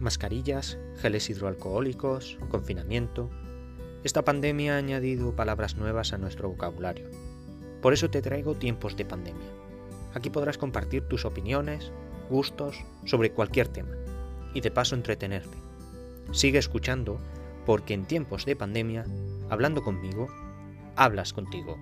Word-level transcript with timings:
mascarillas, 0.00 0.78
geles 0.96 1.28
hidroalcohólicos, 1.30 2.38
confinamiento. 2.48 3.30
Esta 4.02 4.24
pandemia 4.24 4.74
ha 4.74 4.78
añadido 4.78 5.36
palabras 5.36 5.76
nuevas 5.76 6.12
a 6.12 6.18
nuestro 6.18 6.48
vocabulario. 6.48 7.08
Por 7.82 7.92
eso 7.92 8.10
te 8.10 8.22
traigo 8.22 8.54
tiempos 8.54 8.96
de 8.96 9.04
pandemia. 9.04 9.48
Aquí 10.14 10.30
podrás 10.30 10.58
compartir 10.58 11.02
tus 11.02 11.24
opiniones, 11.24 11.92
gustos 12.28 12.82
sobre 13.04 13.32
cualquier 13.32 13.68
tema 13.68 13.94
y 14.54 14.60
de 14.60 14.70
paso 14.70 14.94
entretenerte. 14.94 15.56
Sigue 16.32 16.58
escuchando 16.58 17.18
porque 17.66 17.94
en 17.94 18.06
tiempos 18.06 18.44
de 18.46 18.56
pandemia, 18.56 19.04
hablando 19.48 19.82
conmigo, 19.82 20.28
hablas 20.96 21.32
contigo. 21.32 21.78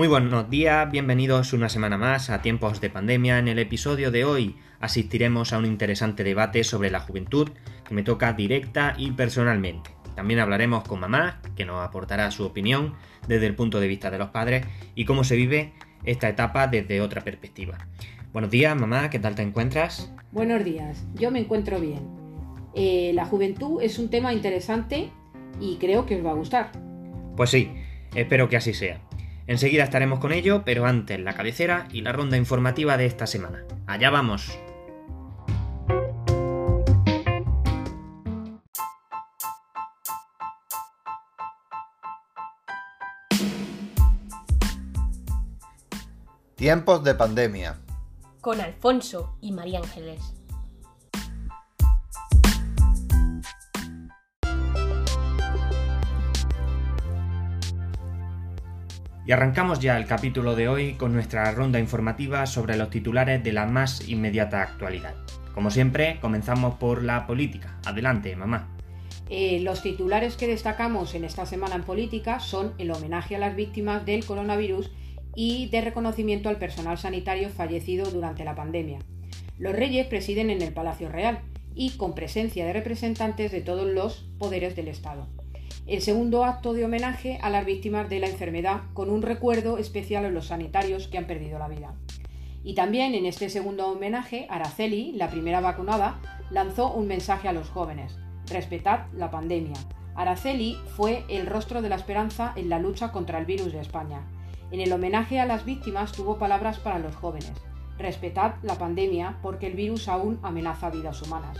Muy 0.00 0.08
buenos 0.08 0.48
días, 0.48 0.90
bienvenidos 0.90 1.52
una 1.52 1.68
semana 1.68 1.98
más 1.98 2.30
a 2.30 2.40
Tiempos 2.40 2.80
de 2.80 2.88
Pandemia. 2.88 3.38
En 3.38 3.48
el 3.48 3.58
episodio 3.58 4.10
de 4.10 4.24
hoy 4.24 4.56
asistiremos 4.80 5.52
a 5.52 5.58
un 5.58 5.66
interesante 5.66 6.24
debate 6.24 6.64
sobre 6.64 6.90
la 6.90 7.00
juventud 7.00 7.50
que 7.86 7.94
me 7.94 8.02
toca 8.02 8.32
directa 8.32 8.94
y 8.96 9.10
personalmente. 9.10 9.90
También 10.16 10.40
hablaremos 10.40 10.84
con 10.88 11.00
mamá, 11.00 11.42
que 11.54 11.66
nos 11.66 11.86
aportará 11.86 12.30
su 12.30 12.46
opinión 12.46 12.94
desde 13.28 13.46
el 13.46 13.54
punto 13.54 13.78
de 13.78 13.88
vista 13.88 14.10
de 14.10 14.16
los 14.16 14.30
padres 14.30 14.64
y 14.94 15.04
cómo 15.04 15.22
se 15.22 15.36
vive 15.36 15.74
esta 16.04 16.30
etapa 16.30 16.66
desde 16.66 17.02
otra 17.02 17.20
perspectiva. 17.20 17.76
Buenos 18.32 18.50
días, 18.50 18.74
mamá, 18.74 19.10
¿qué 19.10 19.18
tal 19.18 19.34
te 19.34 19.42
encuentras? 19.42 20.10
Buenos 20.32 20.64
días, 20.64 21.04
yo 21.14 21.30
me 21.30 21.40
encuentro 21.40 21.78
bien. 21.78 22.08
Eh, 22.74 23.12
la 23.14 23.26
juventud 23.26 23.82
es 23.82 23.98
un 23.98 24.08
tema 24.08 24.32
interesante 24.32 25.10
y 25.60 25.76
creo 25.76 26.06
que 26.06 26.16
os 26.16 26.24
va 26.24 26.30
a 26.30 26.36
gustar. 26.36 26.72
Pues 27.36 27.50
sí, 27.50 27.70
espero 28.14 28.48
que 28.48 28.56
así 28.56 28.72
sea. 28.72 29.02
Enseguida 29.50 29.82
estaremos 29.82 30.20
con 30.20 30.30
ello, 30.30 30.62
pero 30.64 30.86
antes 30.86 31.18
la 31.18 31.34
cabecera 31.34 31.88
y 31.90 32.02
la 32.02 32.12
ronda 32.12 32.36
informativa 32.36 32.96
de 32.96 33.06
esta 33.06 33.26
semana. 33.26 33.64
Allá 33.88 34.08
vamos. 34.08 34.56
Tiempos 46.54 47.02
de 47.02 47.16
pandemia. 47.16 47.80
Con 48.40 48.60
Alfonso 48.60 49.36
y 49.40 49.50
María 49.50 49.80
Ángeles. 49.80 50.39
Y 59.30 59.32
arrancamos 59.32 59.78
ya 59.78 59.96
el 59.96 60.06
capítulo 60.06 60.56
de 60.56 60.66
hoy 60.66 60.94
con 60.94 61.12
nuestra 61.12 61.52
ronda 61.52 61.78
informativa 61.78 62.46
sobre 62.46 62.76
los 62.76 62.90
titulares 62.90 63.44
de 63.44 63.52
la 63.52 63.64
más 63.64 64.08
inmediata 64.08 64.60
actualidad. 64.60 65.14
Como 65.54 65.70
siempre, 65.70 66.18
comenzamos 66.20 66.74
por 66.78 67.04
la 67.04 67.28
política. 67.28 67.78
Adelante, 67.84 68.34
mamá. 68.34 68.76
Eh, 69.28 69.60
los 69.60 69.82
titulares 69.82 70.36
que 70.36 70.48
destacamos 70.48 71.14
en 71.14 71.22
esta 71.22 71.46
semana 71.46 71.76
en 71.76 71.84
política 71.84 72.40
son 72.40 72.74
el 72.78 72.90
homenaje 72.90 73.36
a 73.36 73.38
las 73.38 73.54
víctimas 73.54 74.04
del 74.04 74.24
coronavirus 74.24 74.90
y 75.36 75.68
de 75.68 75.80
reconocimiento 75.80 76.48
al 76.48 76.56
personal 76.56 76.98
sanitario 76.98 77.50
fallecido 77.50 78.10
durante 78.10 78.44
la 78.44 78.56
pandemia. 78.56 78.98
Los 79.58 79.76
reyes 79.76 80.08
presiden 80.08 80.50
en 80.50 80.60
el 80.60 80.72
Palacio 80.72 81.08
Real 81.08 81.38
y 81.76 81.90
con 81.90 82.16
presencia 82.16 82.66
de 82.66 82.72
representantes 82.72 83.52
de 83.52 83.60
todos 83.60 83.86
los 83.86 84.28
poderes 84.40 84.74
del 84.74 84.88
Estado 84.88 85.28
el 85.90 86.02
segundo 86.02 86.44
acto 86.44 86.72
de 86.72 86.84
homenaje 86.84 87.40
a 87.42 87.50
las 87.50 87.66
víctimas 87.66 88.08
de 88.08 88.20
la 88.20 88.28
enfermedad 88.28 88.82
con 88.94 89.10
un 89.10 89.22
recuerdo 89.22 89.76
especial 89.76 90.24
a 90.24 90.30
los 90.30 90.46
sanitarios 90.46 91.08
que 91.08 91.18
han 91.18 91.26
perdido 91.26 91.58
la 91.58 91.66
vida. 91.66 91.94
Y 92.62 92.76
también 92.76 93.16
en 93.16 93.26
este 93.26 93.50
segundo 93.50 93.88
homenaje, 93.88 94.46
Araceli, 94.50 95.10
la 95.16 95.30
primera 95.30 95.60
vacunada, 95.60 96.20
lanzó 96.48 96.92
un 96.92 97.08
mensaje 97.08 97.48
a 97.48 97.52
los 97.52 97.70
jóvenes. 97.70 98.16
Respetad 98.48 99.06
la 99.14 99.32
pandemia. 99.32 99.74
Araceli 100.14 100.78
fue 100.94 101.24
el 101.28 101.46
rostro 101.46 101.82
de 101.82 101.88
la 101.88 101.96
esperanza 101.96 102.52
en 102.54 102.68
la 102.68 102.78
lucha 102.78 103.10
contra 103.10 103.40
el 103.40 103.46
virus 103.46 103.72
de 103.72 103.80
España. 103.80 104.22
En 104.70 104.80
el 104.80 104.92
homenaje 104.92 105.40
a 105.40 105.46
las 105.46 105.64
víctimas 105.64 106.12
tuvo 106.12 106.38
palabras 106.38 106.78
para 106.78 107.00
los 107.00 107.16
jóvenes. 107.16 107.52
Respetad 107.98 108.54
la 108.62 108.76
pandemia 108.76 109.40
porque 109.42 109.66
el 109.66 109.74
virus 109.74 110.06
aún 110.06 110.38
amenaza 110.44 110.88
vidas 110.88 111.20
humanas. 111.20 111.58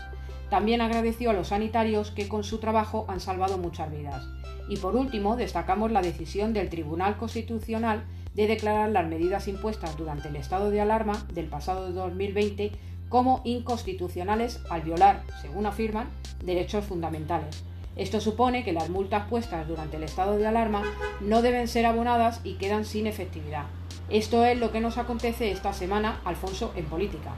También 0.51 0.81
agradeció 0.81 1.29
a 1.29 1.33
los 1.33 1.47
sanitarios 1.47 2.11
que 2.11 2.27
con 2.27 2.43
su 2.43 2.57
trabajo 2.57 3.05
han 3.07 3.21
salvado 3.21 3.57
muchas 3.57 3.89
vidas. 3.89 4.27
Y 4.67 4.75
por 4.75 4.97
último, 4.97 5.37
destacamos 5.37 5.93
la 5.93 6.01
decisión 6.01 6.51
del 6.51 6.67
Tribunal 6.67 7.15
Constitucional 7.15 8.03
de 8.33 8.47
declarar 8.47 8.89
las 8.89 9.07
medidas 9.07 9.47
impuestas 9.47 9.95
durante 9.95 10.27
el 10.27 10.35
estado 10.35 10.69
de 10.69 10.81
alarma 10.81 11.25
del 11.33 11.45
pasado 11.45 11.93
2020 11.93 12.73
como 13.07 13.39
inconstitucionales 13.45 14.59
al 14.69 14.81
violar, 14.81 15.23
según 15.41 15.67
afirman, 15.67 16.09
derechos 16.43 16.83
fundamentales. 16.83 17.63
Esto 17.95 18.19
supone 18.19 18.65
que 18.65 18.73
las 18.73 18.89
multas 18.89 19.29
puestas 19.29 19.65
durante 19.69 19.95
el 19.95 20.03
estado 20.03 20.37
de 20.37 20.47
alarma 20.47 20.83
no 21.21 21.41
deben 21.41 21.69
ser 21.69 21.85
abonadas 21.85 22.41
y 22.43 22.55
quedan 22.55 22.83
sin 22.83 23.07
efectividad. 23.07 23.67
Esto 24.09 24.43
es 24.43 24.59
lo 24.59 24.73
que 24.73 24.81
nos 24.81 24.97
acontece 24.97 25.49
esta 25.49 25.71
semana, 25.71 26.19
Alfonso, 26.25 26.73
en 26.75 26.87
política. 26.87 27.35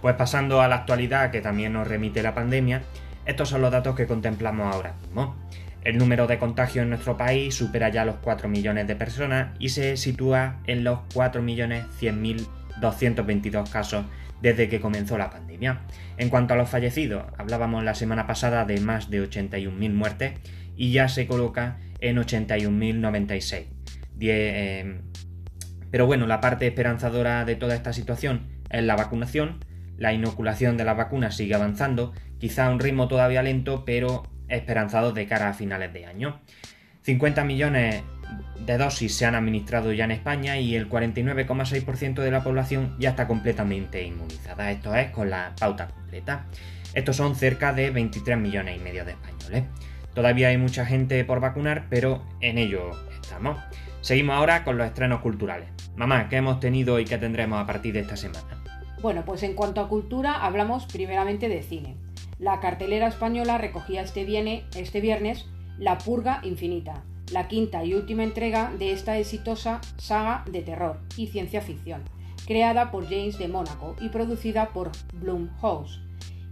Pues 0.00 0.14
pasando 0.16 0.60
a 0.60 0.68
la 0.68 0.76
actualidad 0.76 1.30
que 1.30 1.40
también 1.40 1.72
nos 1.72 1.88
remite 1.88 2.22
la 2.22 2.34
pandemia, 2.34 2.82
estos 3.26 3.48
son 3.48 3.62
los 3.62 3.72
datos 3.72 3.96
que 3.96 4.06
contemplamos 4.06 4.74
ahora 4.74 4.94
mismo. 5.02 5.34
El 5.82 5.98
número 5.98 6.26
de 6.26 6.38
contagios 6.38 6.82
en 6.82 6.90
nuestro 6.90 7.16
país 7.16 7.54
supera 7.54 7.88
ya 7.88 8.04
los 8.04 8.16
4 8.16 8.48
millones 8.48 8.88
de 8.88 8.96
personas 8.96 9.56
y 9.58 9.70
se 9.70 9.96
sitúa 9.96 10.56
en 10.66 10.84
los 10.84 10.98
4.100.222 11.14 13.70
casos 13.70 14.04
desde 14.42 14.68
que 14.68 14.80
comenzó 14.80 15.16
la 15.18 15.30
pandemia. 15.30 15.80
En 16.16 16.28
cuanto 16.28 16.54
a 16.54 16.56
los 16.56 16.68
fallecidos, 16.68 17.24
hablábamos 17.38 17.84
la 17.84 17.94
semana 17.94 18.26
pasada 18.26 18.64
de 18.64 18.80
más 18.80 19.10
de 19.10 19.22
81.000 19.22 19.92
muertes 19.92 20.32
y 20.76 20.92
ya 20.92 21.08
se 21.08 21.26
coloca 21.26 21.78
en 22.00 22.16
81.096. 22.16 23.66
Eh, 24.20 25.00
pero 25.90 26.06
bueno, 26.06 26.26
la 26.26 26.40
parte 26.40 26.66
esperanzadora 26.66 27.44
de 27.44 27.56
toda 27.56 27.74
esta 27.74 27.92
situación 27.92 28.48
es 28.70 28.84
la 28.84 28.96
vacunación, 28.96 29.58
la 29.98 30.12
inoculación 30.12 30.76
de 30.76 30.84
las 30.84 30.96
vacunas 30.96 31.36
sigue 31.36 31.54
avanzando, 31.54 32.12
quizá 32.38 32.66
a 32.66 32.70
un 32.70 32.80
ritmo 32.80 33.08
todavía 33.08 33.42
lento, 33.42 33.84
pero 33.84 34.22
esperanzado 34.48 35.12
de 35.12 35.26
cara 35.26 35.50
a 35.50 35.54
finales 35.54 35.92
de 35.92 36.06
año. 36.06 36.40
50 37.02 37.44
millones 37.44 38.02
de 38.64 38.78
dosis 38.78 39.14
se 39.14 39.26
han 39.26 39.34
administrado 39.34 39.92
ya 39.92 40.04
en 40.04 40.10
España 40.12 40.58
y 40.58 40.74
el 40.74 40.88
49,6% 40.88 42.22
de 42.22 42.30
la 42.30 42.42
población 42.42 42.96
ya 42.98 43.10
está 43.10 43.26
completamente 43.26 44.02
inmunizada. 44.02 44.70
Esto 44.70 44.94
es 44.94 45.10
con 45.10 45.30
la 45.30 45.54
pauta 45.58 45.88
completa. 45.88 46.46
Estos 46.94 47.16
son 47.16 47.34
cerca 47.34 47.72
de 47.72 47.90
23 47.90 48.38
millones 48.38 48.76
y 48.76 48.80
medio 48.80 49.04
de 49.04 49.12
españoles. 49.12 49.64
Todavía 50.14 50.48
hay 50.48 50.58
mucha 50.58 50.84
gente 50.84 51.24
por 51.24 51.40
vacunar, 51.40 51.86
pero 51.88 52.24
en 52.40 52.58
ello 52.58 52.90
estamos. 53.22 53.58
Seguimos 54.00 54.36
ahora 54.36 54.64
con 54.64 54.78
los 54.78 54.86
estrenos 54.86 55.20
culturales. 55.20 55.68
Mamá, 55.96 56.28
¿qué 56.28 56.36
hemos 56.36 56.60
tenido 56.60 56.98
y 56.98 57.04
qué 57.04 57.18
tendremos 57.18 57.60
a 57.60 57.66
partir 57.66 57.94
de 57.94 58.00
esta 58.00 58.16
semana? 58.16 58.57
Bueno, 59.00 59.24
pues 59.24 59.44
en 59.44 59.54
cuanto 59.54 59.80
a 59.80 59.88
cultura, 59.88 60.44
hablamos 60.44 60.86
primeramente 60.86 61.48
de 61.48 61.62
cine. 61.62 61.96
La 62.40 62.58
cartelera 62.58 63.06
española 63.06 63.56
recogía 63.56 64.02
este, 64.02 64.64
este 64.76 65.00
viernes 65.00 65.46
La 65.78 65.98
Purga 65.98 66.40
Infinita, 66.42 67.04
la 67.32 67.46
quinta 67.46 67.84
y 67.84 67.94
última 67.94 68.24
entrega 68.24 68.72
de 68.76 68.90
esta 68.90 69.16
exitosa 69.16 69.80
saga 69.98 70.44
de 70.50 70.62
terror 70.62 70.98
y 71.16 71.28
ciencia 71.28 71.60
ficción, 71.60 72.02
creada 72.44 72.90
por 72.90 73.04
James 73.04 73.38
de 73.38 73.46
Mónaco 73.46 73.94
y 74.00 74.08
producida 74.08 74.70
por 74.70 74.90
Blumhouse. 75.12 76.00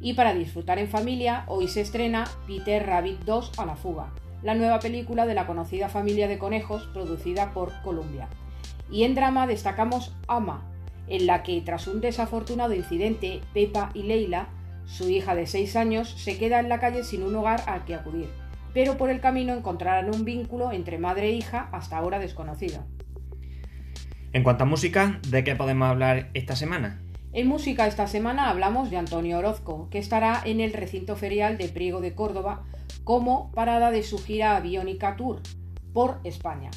Y 0.00 0.14
para 0.14 0.32
disfrutar 0.32 0.78
en 0.78 0.88
familia, 0.88 1.44
hoy 1.48 1.66
se 1.66 1.80
estrena 1.80 2.24
Peter 2.46 2.86
Rabbit 2.86 3.20
2 3.24 3.58
a 3.58 3.66
la 3.66 3.74
fuga, 3.74 4.12
la 4.44 4.54
nueva 4.54 4.78
película 4.78 5.26
de 5.26 5.34
la 5.34 5.48
conocida 5.48 5.88
familia 5.88 6.28
de 6.28 6.38
conejos 6.38 6.88
producida 6.92 7.52
por 7.52 7.72
Columbia. 7.82 8.28
Y 8.88 9.02
en 9.02 9.16
drama 9.16 9.48
destacamos 9.48 10.14
Ama, 10.28 10.62
en 11.08 11.26
la 11.26 11.42
que 11.42 11.60
tras 11.60 11.86
un 11.86 12.00
desafortunado 12.00 12.74
incidente, 12.74 13.40
Pepa 13.54 13.90
y 13.94 14.04
Leila, 14.04 14.48
su 14.86 15.08
hija 15.08 15.34
de 15.34 15.46
6 15.46 15.76
años, 15.76 16.10
se 16.10 16.38
queda 16.38 16.60
en 16.60 16.68
la 16.68 16.80
calle 16.80 17.04
sin 17.04 17.22
un 17.22 17.34
hogar 17.34 17.62
al 17.66 17.84
que 17.84 17.94
acudir, 17.94 18.28
pero 18.72 18.96
por 18.96 19.10
el 19.10 19.20
camino 19.20 19.54
encontrarán 19.54 20.14
un 20.14 20.24
vínculo 20.24 20.72
entre 20.72 20.98
madre 20.98 21.28
e 21.28 21.32
hija 21.32 21.68
hasta 21.72 21.96
ahora 21.96 22.18
desconocido. 22.18 22.84
En 24.32 24.42
cuanto 24.42 24.64
a 24.64 24.66
música, 24.66 25.20
¿de 25.28 25.44
qué 25.44 25.56
podemos 25.56 25.88
hablar 25.88 26.28
esta 26.34 26.56
semana? 26.56 27.00
En 27.32 27.48
música 27.48 27.86
esta 27.86 28.06
semana 28.06 28.50
hablamos 28.50 28.90
de 28.90 28.96
Antonio 28.96 29.38
Orozco, 29.38 29.88
que 29.90 29.98
estará 29.98 30.40
en 30.44 30.60
el 30.60 30.72
recinto 30.72 31.16
ferial 31.16 31.58
de 31.58 31.68
Priego 31.68 32.00
de 32.00 32.14
Córdoba 32.14 32.64
como 33.04 33.50
parada 33.52 33.90
de 33.90 34.02
su 34.02 34.18
gira 34.18 34.58
Biónica 34.60 35.16
Tour 35.16 35.40
por 35.92 36.18
España. 36.24 36.70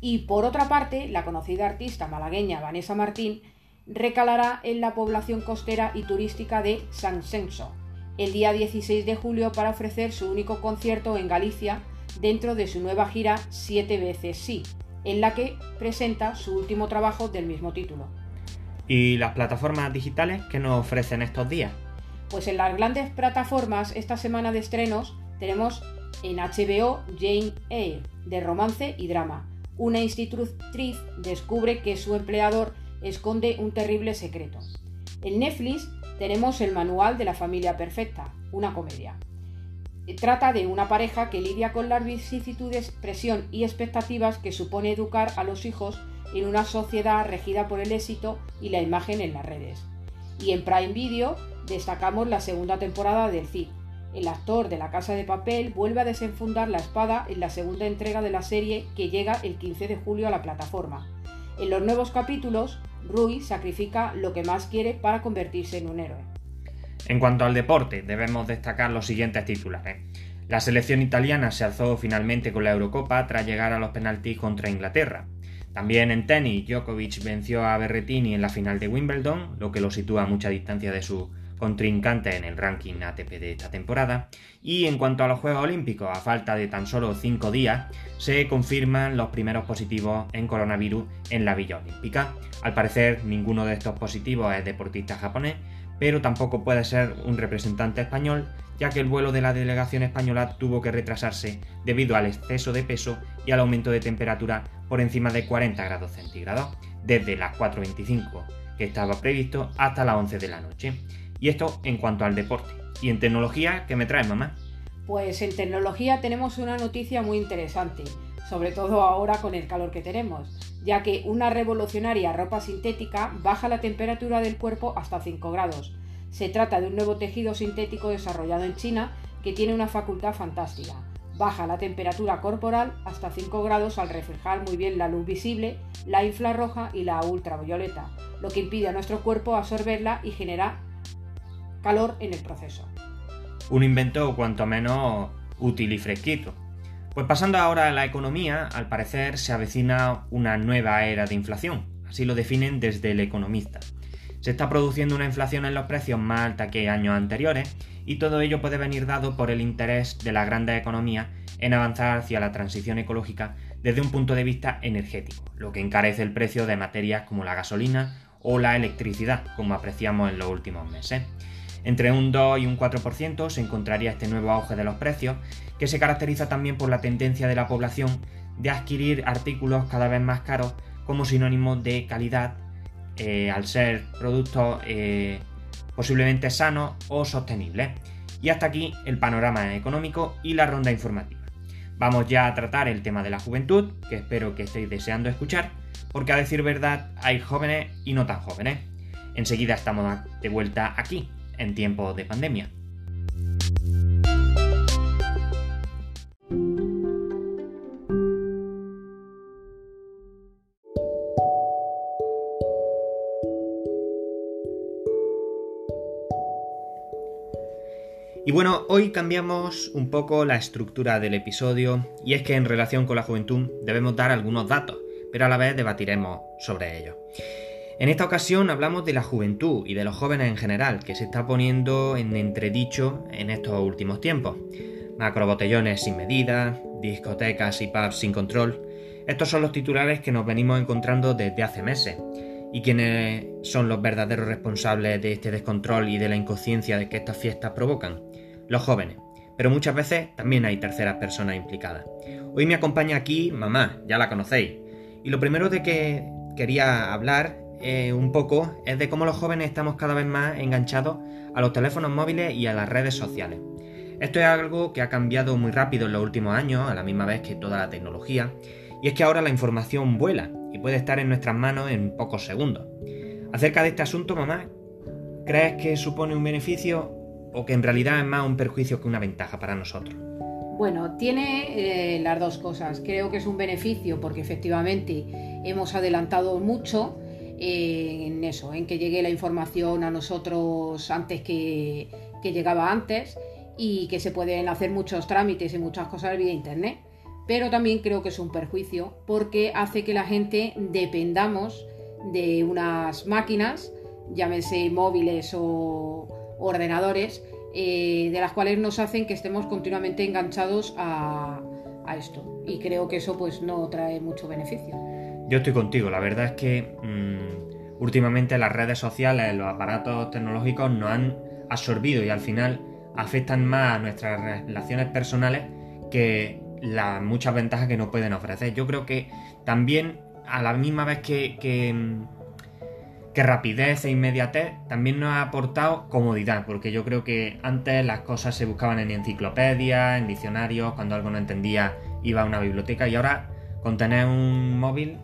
Y 0.00 0.18
por 0.26 0.44
otra 0.44 0.68
parte, 0.68 1.08
la 1.08 1.24
conocida 1.24 1.66
artista 1.66 2.06
malagueña 2.08 2.60
Vanessa 2.60 2.94
Martín 2.94 3.42
recalará 3.86 4.60
en 4.62 4.80
la 4.80 4.94
población 4.94 5.40
costera 5.40 5.92
y 5.94 6.02
turística 6.02 6.62
de 6.62 6.82
San 6.90 7.22
Censo 7.22 7.72
el 8.18 8.32
día 8.32 8.52
16 8.52 9.04
de 9.04 9.14
julio 9.14 9.52
para 9.52 9.70
ofrecer 9.70 10.12
su 10.12 10.30
único 10.30 10.60
concierto 10.60 11.16
en 11.16 11.28
Galicia 11.28 11.80
dentro 12.20 12.54
de 12.54 12.66
su 12.66 12.80
nueva 12.80 13.08
gira 13.08 13.36
Siete 13.50 13.98
veces 13.98 14.38
sí, 14.38 14.62
en 15.04 15.20
la 15.20 15.34
que 15.34 15.56
presenta 15.78 16.34
su 16.34 16.56
último 16.56 16.88
trabajo 16.88 17.28
del 17.28 17.46
mismo 17.46 17.72
título. 17.72 18.08
¿Y 18.88 19.18
las 19.18 19.34
plataformas 19.34 19.92
digitales 19.92 20.42
que 20.46 20.58
nos 20.58 20.80
ofrecen 20.80 21.22
estos 21.22 21.48
días? 21.48 21.72
Pues 22.30 22.48
en 22.48 22.56
las 22.56 22.74
grandes 22.76 23.10
plataformas 23.10 23.94
esta 23.94 24.16
semana 24.16 24.52
de 24.52 24.60
estrenos 24.60 25.14
tenemos 25.38 25.82
en 26.22 26.36
HBO 26.36 27.02
Jane 27.18 27.52
Eyre, 27.68 28.02
de 28.24 28.40
romance 28.40 28.94
y 28.96 29.08
drama. 29.08 29.46
Una 29.76 30.00
institutriz 30.00 30.96
descubre 31.18 31.82
que 31.82 31.96
su 31.96 32.14
empleador 32.14 32.72
esconde 33.08 33.56
un 33.58 33.72
terrible 33.72 34.14
secreto. 34.14 34.58
En 35.22 35.38
Netflix 35.38 35.88
tenemos 36.18 36.60
El 36.60 36.72
Manual 36.72 37.18
de 37.18 37.24
la 37.24 37.34
Familia 37.34 37.76
Perfecta, 37.76 38.32
una 38.52 38.74
comedia. 38.74 39.16
Trata 40.20 40.52
de 40.52 40.66
una 40.66 40.88
pareja 40.88 41.30
que 41.30 41.40
lidia 41.40 41.72
con 41.72 41.88
las 41.88 42.04
vicisitudes, 42.04 42.90
presión 42.90 43.48
y 43.50 43.64
expectativas 43.64 44.38
que 44.38 44.52
supone 44.52 44.92
educar 44.92 45.32
a 45.36 45.44
los 45.44 45.66
hijos 45.66 46.00
en 46.34 46.46
una 46.46 46.64
sociedad 46.64 47.26
regida 47.26 47.66
por 47.66 47.80
el 47.80 47.92
éxito 47.92 48.38
y 48.60 48.68
la 48.68 48.80
imagen 48.80 49.20
en 49.20 49.32
las 49.32 49.44
redes. 49.44 49.82
Y 50.40 50.52
en 50.52 50.64
Prime 50.64 50.92
Video 50.92 51.36
destacamos 51.66 52.28
la 52.28 52.40
segunda 52.40 52.78
temporada 52.78 53.30
del 53.30 53.46
Cid. 53.46 53.68
El 54.14 54.28
actor 54.28 54.68
de 54.68 54.78
La 54.78 54.90
Casa 54.90 55.14
de 55.14 55.24
Papel 55.24 55.72
vuelve 55.74 56.00
a 56.00 56.04
desenfundar 56.04 56.68
la 56.68 56.78
espada 56.78 57.26
en 57.28 57.40
la 57.40 57.50
segunda 57.50 57.86
entrega 57.86 58.22
de 58.22 58.30
la 58.30 58.42
serie 58.42 58.86
que 58.96 59.10
llega 59.10 59.34
el 59.42 59.56
15 59.56 59.88
de 59.88 59.96
julio 59.96 60.28
a 60.28 60.30
la 60.30 60.42
plataforma. 60.42 61.06
En 61.58 61.70
los 61.70 61.82
nuevos 61.82 62.10
capítulos, 62.10 62.78
Rui 63.08 63.40
sacrifica 63.40 64.12
lo 64.14 64.34
que 64.34 64.44
más 64.44 64.66
quiere 64.66 64.92
para 64.92 65.22
convertirse 65.22 65.78
en 65.78 65.88
un 65.88 66.00
héroe. 66.00 66.20
En 67.08 67.18
cuanto 67.18 67.44
al 67.44 67.54
deporte, 67.54 68.02
debemos 68.02 68.46
destacar 68.46 68.90
los 68.90 69.06
siguientes 69.06 69.44
titulares. 69.46 70.02
La 70.48 70.60
selección 70.60 71.00
italiana 71.00 71.50
se 71.50 71.64
alzó 71.64 71.96
finalmente 71.96 72.52
con 72.52 72.64
la 72.64 72.72
Eurocopa 72.72 73.26
tras 73.26 73.46
llegar 73.46 73.72
a 73.72 73.78
los 73.78 73.90
penaltis 73.90 74.38
contra 74.38 74.68
Inglaterra. 74.68 75.26
También 75.72 76.10
en 76.10 76.26
tenis, 76.26 76.66
Djokovic 76.66 77.22
venció 77.22 77.64
a 77.64 77.76
Berretini 77.78 78.34
en 78.34 78.42
la 78.42 78.48
final 78.48 78.78
de 78.78 78.88
Wimbledon, 78.88 79.56
lo 79.58 79.72
que 79.72 79.80
lo 79.80 79.90
sitúa 79.90 80.24
a 80.24 80.26
mucha 80.26 80.50
distancia 80.50 80.92
de 80.92 81.02
su 81.02 81.30
contrincante 81.58 82.36
en 82.36 82.44
el 82.44 82.56
ranking 82.56 83.02
ATP 83.02 83.30
de 83.30 83.52
esta 83.52 83.70
temporada. 83.70 84.28
Y 84.62 84.86
en 84.86 84.98
cuanto 84.98 85.24
a 85.24 85.28
los 85.28 85.40
Juegos 85.40 85.64
Olímpicos, 85.64 86.08
a 86.10 86.20
falta 86.20 86.54
de 86.56 86.68
tan 86.68 86.86
solo 86.86 87.14
5 87.14 87.50
días, 87.50 87.86
se 88.18 88.46
confirman 88.48 89.16
los 89.16 89.28
primeros 89.28 89.64
positivos 89.64 90.26
en 90.32 90.46
coronavirus 90.46 91.04
en 91.30 91.44
la 91.44 91.54
Villa 91.54 91.78
Olímpica. 91.78 92.34
Al 92.62 92.74
parecer, 92.74 93.24
ninguno 93.24 93.64
de 93.64 93.74
estos 93.74 93.98
positivos 93.98 94.54
es 94.54 94.64
deportista 94.64 95.16
japonés, 95.16 95.56
pero 95.98 96.20
tampoco 96.20 96.64
puede 96.64 96.84
ser 96.84 97.14
un 97.24 97.38
representante 97.38 98.02
español, 98.02 98.46
ya 98.78 98.90
que 98.90 99.00
el 99.00 99.06
vuelo 99.06 99.32
de 99.32 99.40
la 99.40 99.54
delegación 99.54 100.02
española 100.02 100.56
tuvo 100.58 100.82
que 100.82 100.92
retrasarse 100.92 101.60
debido 101.84 102.16
al 102.16 102.26
exceso 102.26 102.72
de 102.72 102.82
peso 102.82 103.18
y 103.46 103.52
al 103.52 103.60
aumento 103.60 103.90
de 103.90 104.00
temperatura 104.00 104.64
por 104.88 105.00
encima 105.00 105.30
de 105.30 105.46
40 105.46 105.82
grados 105.84 106.12
centígrados, 106.12 106.76
desde 107.04 107.36
las 107.36 107.56
4.25 107.56 108.44
que 108.76 108.84
estaba 108.84 109.20
previsto 109.20 109.70
hasta 109.78 110.04
las 110.04 110.16
11 110.16 110.38
de 110.38 110.48
la 110.48 110.60
noche. 110.60 110.92
Y 111.40 111.48
esto 111.48 111.80
en 111.84 111.98
cuanto 111.98 112.24
al 112.24 112.34
deporte. 112.34 112.70
¿Y 113.02 113.10
en 113.10 113.20
tecnología 113.20 113.84
qué 113.86 113.96
me 113.96 114.06
trae 114.06 114.24
mamá? 114.24 114.56
Pues 115.06 115.40
en 115.42 115.54
tecnología 115.54 116.20
tenemos 116.20 116.58
una 116.58 116.76
noticia 116.76 117.22
muy 117.22 117.38
interesante, 117.38 118.04
sobre 118.48 118.72
todo 118.72 119.02
ahora 119.02 119.40
con 119.40 119.54
el 119.54 119.66
calor 119.66 119.90
que 119.90 120.02
tenemos, 120.02 120.48
ya 120.84 121.02
que 121.02 121.22
una 121.26 121.50
revolucionaria 121.50 122.32
ropa 122.32 122.60
sintética 122.60 123.32
baja 123.42 123.68
la 123.68 123.80
temperatura 123.80 124.40
del 124.40 124.56
cuerpo 124.56 124.94
hasta 124.96 125.20
5 125.20 125.50
grados. 125.52 125.94
Se 126.30 126.48
trata 126.48 126.80
de 126.80 126.88
un 126.88 126.96
nuevo 126.96 127.16
tejido 127.16 127.54
sintético 127.54 128.08
desarrollado 128.08 128.64
en 128.64 128.74
China 128.74 129.12
que 129.42 129.52
tiene 129.52 129.74
una 129.74 129.88
facultad 129.88 130.34
fantástica. 130.34 130.94
Baja 131.36 131.66
la 131.66 131.78
temperatura 131.78 132.40
corporal 132.40 132.94
hasta 133.04 133.30
5 133.30 133.62
grados 133.62 133.98
al 133.98 134.08
reflejar 134.08 134.64
muy 134.66 134.76
bien 134.76 134.98
la 134.98 135.08
luz 135.08 135.26
visible, 135.26 135.78
la 136.06 136.24
infrarroja 136.24 136.90
y 136.92 137.04
la 137.04 137.20
ultravioleta, 137.22 138.10
lo 138.40 138.48
que 138.48 138.60
impide 138.60 138.88
a 138.88 138.92
nuestro 138.92 139.20
cuerpo 139.20 139.54
absorberla 139.54 140.20
y 140.24 140.30
genera 140.30 140.80
calor 141.86 142.16
en 142.18 142.34
el 142.34 142.40
proceso. 142.40 142.88
Un 143.70 143.84
invento 143.84 144.34
cuanto 144.34 144.66
menos 144.66 145.30
útil 145.60 145.92
y 145.92 145.98
fresquito. 145.98 146.52
Pues 147.14 147.28
pasando 147.28 147.58
ahora 147.58 147.86
a 147.86 147.92
la 147.92 148.04
economía, 148.04 148.66
al 148.66 148.88
parecer 148.88 149.38
se 149.38 149.52
avecina 149.52 150.24
una 150.30 150.58
nueva 150.58 151.04
era 151.04 151.26
de 151.26 151.36
inflación, 151.36 151.86
así 152.08 152.24
lo 152.24 152.34
definen 152.34 152.80
desde 152.80 153.12
el 153.12 153.20
economista. 153.20 153.78
Se 154.40 154.50
está 154.50 154.68
produciendo 154.68 155.14
una 155.14 155.26
inflación 155.26 155.64
en 155.64 155.74
los 155.74 155.86
precios 155.86 156.18
más 156.18 156.40
alta 156.40 156.72
que 156.72 156.90
años 156.90 157.14
anteriores 157.14 157.76
y 158.04 158.16
todo 158.16 158.40
ello 158.40 158.60
puede 158.60 158.78
venir 158.78 159.06
dado 159.06 159.36
por 159.36 159.52
el 159.52 159.60
interés 159.60 160.18
de 160.18 160.32
la 160.32 160.44
grandes 160.44 160.80
economías 160.80 161.28
en 161.60 161.72
avanzar 161.72 162.18
hacia 162.18 162.40
la 162.40 162.50
transición 162.50 162.98
ecológica 162.98 163.54
desde 163.84 164.00
un 164.00 164.10
punto 164.10 164.34
de 164.34 164.42
vista 164.42 164.80
energético, 164.82 165.44
lo 165.56 165.70
que 165.70 165.80
encarece 165.80 166.22
el 166.22 166.32
precio 166.32 166.66
de 166.66 166.76
materias 166.76 167.22
como 167.28 167.44
la 167.44 167.54
gasolina 167.54 168.16
o 168.42 168.58
la 168.58 168.74
electricidad, 168.74 169.44
como 169.54 169.74
apreciamos 169.74 170.32
en 170.32 170.38
los 170.38 170.48
últimos 170.48 170.90
meses. 170.90 171.22
Entre 171.86 172.10
un 172.10 172.32
2 172.32 172.58
y 172.58 172.66
un 172.66 172.76
4% 172.76 173.48
se 173.48 173.60
encontraría 173.60 174.10
este 174.10 174.26
nuevo 174.26 174.50
auge 174.50 174.74
de 174.74 174.82
los 174.82 174.96
precios, 174.96 175.36
que 175.78 175.86
se 175.86 176.00
caracteriza 176.00 176.48
también 176.48 176.76
por 176.76 176.90
la 176.90 177.00
tendencia 177.00 177.46
de 177.46 177.54
la 177.54 177.68
población 177.68 178.10
de 178.58 178.70
adquirir 178.70 179.22
artículos 179.24 179.84
cada 179.88 180.08
vez 180.08 180.20
más 180.20 180.40
caros 180.40 180.74
como 181.04 181.24
sinónimo 181.24 181.76
de 181.76 182.06
calidad 182.06 182.54
eh, 183.18 183.52
al 183.52 183.68
ser 183.68 184.02
productos 184.18 184.80
eh, 184.84 185.38
posiblemente 185.94 186.50
sanos 186.50 186.96
o 187.06 187.24
sostenibles. 187.24 187.90
Y 188.42 188.48
hasta 188.48 188.66
aquí 188.66 188.92
el 189.04 189.20
panorama 189.20 189.76
económico 189.76 190.34
y 190.42 190.54
la 190.54 190.66
ronda 190.66 190.90
informativa. 190.90 191.40
Vamos 191.98 192.26
ya 192.26 192.48
a 192.48 192.54
tratar 192.54 192.88
el 192.88 193.02
tema 193.02 193.22
de 193.22 193.30
la 193.30 193.38
juventud, 193.38 193.92
que 194.10 194.16
espero 194.16 194.56
que 194.56 194.64
estéis 194.64 194.90
deseando 194.90 195.28
escuchar, 195.28 195.70
porque 196.10 196.32
a 196.32 196.36
decir 196.36 196.64
verdad 196.64 197.12
hay 197.22 197.38
jóvenes 197.38 197.92
y 198.04 198.12
no 198.12 198.26
tan 198.26 198.40
jóvenes. 198.40 198.80
Enseguida 199.36 199.74
estamos 199.74 200.18
de 200.42 200.48
vuelta 200.48 200.92
aquí, 200.96 201.30
en 201.58 201.74
tiempos 201.74 202.16
de 202.16 202.24
pandemia. 202.24 202.70
Y 218.46 218.52
bueno, 218.52 218.84
hoy 218.88 219.10
cambiamos 219.10 219.88
un 219.88 220.08
poco 220.08 220.44
la 220.44 220.54
estructura 220.54 221.18
del 221.18 221.34
episodio 221.34 222.06
y 222.24 222.34
es 222.34 222.42
que 222.42 222.54
en 222.54 222.64
relación 222.64 223.04
con 223.04 223.16
la 223.16 223.24
juventud 223.24 223.68
debemos 223.82 224.14
dar 224.14 224.30
algunos 224.30 224.68
datos, 224.68 224.98
pero 225.32 225.46
a 225.46 225.48
la 225.48 225.56
vez 225.56 225.74
debatiremos 225.74 226.42
sobre 226.60 226.96
ellos. 226.96 227.16
En 227.98 228.08
esta 228.08 228.24
ocasión 228.24 228.70
hablamos 228.70 229.04
de 229.04 229.12
la 229.12 229.22
juventud 229.22 229.86
y 229.86 229.94
de 229.94 230.04
los 230.04 230.16
jóvenes 230.16 230.48
en 230.48 230.56
general, 230.56 231.02
que 231.02 231.14
se 231.14 231.24
está 231.24 231.46
poniendo 231.46 232.16
en 232.16 232.36
entredicho 232.36 233.24
en 233.32 233.50
estos 233.50 233.80
últimos 233.80 234.20
tiempos. 234.20 234.56
Macrobotellones 235.18 236.02
sin 236.02 236.16
medida, 236.16 236.80
discotecas 237.00 237.80
y 237.80 237.86
pubs 237.86 238.16
sin 238.16 238.32
control. 238.32 238.82
Estos 239.26 239.48
son 239.48 239.62
los 239.62 239.72
titulares 239.72 240.20
que 240.20 240.32
nos 240.32 240.44
venimos 240.44 240.80
encontrando 240.80 241.34
desde 241.34 241.62
hace 241.62 241.82
meses. 241.82 242.16
¿Y 242.72 242.82
quiénes 242.82 243.46
son 243.62 243.88
los 243.88 244.02
verdaderos 244.02 244.46
responsables 244.46 245.22
de 245.22 245.32
este 245.32 245.50
descontrol 245.50 246.08
y 246.08 246.18
de 246.18 246.28
la 246.28 246.36
inconsciencia 246.36 246.98
de 246.98 247.08
que 247.08 247.16
estas 247.16 247.38
fiestas 247.38 247.72
provocan? 247.72 248.20
los 248.68 248.82
jóvenes, 248.82 249.16
pero 249.56 249.70
muchas 249.70 249.94
veces 249.94 250.34
también 250.36 250.64
hay 250.64 250.78
terceras 250.78 251.16
personas 251.16 251.56
implicadas. 251.56 252.04
Hoy 252.54 252.66
me 252.66 252.74
acompaña 252.74 253.16
aquí 253.16 253.50
mamá, 253.52 254.00
ya 254.06 254.18
la 254.18 254.28
conocéis, 254.28 254.72
y 255.24 255.30
lo 255.30 255.40
primero 255.40 255.68
de 255.68 255.82
que 255.82 256.24
quería 256.56 257.12
hablar 257.12 257.58
eh, 257.80 258.12
un 258.12 258.32
poco 258.32 258.80
es 258.86 258.98
de 258.98 259.08
cómo 259.08 259.24
los 259.24 259.36
jóvenes 259.36 259.68
estamos 259.68 259.96
cada 259.96 260.14
vez 260.14 260.26
más 260.26 260.58
enganchados 260.58 261.18
a 261.54 261.60
los 261.60 261.72
teléfonos 261.72 262.10
móviles 262.10 262.54
y 262.54 262.66
a 262.66 262.74
las 262.74 262.88
redes 262.88 263.14
sociales. 263.14 263.60
Esto 264.20 264.40
es 264.40 264.46
algo 264.46 264.92
que 264.92 265.02
ha 265.02 265.08
cambiado 265.08 265.56
muy 265.56 265.70
rápido 265.70 266.06
en 266.06 266.12
los 266.12 266.22
últimos 266.22 266.56
años, 266.56 266.90
a 266.90 266.94
la 266.94 267.02
misma 267.02 267.26
vez 267.26 267.42
que 267.42 267.54
toda 267.54 267.78
la 267.78 267.90
tecnología, 267.90 268.52
y 269.02 269.08
es 269.08 269.14
que 269.14 269.24
ahora 269.24 269.42
la 269.42 269.50
información 269.50 270.16
vuela 270.16 270.50
y 270.72 270.78
puede 270.78 270.96
estar 270.96 271.18
en 271.18 271.28
nuestras 271.28 271.54
manos 271.54 271.90
en 271.90 272.16
pocos 272.16 272.46
segundos. 272.46 272.86
Acerca 273.52 273.82
de 273.82 273.90
este 273.90 274.02
asunto, 274.02 274.34
mamá, 274.34 274.68
¿crees 275.44 275.80
que 275.82 275.96
supone 275.96 276.34
un 276.34 276.44
beneficio 276.44 277.10
o 277.52 277.64
que 277.66 277.74
en 277.74 277.82
realidad 277.82 278.18
es 278.18 278.26
más 278.26 278.46
un 278.46 278.56
perjuicio 278.56 279.00
que 279.00 279.08
una 279.08 279.18
ventaja 279.18 279.58
para 279.58 279.74
nosotros? 279.74 280.14
Bueno, 280.78 281.16
tiene 281.16 282.16
eh, 282.16 282.20
las 282.20 282.38
dos 282.38 282.58
cosas. 282.58 283.00
Creo 283.02 283.30
que 283.30 283.38
es 283.38 283.46
un 283.46 283.56
beneficio 283.56 284.20
porque 284.20 284.42
efectivamente 284.42 285.24
hemos 285.64 285.94
adelantado 285.94 286.58
mucho 286.58 287.18
en 287.58 288.44
eso, 288.44 288.74
en 288.74 288.86
que 288.86 288.98
llegue 288.98 289.22
la 289.22 289.30
información 289.30 290.04
a 290.04 290.10
nosotros 290.10 291.10
antes 291.10 291.40
que, 291.42 292.08
llegaba 292.42 292.92
antes 292.92 293.36
y 293.76 294.06
que 294.06 294.20
se 294.20 294.30
pueden 294.30 294.68
hacer 294.68 294.92
muchos 294.92 295.26
trámites 295.26 295.74
y 295.74 295.78
muchas 295.78 296.06
cosas 296.06 296.38
vía 296.38 296.52
internet. 296.52 296.98
Pero 297.48 297.70
también 297.70 298.00
creo 298.00 298.22
que 298.22 298.28
es 298.28 298.38
un 298.38 298.52
perjuicio 298.52 299.14
porque 299.26 299.72
hace 299.74 300.04
que 300.04 300.14
la 300.14 300.22
gente 300.22 300.74
dependamos 300.76 301.84
de 302.32 302.62
unas 302.62 303.26
máquinas, 303.26 303.92
llámense 304.32 304.90
móviles 304.90 305.54
o, 305.54 306.28
ordenadores, 306.60 307.42
eh, 307.74 308.30
de 308.32 308.40
las 308.40 308.52
cuales 308.52 308.78
nos 308.78 309.00
hacen 309.00 309.26
que 309.26 309.34
estemos 309.34 309.66
continuamente 309.66 310.24
enganchados 310.24 310.94
a, 310.96 311.60
a 312.06 312.16
esto. 312.16 312.62
Y 312.64 312.78
creo 312.78 313.08
que 313.08 313.16
eso 313.16 313.36
pues 313.36 313.60
no 313.60 313.88
trae 313.88 314.20
mucho 314.20 314.46
beneficio. 314.46 314.94
Yo 315.48 315.58
estoy 315.58 315.72
contigo, 315.72 316.10
la 316.10 316.18
verdad 316.18 316.46
es 316.46 316.52
que 316.52 316.96
mm, 317.02 318.02
últimamente 318.02 318.58
las 318.58 318.72
redes 318.72 318.98
sociales, 318.98 319.54
los 319.54 319.68
aparatos 319.68 320.30
tecnológicos 320.30 320.90
nos 320.90 321.10
han 321.10 321.36
absorbido 321.70 322.24
y 322.24 322.30
al 322.30 322.40
final 322.40 322.80
afectan 323.16 323.64
más 323.64 323.96
a 323.96 323.98
nuestras 323.98 324.40
relaciones 324.66 325.06
personales 325.06 325.62
que 326.10 326.60
las 326.82 327.22
muchas 327.22 327.54
ventajas 327.54 327.88
que 327.88 327.96
nos 327.96 328.08
pueden 328.08 328.32
ofrecer. 328.32 328.74
Yo 328.74 328.86
creo 328.86 329.06
que 329.06 329.28
también 329.64 330.20
a 330.46 330.62
la 330.62 330.74
misma 330.74 331.04
vez 331.04 331.20
que, 331.20 331.56
que, 331.60 331.94
que 333.34 333.42
rapidez 333.42 334.04
e 334.04 334.10
inmediatez, 334.10 334.72
también 334.88 335.20
nos 335.20 335.30
ha 335.30 335.42
aportado 335.42 336.08
comodidad, 336.08 336.66
porque 336.66 336.92
yo 336.92 337.04
creo 337.04 337.24
que 337.24 337.58
antes 337.62 338.04
las 338.04 338.20
cosas 338.20 338.54
se 338.54 338.64
buscaban 338.64 338.98
en 338.98 339.10
enciclopedias, 339.10 340.18
en 340.18 340.26
diccionarios, 340.26 340.94
cuando 340.94 341.14
algo 341.14 341.30
no 341.30 341.38
entendía 341.38 341.96
iba 342.22 342.42
a 342.42 342.44
una 342.44 342.60
biblioteca 342.60 343.08
y 343.08 343.14
ahora 343.14 343.50
con 343.82 343.96
tener 343.96 344.26
un 344.26 344.78
móvil 344.78 345.18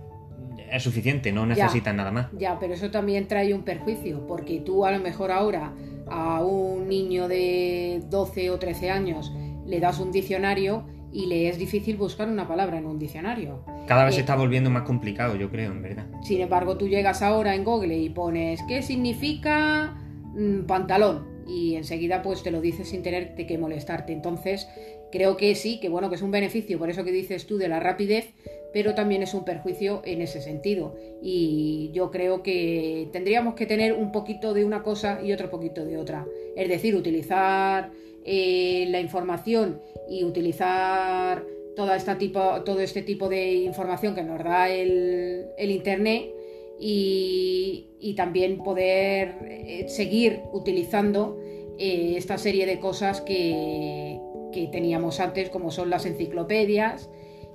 es 0.73 0.83
suficiente, 0.83 1.33
no 1.33 1.47
necesitas 1.47 1.95
nada 1.95 2.11
más. 2.11 2.29
Ya, 2.39 2.59
pero 2.59 2.75
eso 2.75 2.91
también 2.91 3.29
trae 3.29 3.53
un 3.55 3.63
perjuicio, 3.63 4.27
porque 4.27 4.61
tú 4.61 4.85
a 4.85 4.91
lo 4.91 5.01
mejor 5.01 5.31
ahora 5.31 5.73
a 6.09 6.43
un 6.43 6.89
niño 6.89 7.29
de 7.29 8.03
12 8.09 8.51
o 8.51 8.59
13 8.59 8.91
años 8.91 9.33
le 9.67 9.81
das 9.81 10.01
un 10.01 10.13
diccionario 10.13 10.85
y 11.13 11.27
le 11.27 11.49
es 11.49 11.59
difícil 11.59 11.97
buscar 11.97 12.29
una 12.29 12.49
palabra 12.49 12.79
en 12.79 12.87
un 12.87 12.99
diccionario. 12.99 13.65
Cada 13.87 14.05
vez 14.05 14.15
se 14.15 14.21
eh, 14.21 14.25
está 14.25 14.35
volviendo 14.35 14.71
más 14.71 14.83
complicado, 14.83 15.37
yo 15.37 15.51
creo, 15.51 15.73
en 15.73 15.83
verdad. 15.83 16.07
Sin 16.23 16.41
embargo, 16.41 16.79
tú 16.79 16.89
llegas 16.89 17.23
ahora 17.23 17.55
en 17.55 17.65
Google 17.65 17.97
y 17.99 18.09
pones 18.09 18.61
¿qué 18.67 18.83
significa 18.83 19.95
mm, 20.35 20.63
pantalón? 20.63 21.31
Y 21.47 21.75
enseguida 21.75 22.23
pues 22.23 22.43
te 22.43 22.51
lo 22.51 22.61
dices 22.61 22.89
sin 22.89 23.03
tener 23.03 23.35
que 23.35 23.59
molestarte. 23.59 24.13
Entonces, 24.13 24.69
creo 25.13 25.37
que 25.37 25.55
sí, 25.55 25.79
que 25.79 25.89
bueno, 25.89 26.09
que 26.09 26.17
es 26.17 26.23
un 26.23 26.33
beneficio, 26.33 26.79
por 26.79 26.91
eso 26.91 27.05
que 27.05 27.13
dices 27.13 27.47
tú 27.47 27.59
de 27.59 27.69
la 27.69 27.79
rapidez, 27.79 28.33
pero 28.73 28.95
también 28.95 29.23
es 29.23 29.35
un 29.35 29.45
perjuicio 29.45 30.03
en 30.05 30.23
ese 30.23 30.41
sentido. 30.41 30.97
Y 31.23 31.91
yo 31.93 32.11
creo 32.11 32.43
que 32.43 33.09
tendríamos 33.13 33.55
que 33.55 33.67
tener 33.67 33.93
un 33.93 34.11
poquito 34.11 34.55
de 34.55 34.65
una 34.65 34.83
cosa 34.83 35.21
y 35.23 35.33
otro 35.33 35.51
poquito 35.51 35.85
de 35.85 35.99
otra. 35.99 36.27
Es 36.57 36.69
decir, 36.69 36.97
utilizar 36.97 37.93
eh, 38.25 38.87
la 38.89 39.01
información 39.01 39.81
y 40.09 40.25
utilizar 40.25 41.45
toda 41.77 41.97
esta 41.97 42.19
tipo, 42.19 42.63
todo 42.65 42.81
este 42.81 43.03
tipo 43.03 43.29
de 43.29 43.53
información 43.55 44.15
que 44.15 44.23
nos 44.23 44.43
da 44.43 44.69
el, 44.71 45.47
Internet 45.59 46.31
y, 46.81 48.15
también 48.17 48.63
poder 48.63 49.37
eh, 49.49 49.85
seguir 49.89 50.41
utilizando 50.53 51.39
eh, 51.79 52.15
esta 52.17 52.37
serie 52.37 52.67
de 52.67 52.79
cosas 52.79 53.23
que, 53.23 54.02
que 54.53 54.69
teníamos 54.69 55.21
antes, 55.21 55.51
como 55.51 55.71
son 55.71 55.91
las 55.91 56.07
enciclopedias 56.07 57.11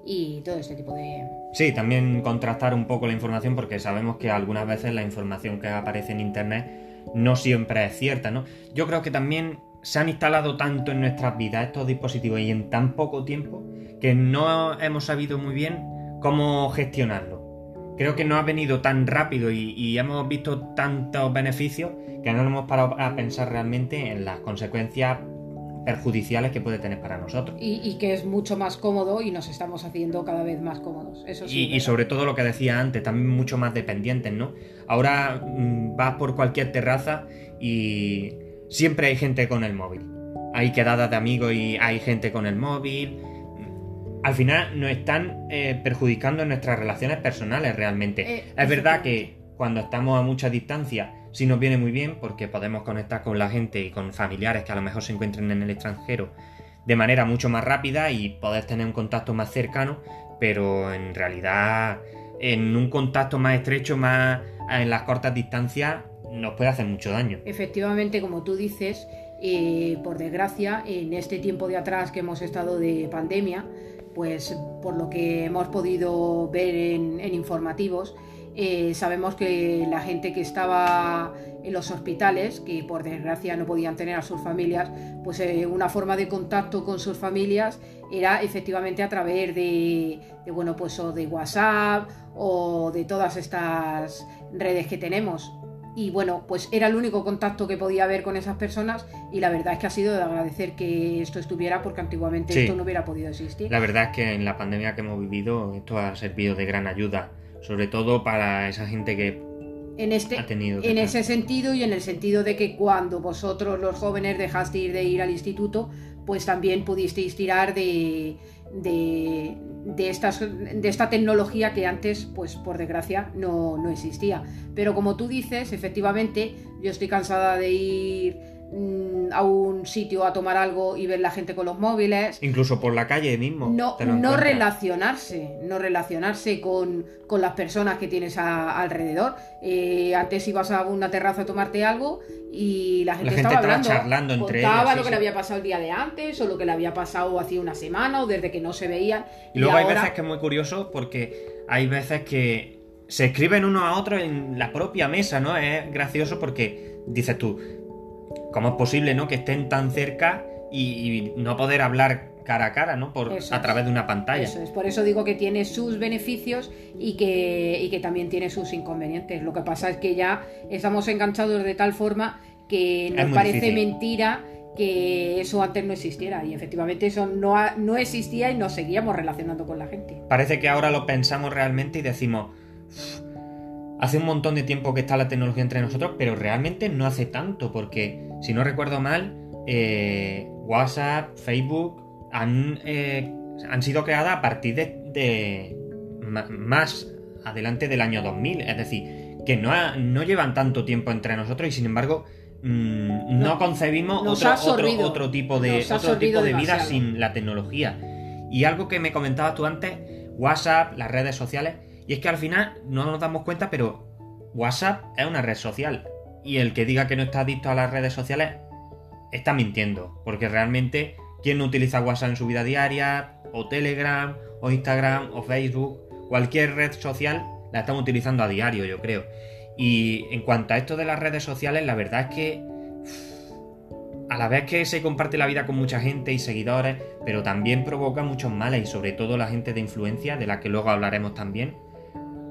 y 0.06 0.42
todo 0.42 0.58
este 0.58 0.76
tipo 0.76 0.94
de... 0.94 1.24
Sí, 1.54 1.72
también 1.74 2.22
contrastar 2.22 2.74
un 2.74 2.86
poco 2.86 3.08
la 3.08 3.14
información 3.14 3.56
porque 3.56 3.80
sabemos 3.80 4.18
que 4.18 4.30
algunas 4.30 4.68
veces 4.68 4.94
la 4.94 5.04
información 5.04 5.60
que 5.60 5.68
aparece 5.68 6.12
en 6.12 6.22
Internet 6.22 6.66
no 7.14 7.36
siempre 7.36 7.86
es 7.86 7.98
cierta, 7.98 8.32
¿no? 8.32 8.46
Yo 8.74 8.88
creo 8.88 9.02
que 9.02 9.12
también 9.12 9.60
se 9.82 10.00
han 10.00 10.10
instalado 10.10 10.58
tanto 10.58 10.92
en 10.92 11.02
nuestras 11.02 11.38
vidas 11.38 11.68
estos 11.68 11.88
dispositivos 11.88 12.40
y 12.40 12.52
en 12.52 12.70
tan 12.70 12.94
poco 12.94 13.24
tiempo 13.24 13.64
que 14.02 14.16
no 14.16 14.80
hemos 14.80 15.06
sabido 15.06 15.38
muy 15.38 15.54
bien 15.54 16.18
cómo 16.22 16.70
gestionarlo. 16.70 17.96
Creo 17.98 18.16
que 18.16 18.26
no 18.26 18.36
ha 18.36 18.44
venido 18.44 18.82
tan 18.82 19.08
rápido 19.08 19.50
y, 19.50 19.98
hemos 19.98 20.28
visto 20.28 20.60
tantos 20.76 21.34
beneficios 21.34 21.92
que 22.24 22.32
no 22.32 22.42
hemos 22.42 22.68
parado 22.68 22.96
a 23.00 23.16
pensar 23.16 23.52
realmente 23.52 24.12
en 24.12 24.24
las 24.24 24.40
consecuencias 24.42 25.20
perjudiciales 25.88 26.52
que 26.52 26.60
puede 26.60 26.80
tener 26.80 27.00
para 27.00 27.18
nosotros. 27.18 27.56
Y, 27.62 27.98
que 27.98 28.14
es 28.14 28.26
mucho 28.26 28.58
más 28.58 28.76
cómodo 28.76 29.22
y 29.22 29.32
nos 29.32 29.48
estamos 29.48 29.86
haciendo 29.86 30.26
cada 30.26 30.44
vez 30.44 30.62
más 30.62 30.82
cómodos. 30.82 31.24
Eso 31.26 31.48
sí, 31.48 31.70
y, 31.74 31.80
sobre 31.80 32.04
todo 32.04 32.26
lo 32.26 32.36
que 32.36 32.44
decía 32.44 32.82
antes, 32.82 33.02
también 33.02 33.30
mucho 33.30 33.58
más 33.58 33.74
dependientes, 33.74 34.34
¿no? 34.34 34.52
Ahora 34.86 35.42
mm, 35.42 35.96
vas 35.96 36.16
por 36.16 36.36
cualquier 36.36 36.74
terraza 36.74 37.26
y 37.62 38.34
siempre 38.70 39.08
hay 39.08 39.16
gente 39.16 39.48
con 39.48 39.64
el 39.64 39.76
móvil. 39.76 40.02
Hay 40.54 40.74
quedadas 40.74 41.10
de 41.10 41.16
amigos 41.16 41.54
y 41.54 41.78
hay 41.78 42.02
gente 42.02 42.34
con 42.34 42.46
el 42.48 42.58
móvil. 42.58 43.22
Al 44.26 44.34
final 44.34 44.78
nos 44.78 44.90
están 44.90 45.48
eh, 45.50 45.80
perjudicando 45.82 46.44
en 46.44 46.50
nuestras 46.50 46.78
relaciones 46.78 47.20
personales 47.20 47.78
realmente. 47.78 48.40
Eh, 48.40 48.44
es 48.58 48.70
verdad 48.70 49.04
que 49.04 49.38
cuando 49.56 49.80
estamos 49.80 50.20
a 50.20 50.22
mucha 50.22 50.50
distancia 50.50 51.14
sí 51.32 51.46
nos 51.46 51.60
viene 51.60 51.78
muy 51.78 51.92
bien 51.92 52.18
porque 52.20 52.48
podemos 52.48 52.84
conectar 52.84 53.24
con 53.24 53.38
la 53.40 53.50
gente 53.50 53.82
y 53.82 53.92
con 53.92 54.14
familiares 54.14 54.64
que 54.64 54.72
a 54.72 54.76
lo 54.76 54.82
mejor 54.82 55.04
se 55.04 55.14
encuentren 55.14 55.52
en 55.52 55.64
el 55.64 55.70
extranjero 55.70 56.30
de 56.86 56.96
manera 56.96 57.26
mucho 57.26 57.50
más 57.50 57.64
rápida 57.64 58.12
y 58.12 58.30
poder 58.30 58.66
tener 58.66 58.86
un 58.88 58.94
contacto 58.94 59.34
más 59.34 59.52
cercano, 59.52 59.98
pero 60.40 60.94
en 60.94 61.14
realidad 61.14 62.00
en 62.40 62.76
un 62.76 62.90
contacto 62.90 63.40
más 63.40 63.56
estrecho, 63.56 63.98
más 63.98 64.40
en 64.72 64.90
las 64.90 65.04
cortas 65.04 65.34
distancias, 65.34 66.04
nos 66.32 66.54
puede 66.54 66.70
hacer 66.70 66.86
mucho 66.86 67.12
daño. 67.12 67.40
Efectivamente, 67.46 68.22
como 68.22 68.44
tú 68.44 68.56
dices, 68.56 69.08
eh, 69.42 69.98
por 70.04 70.18
desgracia, 70.18 70.84
en 70.86 71.14
este 71.14 71.40
tiempo 71.40 71.68
de 71.68 71.78
atrás 71.78 72.12
que 72.12 72.20
hemos 72.20 72.42
estado 72.42 72.80
de 72.80 73.08
pandemia, 73.12 73.66
pues 74.16 74.58
por 74.82 74.98
lo 74.98 75.10
que 75.10 75.46
hemos 75.46 75.68
podido 75.68 76.50
ver 76.50 76.74
en, 76.74 77.34
informativos, 77.34 78.16
eh, 78.60 78.96
sabemos 78.96 79.36
que 79.36 79.86
la 79.88 80.02
gente 80.02 80.34
que 80.34 80.42
estaba 80.42 81.32
en 81.64 81.72
los 81.72 81.92
hospitales, 81.92 82.60
que 82.60 82.84
por 82.84 83.04
desgracia 83.04 83.56
no 83.56 83.68
podían 83.68 83.96
tener 83.96 84.16
a 84.16 84.24
sus 84.24 84.42
familias, 84.42 84.90
pues 85.24 85.40
eh, 85.42 85.68
una 85.68 85.90
forma 85.90 86.18
de 86.18 86.28
contacto 86.28 86.84
con 86.84 87.00
sus 87.00 87.18
familias 87.18 87.80
era 88.12 88.42
efectivamente 88.42 89.04
a 89.04 89.10
través 89.10 89.54
de, 89.54 90.20
de, 90.44 90.52
bueno, 90.52 90.76
pues 90.76 90.98
o 91.00 91.12
de 91.12 91.28
WhatsApp 91.28 92.10
o 92.36 92.92
de 92.92 93.06
todas 93.06 93.38
estas 93.38 94.26
redes 94.52 94.88
que 94.88 94.98
tenemos 94.98 95.52
y 95.98 96.12
bueno, 96.12 96.46
pues 96.48 96.70
era 96.72 96.86
el 96.86 96.96
único 96.96 97.24
contacto 97.24 97.68
que 97.68 97.76
podía 97.76 98.04
haber 98.04 98.22
con 98.22 98.38
esas 98.38 98.56
personas 98.58 99.08
y 99.34 99.40
la 99.40 99.50
verdad 99.50 99.74
es 99.74 99.80
que 99.80 99.88
ha 99.88 99.90
sido 99.90 100.14
de 100.14 100.22
agradecer 100.22 100.74
que 100.74 101.24
esto 101.24 101.40
estuviera 101.40 101.82
porque 101.82 102.02
antiguamente 102.02 102.62
esto 102.62 102.76
no 102.76 102.84
hubiera 102.84 103.04
podido 103.04 103.30
existir. 103.30 103.72
La 103.72 103.80
verdad 103.80 104.04
es 104.04 104.10
que 104.16 104.34
en 104.36 104.46
la 104.46 104.58
pandemia 104.58 104.94
que 104.94 105.02
hemos 105.02 105.20
vivido 105.20 105.74
esto 105.74 105.98
ha 105.98 106.16
servido 106.16 106.54
de 106.54 106.68
gran 106.68 106.86
ayuda, 106.86 107.32
sobre 107.62 107.88
todo 107.88 108.24
para 108.24 108.70
esa 108.70 108.86
gente 108.86 109.16
que 109.16 109.42
en 109.98 110.12
este, 110.12 110.38
ha 110.38 110.46
tenido 110.46 110.84
en 110.84 110.98
ese 110.98 111.24
sentido 111.24 111.74
y 111.74 111.84
en 111.84 111.92
el 111.92 112.02
sentido 112.02 112.44
de 112.44 112.56
que 112.56 112.76
cuando 112.76 113.20
vosotros 113.20 113.80
los 113.80 113.96
jóvenes 113.96 114.38
dejasteis 114.38 114.94
de 114.94 115.04
ir 115.04 115.22
al 115.22 115.32
instituto, 115.32 115.90
pues 116.26 116.46
también 116.46 116.86
pudisteis 116.86 117.36
tirar 117.36 117.74
de, 117.74 118.38
de, 118.74 119.58
de, 119.86 120.10
estas, 120.10 120.40
de 120.40 120.88
esta 120.88 121.10
tecnología 121.10 121.74
que 121.74 121.86
antes, 121.86 122.26
pues 122.26 122.56
por 122.56 122.78
desgracia, 122.78 123.32
no, 123.36 123.78
no 123.78 123.90
existía. 123.90 124.44
Pero 124.76 124.94
como 124.94 125.16
tú 125.18 125.28
dices, 125.28 125.74
efectivamente, 125.74 126.56
yo 126.82 126.92
estoy 126.92 127.08
cansada 127.08 127.58
de 127.58 127.72
ir 127.72 128.38
Mm, 128.70 129.32
a 129.32 129.44
un 129.44 129.86
sitio 129.86 130.26
a 130.26 130.34
tomar 130.34 130.58
algo 130.58 130.98
y 130.98 131.08
ver 131.08 131.22
la 131.22 131.32
gente 131.32 131.56
con 131.56 131.66
los 131.66 131.80
móviles. 131.80 132.40
Incluso 132.42 132.82
por 132.82 132.94
la 132.94 133.08
calle 133.08 133.38
mismo. 133.38 133.70
No, 133.70 133.96
no 134.00 134.36
relacionarse, 134.36 135.58
no 135.64 135.80
relacionarse 135.80 136.60
con, 136.60 137.06
las 137.32 137.54
personas 137.54 137.98
que 137.98 138.10
tienes 138.10 138.38
alrededor. 138.38 139.36
Eh, 139.62 140.14
antes 140.16 140.46
ibas 140.50 140.72
a 140.72 140.86
una 140.86 141.10
terraza 141.10 141.44
a 141.44 141.46
tomarte 141.46 141.86
algo 141.86 142.20
y 142.52 143.06
la 143.06 143.16
gente, 143.16 143.36
estaba, 143.36 143.58
hablando, 143.60 143.88
charlando 143.88 144.34
entre 144.34 144.62
contaba 144.62 144.96
lo 144.96 145.04
que 145.04 145.10
le 145.12 145.16
había 145.16 145.34
pasado 145.34 145.58
el 145.58 145.64
día 145.64 145.80
de 145.80 145.92
antes 145.92 146.40
o 146.42 146.46
lo 146.46 146.58
que 146.58 146.66
le 146.66 146.74
había 146.74 146.94
pasado 146.94 147.40
hacía 147.40 147.62
una 147.62 147.76
semana 147.76 148.24
o 148.24 148.28
desde 148.28 148.52
que 148.52 148.60
no 148.60 148.74
se 148.74 148.90
veían. 148.90 149.26
Y, 149.54 149.60
luego 149.60 149.78
hay 149.78 149.86
veces 149.86 150.12
que 150.12 150.22
es 150.22 150.28
muy 150.28 150.40
curioso 150.40 150.92
porque 150.92 151.64
hay 151.70 151.88
veces 151.88 152.24
que 152.24 152.82
se 153.08 153.26
escriben 153.26 153.64
uno 153.64 153.86
a 153.86 153.98
otro 153.98 154.18
en 154.18 154.60
la 154.60 154.74
propia 154.74 155.08
mesa, 155.08 155.40
¿no? 155.40 155.56
Es 155.56 155.90
gracioso 155.94 156.40
porque 156.40 156.98
dices 157.08 157.38
tú, 157.38 157.60
¿Cómo 158.52 158.70
es 158.70 158.76
posible, 158.76 159.14
¿no? 159.14 159.28
Que 159.28 159.36
estén 159.36 159.70
tan 159.70 159.92
cerca 159.92 160.46
y, 160.72 161.34
no 161.38 161.58
poder 161.58 161.82
hablar 161.82 162.30
cara 162.44 162.68
a 162.68 162.72
cara, 162.72 162.96
¿no? 162.96 163.12
Por, 163.12 163.38
a 163.52 163.62
través 163.62 163.86
de 163.86 163.92
una 163.92 164.08
pantalla. 164.08 164.44
Eso 164.44 164.62
es, 164.62 164.70
por 164.70 164.86
eso 164.86 165.04
digo 165.04 165.24
que 165.24 165.36
tiene 165.36 165.66
sus 165.66 166.00
beneficios 166.00 166.72
y 166.98 167.18
que, 167.18 167.86
que 167.92 168.00
también 168.00 168.30
tiene 168.30 168.50
sus 168.50 168.72
inconvenientes. 168.72 169.44
Lo 169.44 169.52
que 169.52 169.62
pasa 169.62 169.90
es 169.90 169.98
que 169.98 170.16
ya 170.16 170.44
estamos 170.70 171.08
enganchados 171.10 171.64
de 171.64 171.76
tal 171.76 171.94
forma 171.94 172.40
que 172.70 173.12
nos 173.16 173.32
parece 173.32 173.72
mentira 173.74 174.44
que 174.78 175.42
eso 175.42 175.62
antes 175.64 175.84
no 175.84 175.94
existiera 175.94 176.46
y 176.46 176.54
efectivamente 176.54 177.08
eso 177.08 177.26
no, 177.26 177.56
no 177.78 177.98
existía 177.98 178.52
y 178.52 178.56
nos 178.56 178.74
seguíamos 178.74 179.16
relacionando 179.16 179.66
con 179.66 179.80
la 179.80 179.88
gente. 179.88 180.22
Parece 180.30 180.60
que 180.60 180.70
ahora 180.70 180.92
lo 180.92 181.06
pensamos 181.06 181.52
realmente 181.52 182.00
y 182.00 182.02
decimos, 182.04 182.52
hace 184.00 184.18
un 184.18 184.26
montón 184.26 184.56
de 184.56 184.64
tiempo 184.64 184.94
que 184.94 185.02
está 185.02 185.18
la 185.18 185.28
tecnología 185.28 185.64
entre 185.64 185.82
nosotros, 185.82 186.12
pero 186.18 186.36
realmente 186.36 186.90
no 186.90 187.06
hace 187.06 187.26
tanto, 187.26 187.72
porque 187.72 188.28
si 188.42 188.54
no 188.54 188.64
recuerdo 188.64 189.00
mal, 189.00 189.36
eh, 189.66 190.48
WhatsApp, 190.50 191.38
Facebook 191.38 192.30
han, 192.32 192.80
eh, 192.86 193.32
han, 193.70 193.82
sido 193.82 194.04
creadas 194.04 194.38
a 194.38 194.42
partir 194.42 194.76
de, 194.76 195.76
más 196.22 197.08
adelante 197.44 197.88
del 197.88 198.02
año 198.02 198.22
2000, 198.22 198.62
es 198.62 198.78
decir, 198.78 199.38
que 199.46 199.58
no, 199.58 199.72
no 199.96 200.24
llevan 200.24 200.54
tanto 200.54 200.86
tiempo 200.86 201.12
entre 201.12 201.36
nosotros 201.38 201.70
y 201.70 201.72
sin 201.72 201.86
embargo 201.86 202.26
mm, 202.64 203.40
no, 203.40 203.58
concebimos 203.58 204.28
otro, 204.28 204.54
otro, 205.02 205.32
tipo 205.32 205.60
de, 205.60 205.86
otro 205.90 206.18
tipo 206.18 206.42
de 206.42 206.54
vida 206.54 206.80
sin 206.80 207.20
la 207.20 207.34
tecnología. 207.34 207.98
Y 208.52 208.64
algo 208.64 208.88
que 208.88 209.00
me 209.00 209.12
comentabas 209.12 209.56
tú 209.56 209.66
antes, 209.66 209.98
WhatsApp, 210.38 210.98
las 210.98 211.12
redes 211.12 211.36
sociales, 211.36 211.76
y 212.08 212.14
es 212.14 212.20
que 212.20 212.30
al 212.30 212.38
final 212.38 212.82
no 212.88 213.06
nos 213.06 213.20
damos 213.20 213.44
cuenta, 213.44 213.70
pero 213.70 214.08
WhatsApp 214.54 215.04
es 215.18 215.26
una 215.26 215.42
red 215.42 215.56
social. 215.56 216.08
Y 216.44 216.58
el 216.58 216.74
que 216.74 216.86
diga 216.86 217.08
que 217.08 217.16
no 217.16 217.24
está 217.24 217.42
adicto 217.42 217.70
a 217.70 217.76
las 217.76 217.92
redes 217.92 218.14
sociales 218.14 218.56
está 219.32 219.54
mintiendo, 219.54 220.22
porque 220.24 220.48
realmente, 220.48 221.18
¿quién 221.44 221.58
no 221.58 221.66
utiliza 221.66 222.02
WhatsApp 222.02 222.30
en 222.30 222.36
su 222.38 222.48
vida 222.48 222.64
diaria? 222.64 223.34
O 223.52 223.68
Telegram, 223.68 224.38
o 224.62 224.72
Instagram, 224.72 225.32
o 225.34 225.44
Facebook, 225.44 226.00
cualquier 226.30 226.76
red 226.76 226.94
social 226.94 227.44
la 227.72 227.82
estamos 227.82 228.02
utilizando 228.02 228.44
a 228.44 228.48
diario, 228.48 228.86
yo 228.86 229.02
creo. 229.02 229.26
Y 229.78 230.26
en 230.32 230.42
cuanto 230.42 230.74
a 230.74 230.78
esto 230.78 230.96
de 230.96 231.06
las 231.06 231.20
redes 231.20 231.44
sociales, 231.44 231.86
la 231.86 231.96
verdad 231.96 232.30
es 232.30 232.36
que 232.36 232.64
a 234.30 234.38
la 234.38 234.48
vez 234.48 234.66
que 234.66 234.86
se 234.86 235.02
comparte 235.02 235.38
la 235.38 235.48
vida 235.48 235.66
con 235.66 235.76
mucha 235.76 236.00
gente 236.00 236.34
y 236.34 236.40
seguidores, 236.40 236.98
pero 237.26 237.44
también 237.44 237.84
provoca 237.84 238.24
muchos 238.24 238.52
males 238.52 238.84
y 238.84 238.86
sobre 238.86 239.12
todo 239.12 239.38
la 239.38 239.48
gente 239.48 239.74
de 239.74 239.80
influencia, 239.80 240.38
de 240.38 240.48
la 240.48 240.60
que 240.60 240.70
luego 240.70 240.90
hablaremos 240.90 241.34
también. 241.34 241.76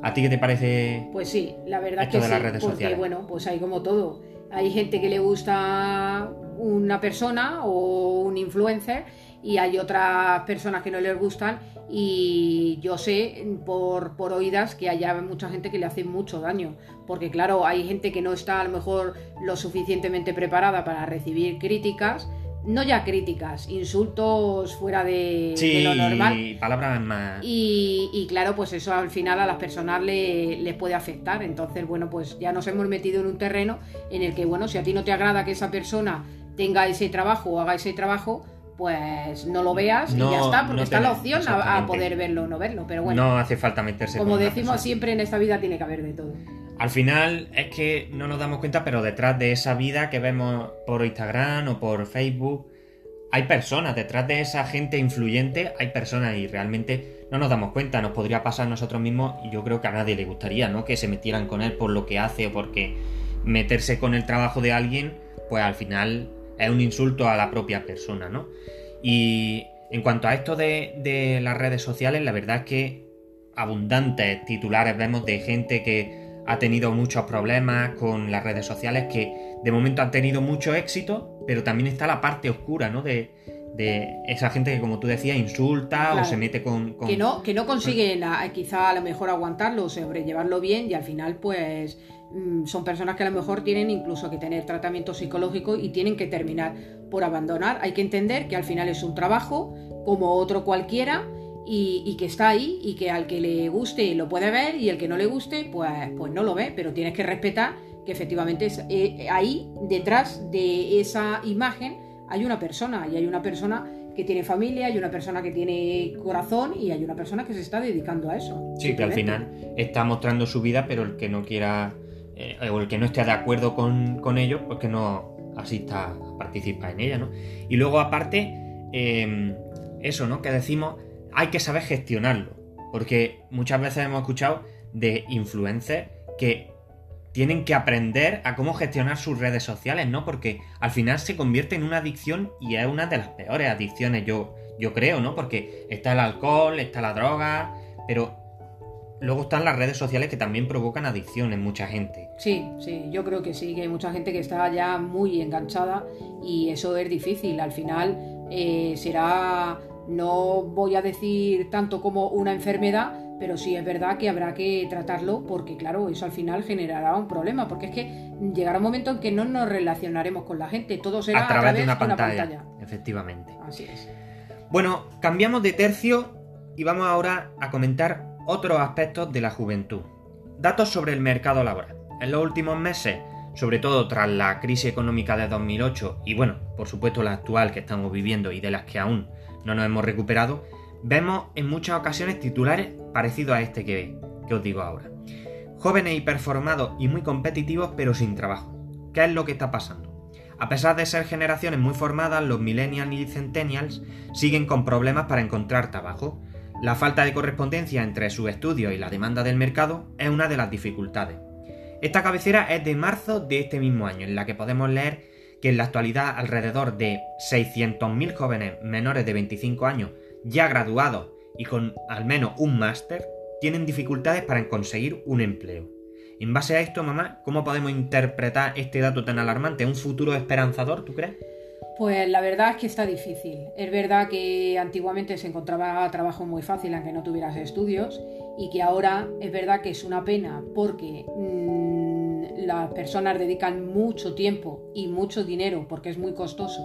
¿A 0.03 0.13
ti 0.15 0.23
qué 0.23 0.29
te 0.29 0.39
parece? 0.39 1.09
Pues 1.13 1.29
sí, 1.29 1.55
la 1.67 1.81
verdad 1.81 2.05
esto 2.05 2.13
que 2.13 2.19
de 2.19 2.25
sí, 2.25 2.31
las 2.31 2.43
redes 2.43 2.63
porque 2.63 2.75
sociales? 2.77 2.99
bueno, 2.99 3.27
pues 3.27 3.47
hay 3.47 3.59
como 3.59 3.83
todo. 3.83 4.23
Hay 4.51 4.71
gente 4.71 5.01
que 5.01 5.09
le 5.09 5.19
gusta 5.19 6.31
una 6.59 7.01
persona 7.01 7.65
o 7.65 8.21
un 8.21 8.37
influencer 8.37 9.05
y 9.43 9.59
hay 9.59 9.79
otras 9.79 10.43
personas 10.43 10.83
que 10.83 10.91
no 10.91 11.01
les 11.01 11.19
gustan 11.19 11.61
y 11.89 12.79
yo 12.81 12.99
sé 12.99 13.47
por, 13.65 14.17
por 14.17 14.33
oídas 14.33 14.75
que 14.75 14.89
haya 14.89 15.15
mucha 15.21 15.49
gente 15.49 15.71
que 15.71 15.79
le 15.79 15.87
hace 15.87 16.03
mucho 16.03 16.41
daño 16.41 16.75
porque 17.07 17.31
claro 17.31 17.65
hay 17.67 17.87
gente 17.87 18.11
que 18.11 18.23
no 18.23 18.33
está 18.33 18.61
a 18.61 18.65
lo 18.65 18.71
mejor 18.71 19.15
lo 19.41 19.55
suficientemente 19.57 20.35
preparada 20.35 20.85
para 20.85 21.07
recibir 21.07 21.59
críticas 21.59 22.29
no 22.67 22.83
ya 22.83 23.05
críticas 23.05 23.69
insultos 23.69 24.75
fuera 24.77 25.05
de, 25.05 25.51
de 25.51 25.57
Sí, 25.57 25.83
lo 25.83 25.95
normal 25.95 26.57
palabras 26.61 27.01
más... 27.01 27.39
y, 27.45 28.11
y 28.13 28.27
claro, 28.27 28.55
pues 28.57 28.73
eso 28.73 28.93
al 28.93 29.11
final 29.11 29.39
a 29.41 29.47
las 29.47 29.57
personas 29.57 30.03
le- 30.03 30.57
les 30.61 30.75
puede 30.75 30.95
afectar. 30.95 31.43
Entonces, 31.43 31.87
bueno, 31.87 32.11
pues 32.11 32.39
ya 32.41 32.53
nos 32.53 32.67
hemos 32.67 32.89
metido 32.89 33.21
en 33.21 33.27
un 33.27 33.39
terreno 33.39 33.79
en 34.11 34.23
el 34.23 34.35
que, 34.35 34.45
bueno, 34.45 34.67
si 34.69 34.79
a 34.79 34.83
ti 34.83 34.93
no 34.93 35.05
te 35.05 35.13
agrada 35.13 35.45
que 35.45 35.53
esa 35.53 35.71
persona 35.71 36.25
tenga 36.57 36.87
ese 36.89 37.09
trabajo 37.09 37.51
o 37.51 37.61
haga 37.61 37.75
ese 37.75 37.93
trabajo, 37.93 38.45
pues 38.77 39.47
no 39.47 39.63
lo 39.63 39.73
veas 39.73 40.13
No, 40.15 40.29
y 40.29 40.33
ya 40.33 40.41
está, 40.41 40.61
porque 40.67 40.77
no 40.77 40.83
está 40.83 41.01
la 41.01 41.13
opción 41.13 41.43
a, 41.47 41.87
poder 41.87 42.17
verlo 42.17 42.43
o 42.43 42.47
no 42.47 42.59
verlo. 42.59 42.85
Pero 42.89 43.03
bueno, 43.05 43.31
no 43.31 43.39
hace 43.39 43.57
falta 43.57 43.83
meterse 43.83 44.19
como 44.19 44.37
decimos 44.39 44.55
persona. 44.73 44.79
siempre 44.79 45.13
en 45.13 45.21
esta 45.21 45.39
vida 45.39 45.61
tiene 45.61 45.79
que 45.79 45.85
haber 45.85 46.03
de 46.03 46.13
todo. 46.13 46.35
Al 46.79 46.91
final 46.91 47.49
es 47.55 47.75
que 47.75 48.09
no 48.13 48.29
nos 48.29 48.39
damos 48.39 48.59
cuenta, 48.59 48.85
pero 48.85 49.03
detrás 49.03 49.39
de 49.39 49.53
esa 49.53 49.75
vida 49.75 50.11
que 50.11 50.19
vemos 50.19 50.71
por 50.87 51.05
Instagram 51.05 51.69
o 51.69 51.81
por 51.81 52.07
Facebook, 52.07 52.71
hay 53.33 53.45
personas, 53.45 53.95
detrás 53.95 54.29
de 54.29 54.41
esa 54.41 54.65
gente 54.65 54.99
influyente 54.99 55.73
hay 55.79 55.89
personas 55.89 56.37
y 56.37 56.47
realmente 56.47 57.27
no 57.31 57.39
nos 57.39 57.51
damos 57.51 57.73
cuenta, 57.73 58.01
nos 58.01 58.13
podría 58.13 58.43
pasar 58.43 58.67
a 58.67 58.71
nosotros 58.71 59.01
mismos 59.01 59.35
y 59.45 59.51
yo 59.51 59.65
creo 59.65 59.81
que 59.81 59.89
a 59.89 59.93
nadie 59.93 60.17
le 60.17 60.25
gustaría, 60.25 60.69
¿no? 60.69 60.85
Que 60.85 60.97
se 60.97 61.09
metieran 61.09 61.47
con 61.47 61.61
él 61.61 61.73
por 61.73 61.91
lo 61.91 62.07
que 62.07 62.19
hace 62.19 62.47
o 62.47 62.53
porque 62.53 62.97
meterse 63.45 63.99
con 63.99 64.15
el 64.15 64.27
trabajo 64.27 64.61
de 64.61 64.73
alguien, 64.73 65.15
pues 65.49 65.63
al 65.63 65.75
final 65.75 66.31
es 66.59 66.71
un 66.71 66.81
insulto 66.81 67.29
a 67.29 67.37
la 67.37 67.51
propia 67.51 67.85
persona, 67.85 68.29
¿no? 68.29 68.49
Y 69.03 69.67
en 69.91 70.03
cuanto 70.03 70.29
a 70.29 70.35
esto 70.35 70.57
de, 70.57 70.95
de 70.99 71.41
las 71.41 71.57
redes 71.57 71.83
sociales, 71.83 72.23
la 72.23 72.33
verdad 72.33 72.59
es 72.59 72.65
que 72.65 73.07
abundantes 73.55 74.45
titulares 74.45 74.97
vemos 74.97 75.25
de 75.25 75.39
gente 75.41 75.83
que 75.83 76.26
ha 76.47 76.59
tenido 76.59 76.93
muchos 76.93 77.25
problemas 77.25 77.91
con 77.99 78.31
las 78.31 78.45
redes 78.45 78.67
sociales, 78.67 79.07
que 79.13 79.33
de 79.65 79.73
momento 79.73 80.03
han 80.03 80.11
tenido 80.11 80.41
mucho 80.41 80.75
éxito, 80.75 81.41
pero 81.47 81.63
también 81.63 81.87
está 81.89 82.07
la 82.07 82.21
parte 82.21 82.51
oscura, 82.51 82.89
¿no? 82.91 83.03
De, 83.03 83.31
de 83.75 84.09
esa 84.27 84.49
gente 84.51 84.73
que, 84.75 84.81
como 84.81 84.99
tú 84.99 85.07
decías, 85.07 85.37
insulta 85.37 86.15
o 86.15 86.25
se 86.25 86.37
mete 86.37 86.63
con... 86.63 86.95
con- 86.95 87.09
Que 87.09 87.17
no, 87.17 87.43
que 87.43 87.53
no 87.53 87.67
consiguen 87.67 88.25
a- 88.25 88.49
quizá 88.53 88.91
a 88.91 88.95
lo 88.95 89.03
mejor 89.03 89.29
aguantarlo, 89.31 89.89
sobrellevarlo 89.89 90.61
bien 90.61 90.91
y 90.91 90.95
al 90.95 91.03
final 91.03 91.37
pues 91.37 91.99
mm, 92.33 92.65
son 92.67 92.85
personas 92.85 93.17
que 93.17 93.25
a 93.25 93.31
lo 93.31 93.37
mejor 93.37 93.63
tienen 93.65 93.91
incluso 93.91 94.31
que 94.31 94.39
tener 94.39 94.65
tratamiento 94.65 95.13
psicológico 95.15 95.77
y 95.77 95.91
tienen 95.91 96.17
que 96.17 96.27
terminar 96.27 96.75
por 97.11 97.23
abandonar. 97.25 97.79
Hay 97.83 97.93
que 97.93 98.01
entender 98.01 98.49
que 98.49 98.57
al 98.57 98.65
final 98.65 98.89
es 98.89 99.03
un 99.03 99.15
trabajo 99.15 99.75
como 100.07 100.33
otro 100.33 100.65
cualquiera 100.65 101.29
y, 101.67 102.03
y 102.07 102.17
que 102.17 102.27
está 102.27 102.49
ahí 102.49 102.79
y 102.83 102.95
que 102.95 103.11
al 103.11 103.27
que 103.27 103.41
le 103.41 103.69
guste 103.69 104.15
lo 104.15 104.29
puede 104.29 104.51
ver 104.51 104.77
y 104.77 104.89
el 104.89 104.99
que 104.99 105.09
no 105.09 105.17
le 105.17 105.27
guste 105.27 105.69
pues, 105.71 105.91
pues 106.17 106.33
no 106.33 106.43
lo 106.43 106.55
ve, 106.55 106.73
pero 106.75 106.93
tienes 106.93 107.13
que 107.13 107.23
respetar 107.23 107.75
que 108.07 108.13
efectivamente 108.13 108.67
es, 108.67 108.83
eh, 108.89 109.27
ahí 109.31 109.69
detrás 109.89 110.51
de 110.51 111.01
esa 111.01 111.43
imagen 111.45 111.99
hay 112.29 112.45
una 112.45 112.59
persona 112.59 113.07
y 113.13 113.17
hay 113.17 113.27
una 113.27 113.43
persona 113.43 113.91
que 114.15 114.25
tiene 114.25 114.45
familia, 114.45 114.87
hay 114.87 114.97
una 114.97 115.11
persona 115.11 115.43
que 115.43 115.51
tiene 115.51 116.15
corazón 116.23 116.73
y 116.81 116.91
hay 116.91 117.05
una 117.05 117.15
persona 117.15 117.45
que 117.45 117.53
se 117.53 117.61
está 117.61 117.81
dedicando 117.81 118.31
a 118.31 118.37
eso. 118.37 118.75
Sí, 118.79 118.97
que 118.97 119.03
al 119.03 119.13
final 119.13 119.75
está 119.77 120.05
mostrando 120.05 120.47
su 120.47 120.63
vida, 120.63 120.87
pero 120.89 121.03
el 121.03 121.17
que 121.17 121.29
no 121.29 121.45
quiera 121.45 121.95
eh, 122.35 122.57
o 122.71 122.81
el 122.81 122.89
que 122.89 122.97
no 122.97 123.05
esté 123.05 123.25
de 123.25 123.33
acuerdo 123.33 123.75
con, 123.75 124.21
con 124.21 124.39
ello, 124.39 124.67
pues 124.67 124.79
que 124.79 124.89
no 124.89 125.37
asista 125.57 126.13
a 126.13 126.39
participar 126.39 126.93
en 126.93 127.01
ella, 127.01 127.19
¿no? 127.19 127.31
Y 127.69 127.77
luego 127.77 128.01
aparte, 128.01 128.55
eh, 128.93 129.55
eso, 130.01 130.27
¿no? 130.27 130.41
Que 130.41 130.51
decimos, 130.51 130.95
hay 131.37 131.49
que 131.49 131.61
saber 131.61 131.83
gestionarlo, 131.83 132.57
porque 132.91 133.41
muchas 133.51 133.81
veces 133.81 134.05
hemos 134.05 134.21
escuchado 134.21 134.65
de 134.93 135.25
influencers 135.29 136.09
que 136.39 136.75
tienen 137.33 137.67
que 137.67 137.75
aprender 137.75 138.41
a 138.45 138.57
cómo 138.57 138.73
gestionar 138.73 139.19
sus 139.19 139.39
redes 139.39 139.63
sociales, 139.63 140.09
¿no? 140.09 140.25
Porque 140.25 140.63
al 140.81 140.91
final 140.91 141.19
se 141.19 141.37
convierte 141.37 141.77
en 141.77 141.83
una 141.83 141.99
adicción 141.99 142.51
y 142.59 142.77
es 142.77 142.87
una 142.87 143.07
de 143.07 143.19
las 143.19 143.29
peores 143.29 143.69
adicciones, 143.69 144.25
yo, 144.25 144.55
yo 144.81 144.95
creo, 144.95 145.21
¿no? 145.21 145.35
Porque 145.35 145.87
está 145.91 146.13
el 146.13 146.21
alcohol, 146.21 146.81
está 146.81 147.03
la 147.03 147.13
droga, 147.13 147.75
pero 148.09 148.35
luego 149.21 149.43
están 149.43 149.67
las 149.67 149.77
redes 149.77 149.99
sociales 149.99 150.31
que 150.31 150.39
también 150.39 150.67
provocan 150.67 151.05
adicción 151.05 151.53
en 151.53 151.63
mucha 151.63 151.87
gente. 151.87 152.31
Sí, 152.39 152.67
sí, 152.81 153.05
yo 153.11 153.25
creo 153.25 153.43
que 153.43 153.53
sí, 153.53 153.75
que 153.75 153.83
hay 153.83 153.89
mucha 153.89 154.11
gente 154.13 154.33
que 154.33 154.39
está 154.39 154.73
ya 154.73 154.97
muy 154.97 155.43
enganchada 155.43 156.07
y 156.43 156.71
eso 156.71 156.97
es 156.97 157.11
difícil. 157.11 157.61
Al 157.61 157.73
final 157.73 158.47
eh, 158.51 158.95
será, 158.97 159.79
no 160.09 160.63
voy 160.63 160.95
a 160.95 161.03
decir 161.03 161.71
tanto 161.71 162.01
como 162.01 162.29
una 162.29 162.53
enfermedad, 162.53 163.13
pero 163.39 163.57
sí 163.57 163.77
es 163.77 163.85
verdad 163.85 164.19
que 164.19 164.29
habrá 164.29 164.55
que 164.55 164.87
tratarlo 164.89 165.45
porque, 165.47 165.77
claro, 165.77 166.09
eso 166.09 166.25
al 166.25 166.33
final 166.33 166.63
generará 166.63 167.17
un 167.17 167.29
problema, 167.29 167.69
porque 167.69 167.87
es 167.87 167.95
que 167.95 168.33
llegará 168.55 168.79
un 168.79 168.85
momento 168.85 169.11
en 169.11 169.21
que 169.21 169.33
no 169.33 169.45
nos 169.45 169.69
relacionaremos 169.69 170.45
con 170.45 170.59
la 170.59 170.69
gente, 170.69 170.99
todo 170.99 171.23
será 171.23 171.45
a 171.45 171.49
través, 171.49 171.75
de 171.75 171.83
una 171.83 171.99
pantalla, 171.99 172.65
efectivamente. 172.81 173.57
Así 173.67 173.85
es. 173.85 174.09
Bueno, 174.71 175.07
cambiamos 175.21 175.63
de 175.63 175.73
tercio 175.73 176.37
y 176.77 176.85
vamos 176.85 177.07
ahora 177.07 177.51
a 177.61 177.71
comentar 177.71 178.37
otros 178.47 178.79
aspectos 178.79 179.33
de 179.33 179.41
la 179.41 179.51
juventud. 179.51 180.03
Datos 180.59 180.89
sobre 180.89 181.13
el 181.13 181.21
mercado 181.21 181.63
laboral. 181.63 181.97
En 182.21 182.31
los 182.31 182.43
últimos 182.43 182.79
meses, 182.79 183.19
sobre 183.55 183.79
todo 183.79 184.09
tras 184.09 184.29
la 184.29 184.61
crisis 184.61 184.87
económica 184.87 185.37
de 185.37 185.49
2008 185.49 186.23
y 186.25 186.35
bueno, 186.35 186.57
por 186.77 186.89
supuesto 186.89 187.23
la 187.23 187.33
actual 187.33 187.73
que 187.73 187.81
estamos 187.81 188.13
viviendo 188.13 188.53
y 188.53 188.61
de 188.61 188.71
las 188.71 188.85
que 188.85 188.99
aún 188.99 189.29
no 189.67 189.75
nos 189.75 189.85
hemos 189.85 190.05
recuperado, 190.05 190.65
vemos 191.03 191.47
en 191.57 191.69
muchas 191.69 191.99
ocasiones 191.99 192.41
titulares 192.41 192.95
parecidos 193.13 193.57
a 193.57 193.61
este 193.61 193.85
que, 193.85 194.17
que 194.49 194.55
os 194.55 194.63
digo 194.63 194.81
ahora. 194.81 195.11
Jóvenes 195.79 196.17
hiperformados 196.17 196.93
y 196.99 197.09
muy 197.09 197.23
competitivos 197.23 197.91
pero 197.97 198.15
sin 198.15 198.35
trabajo. 198.35 198.75
¿Qué 199.13 199.25
es 199.25 199.33
lo 199.33 199.45
que 199.45 199.53
está 199.53 199.71
pasando? 199.71 200.31
A 200.59 200.69
pesar 200.69 200.97
de 200.97 201.05
ser 201.05 201.25
generaciones 201.25 201.81
muy 201.81 201.95
formadas, 201.95 202.43
los 202.43 202.61
millennials 202.61 203.13
y 203.13 203.27
centennials 203.27 204.03
siguen 204.33 204.67
con 204.67 204.85
problemas 204.85 205.27
para 205.27 205.43
encontrar 205.43 205.91
trabajo. 205.91 206.41
La 206.83 206.95
falta 206.95 207.25
de 207.25 207.35
correspondencia 207.35 208.03
entre 208.03 208.31
sus 208.31 208.49
estudios 208.49 208.93
y 208.93 208.99
la 208.99 209.11
demanda 209.11 209.43
del 209.43 209.57
mercado 209.57 210.15
es 210.19 210.31
una 210.31 210.49
de 210.49 210.57
las 210.57 210.71
dificultades. 210.71 211.39
Esta 212.01 212.23
cabecera 212.23 212.73
es 212.75 212.85
de 212.85 212.95
marzo 212.95 213.41
de 213.41 213.61
este 213.61 213.81
mismo 213.81 214.07
año, 214.07 214.27
en 214.27 214.35
la 214.35 214.47
que 214.47 214.55
podemos 214.55 214.89
leer 214.89 215.36
que 215.61 215.69
en 215.69 215.77
la 215.77 215.85
actualidad 215.85 216.35
alrededor 216.37 216.97
de 216.97 217.21
600.000 217.51 218.35
jóvenes 218.35 218.75
menores 218.83 219.25
de 219.27 219.33
25 219.33 219.87
años 219.87 220.11
ya 220.45 220.69
graduados 220.69 221.31
y 221.59 221.65
con 221.65 221.95
al 222.09 222.25
menos 222.25 222.53
un 222.59 222.79
máster 222.79 223.25
tienen 223.61 223.87
dificultades 223.87 224.43
para 224.43 224.69
conseguir 224.69 225.23
un 225.27 225.41
empleo. 225.41 225.89
En 226.39 226.53
base 226.53 226.77
a 226.77 226.81
esto, 226.81 227.03
mamá, 227.03 227.41
¿cómo 227.45 227.65
podemos 227.65 227.91
interpretar 227.91 228.75
este 228.77 229.01
dato 229.01 229.25
tan 229.25 229.39
alarmante? 229.39 229.87
¿Un 229.87 229.95
futuro 229.95 230.35
esperanzador, 230.35 231.05
tú 231.05 231.15
crees? 231.15 231.37
Pues 231.97 232.29
la 232.29 232.43
verdad 232.43 232.73
es 232.73 232.77
que 232.77 232.87
está 232.87 233.07
difícil. 233.07 233.69
Es 233.75 233.91
verdad 233.91 234.29
que 234.29 234.79
antiguamente 234.79 235.39
se 235.39 235.47
encontraba 235.47 236.11
trabajo 236.11 236.45
muy 236.45 236.61
fácil 236.61 236.93
aunque 236.93 237.13
no 237.13 237.23
tuvieras 237.23 237.57
estudios 237.57 238.23
y 238.59 238.69
que 238.69 238.83
ahora 238.83 239.29
es 239.41 239.51
verdad 239.51 239.81
que 239.81 239.91
es 239.91 240.05
una 240.05 240.23
pena 240.23 240.63
porque 240.75 241.25
mm, 241.27 242.16
las 242.57 242.91
personas 242.93 243.39
dedican 243.39 243.87
mucho 243.93 244.35
tiempo 244.35 244.81
y 244.95 245.09
mucho 245.09 245.45
dinero 245.45 245.87
porque 245.89 246.11
es 246.11 246.19
muy 246.19 246.33
costoso 246.35 246.81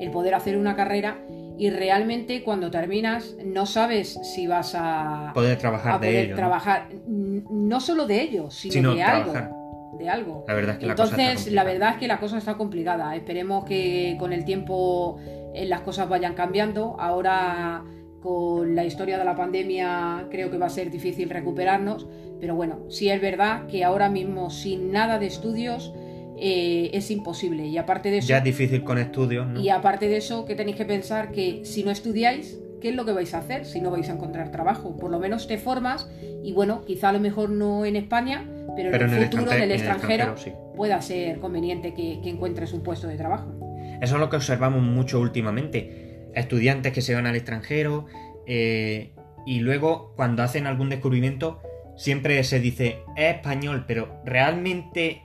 el 0.00 0.10
poder 0.10 0.34
hacer 0.34 0.56
una 0.56 0.76
carrera 0.76 1.18
y 1.58 1.70
realmente 1.70 2.44
cuando 2.44 2.70
terminas 2.70 3.34
no 3.44 3.66
sabes 3.66 4.18
si 4.22 4.46
vas 4.46 4.74
a 4.76 5.32
Poder 5.34 5.58
trabajar 5.58 5.94
a 5.94 5.98
de 5.98 6.20
ello. 6.22 6.30
¿no? 6.30 6.36
trabajar 6.36 6.86
n- 6.90 7.42
no 7.50 7.80
solo 7.80 8.06
de 8.06 8.22
ello, 8.22 8.50
sino, 8.50 8.72
Sino 8.72 8.94
de 8.94 9.00
trabajar. 9.02 9.36
algo, 9.44 9.98
de 9.98 10.08
algo. 10.08 10.44
La 10.46 10.54
verdad 10.54 10.74
es 10.74 10.78
que 10.78 10.86
la 10.86 10.94
cosa 10.94 11.10
está 11.10 11.22
Entonces, 11.22 11.52
la 11.52 11.62
complicada. 11.62 11.72
verdad 11.72 11.88
es 11.94 12.00
que 12.00 12.06
la 12.08 12.20
cosa 12.20 12.38
está 12.38 12.54
complicada. 12.56 13.16
Esperemos 13.16 13.64
que 13.64 14.16
con 14.20 14.32
el 14.32 14.44
tiempo 14.44 15.18
eh, 15.52 15.66
las 15.66 15.80
cosas 15.80 16.08
vayan 16.08 16.34
cambiando. 16.34 16.94
Ahora 17.00 17.82
con 18.20 18.74
la 18.74 18.84
historia 18.84 19.18
de 19.18 19.24
la 19.24 19.36
pandemia 19.36 20.26
creo 20.30 20.50
que 20.50 20.58
va 20.58 20.66
a 20.66 20.70
ser 20.70 20.90
difícil 20.90 21.30
recuperarnos, 21.30 22.06
pero 22.40 22.54
bueno, 22.54 22.80
sí 22.88 23.08
es 23.08 23.20
verdad 23.20 23.66
que 23.66 23.84
ahora 23.84 24.08
mismo 24.08 24.50
sin 24.50 24.92
nada 24.92 25.18
de 25.18 25.26
estudios 25.26 25.92
eh, 26.36 26.90
es 26.92 27.10
imposible. 27.10 27.66
Y 27.66 27.78
aparte 27.78 28.10
de 28.10 28.18
eso... 28.18 28.28
Ya 28.28 28.38
es 28.38 28.44
difícil 28.44 28.84
con 28.84 28.98
estudios, 28.98 29.46
¿no? 29.46 29.60
Y 29.60 29.68
aparte 29.70 30.08
de 30.08 30.16
eso, 30.16 30.44
que 30.44 30.54
tenéis 30.54 30.76
que 30.76 30.84
pensar 30.84 31.32
que 31.32 31.64
si 31.64 31.82
no 31.82 31.90
estudiáis, 31.90 32.58
¿qué 32.80 32.90
es 32.90 32.94
lo 32.94 33.04
que 33.04 33.12
vais 33.12 33.34
a 33.34 33.38
hacer 33.38 33.64
si 33.64 33.80
no 33.80 33.90
vais 33.90 34.08
a 34.08 34.12
encontrar 34.12 34.50
trabajo? 34.50 34.96
Por 34.96 35.10
lo 35.10 35.18
menos 35.18 35.48
te 35.48 35.58
formas 35.58 36.08
y 36.42 36.52
bueno, 36.52 36.84
quizá 36.84 37.08
a 37.08 37.12
lo 37.12 37.20
mejor 37.20 37.50
no 37.50 37.84
en 37.84 37.96
España, 37.96 38.46
pero, 38.76 38.94
en 39.06 39.14
el, 39.14 39.24
futuro, 39.24 39.52
en 39.52 39.62
el 39.62 39.72
extranjero, 39.72 40.36
pueda 40.76 41.00
ser 41.02 41.40
conveniente 41.40 41.94
que, 41.94 42.20
encuentres 42.24 42.72
un 42.72 42.82
puesto 42.82 43.08
de 43.08 43.16
trabajo. 43.16 43.52
Eso 44.00 44.14
es 44.14 44.20
lo 44.20 44.30
que 44.30 44.36
observamos 44.36 44.82
mucho 44.82 45.18
últimamente. 45.18 46.07
Estudiantes 46.34 46.92
que 46.92 47.02
se 47.02 47.14
van 47.14 47.26
al 47.26 47.36
extranjero 47.36 48.06
eh, 48.46 49.12
y 49.46 49.60
luego 49.60 50.12
cuando 50.16 50.42
hacen 50.42 50.66
algún 50.66 50.88
descubrimiento 50.88 51.60
siempre 51.96 52.42
se 52.44 52.60
dice 52.60 53.00
es 53.16 53.36
español, 53.36 53.84
pero 53.86 54.20
realmente 54.24 55.22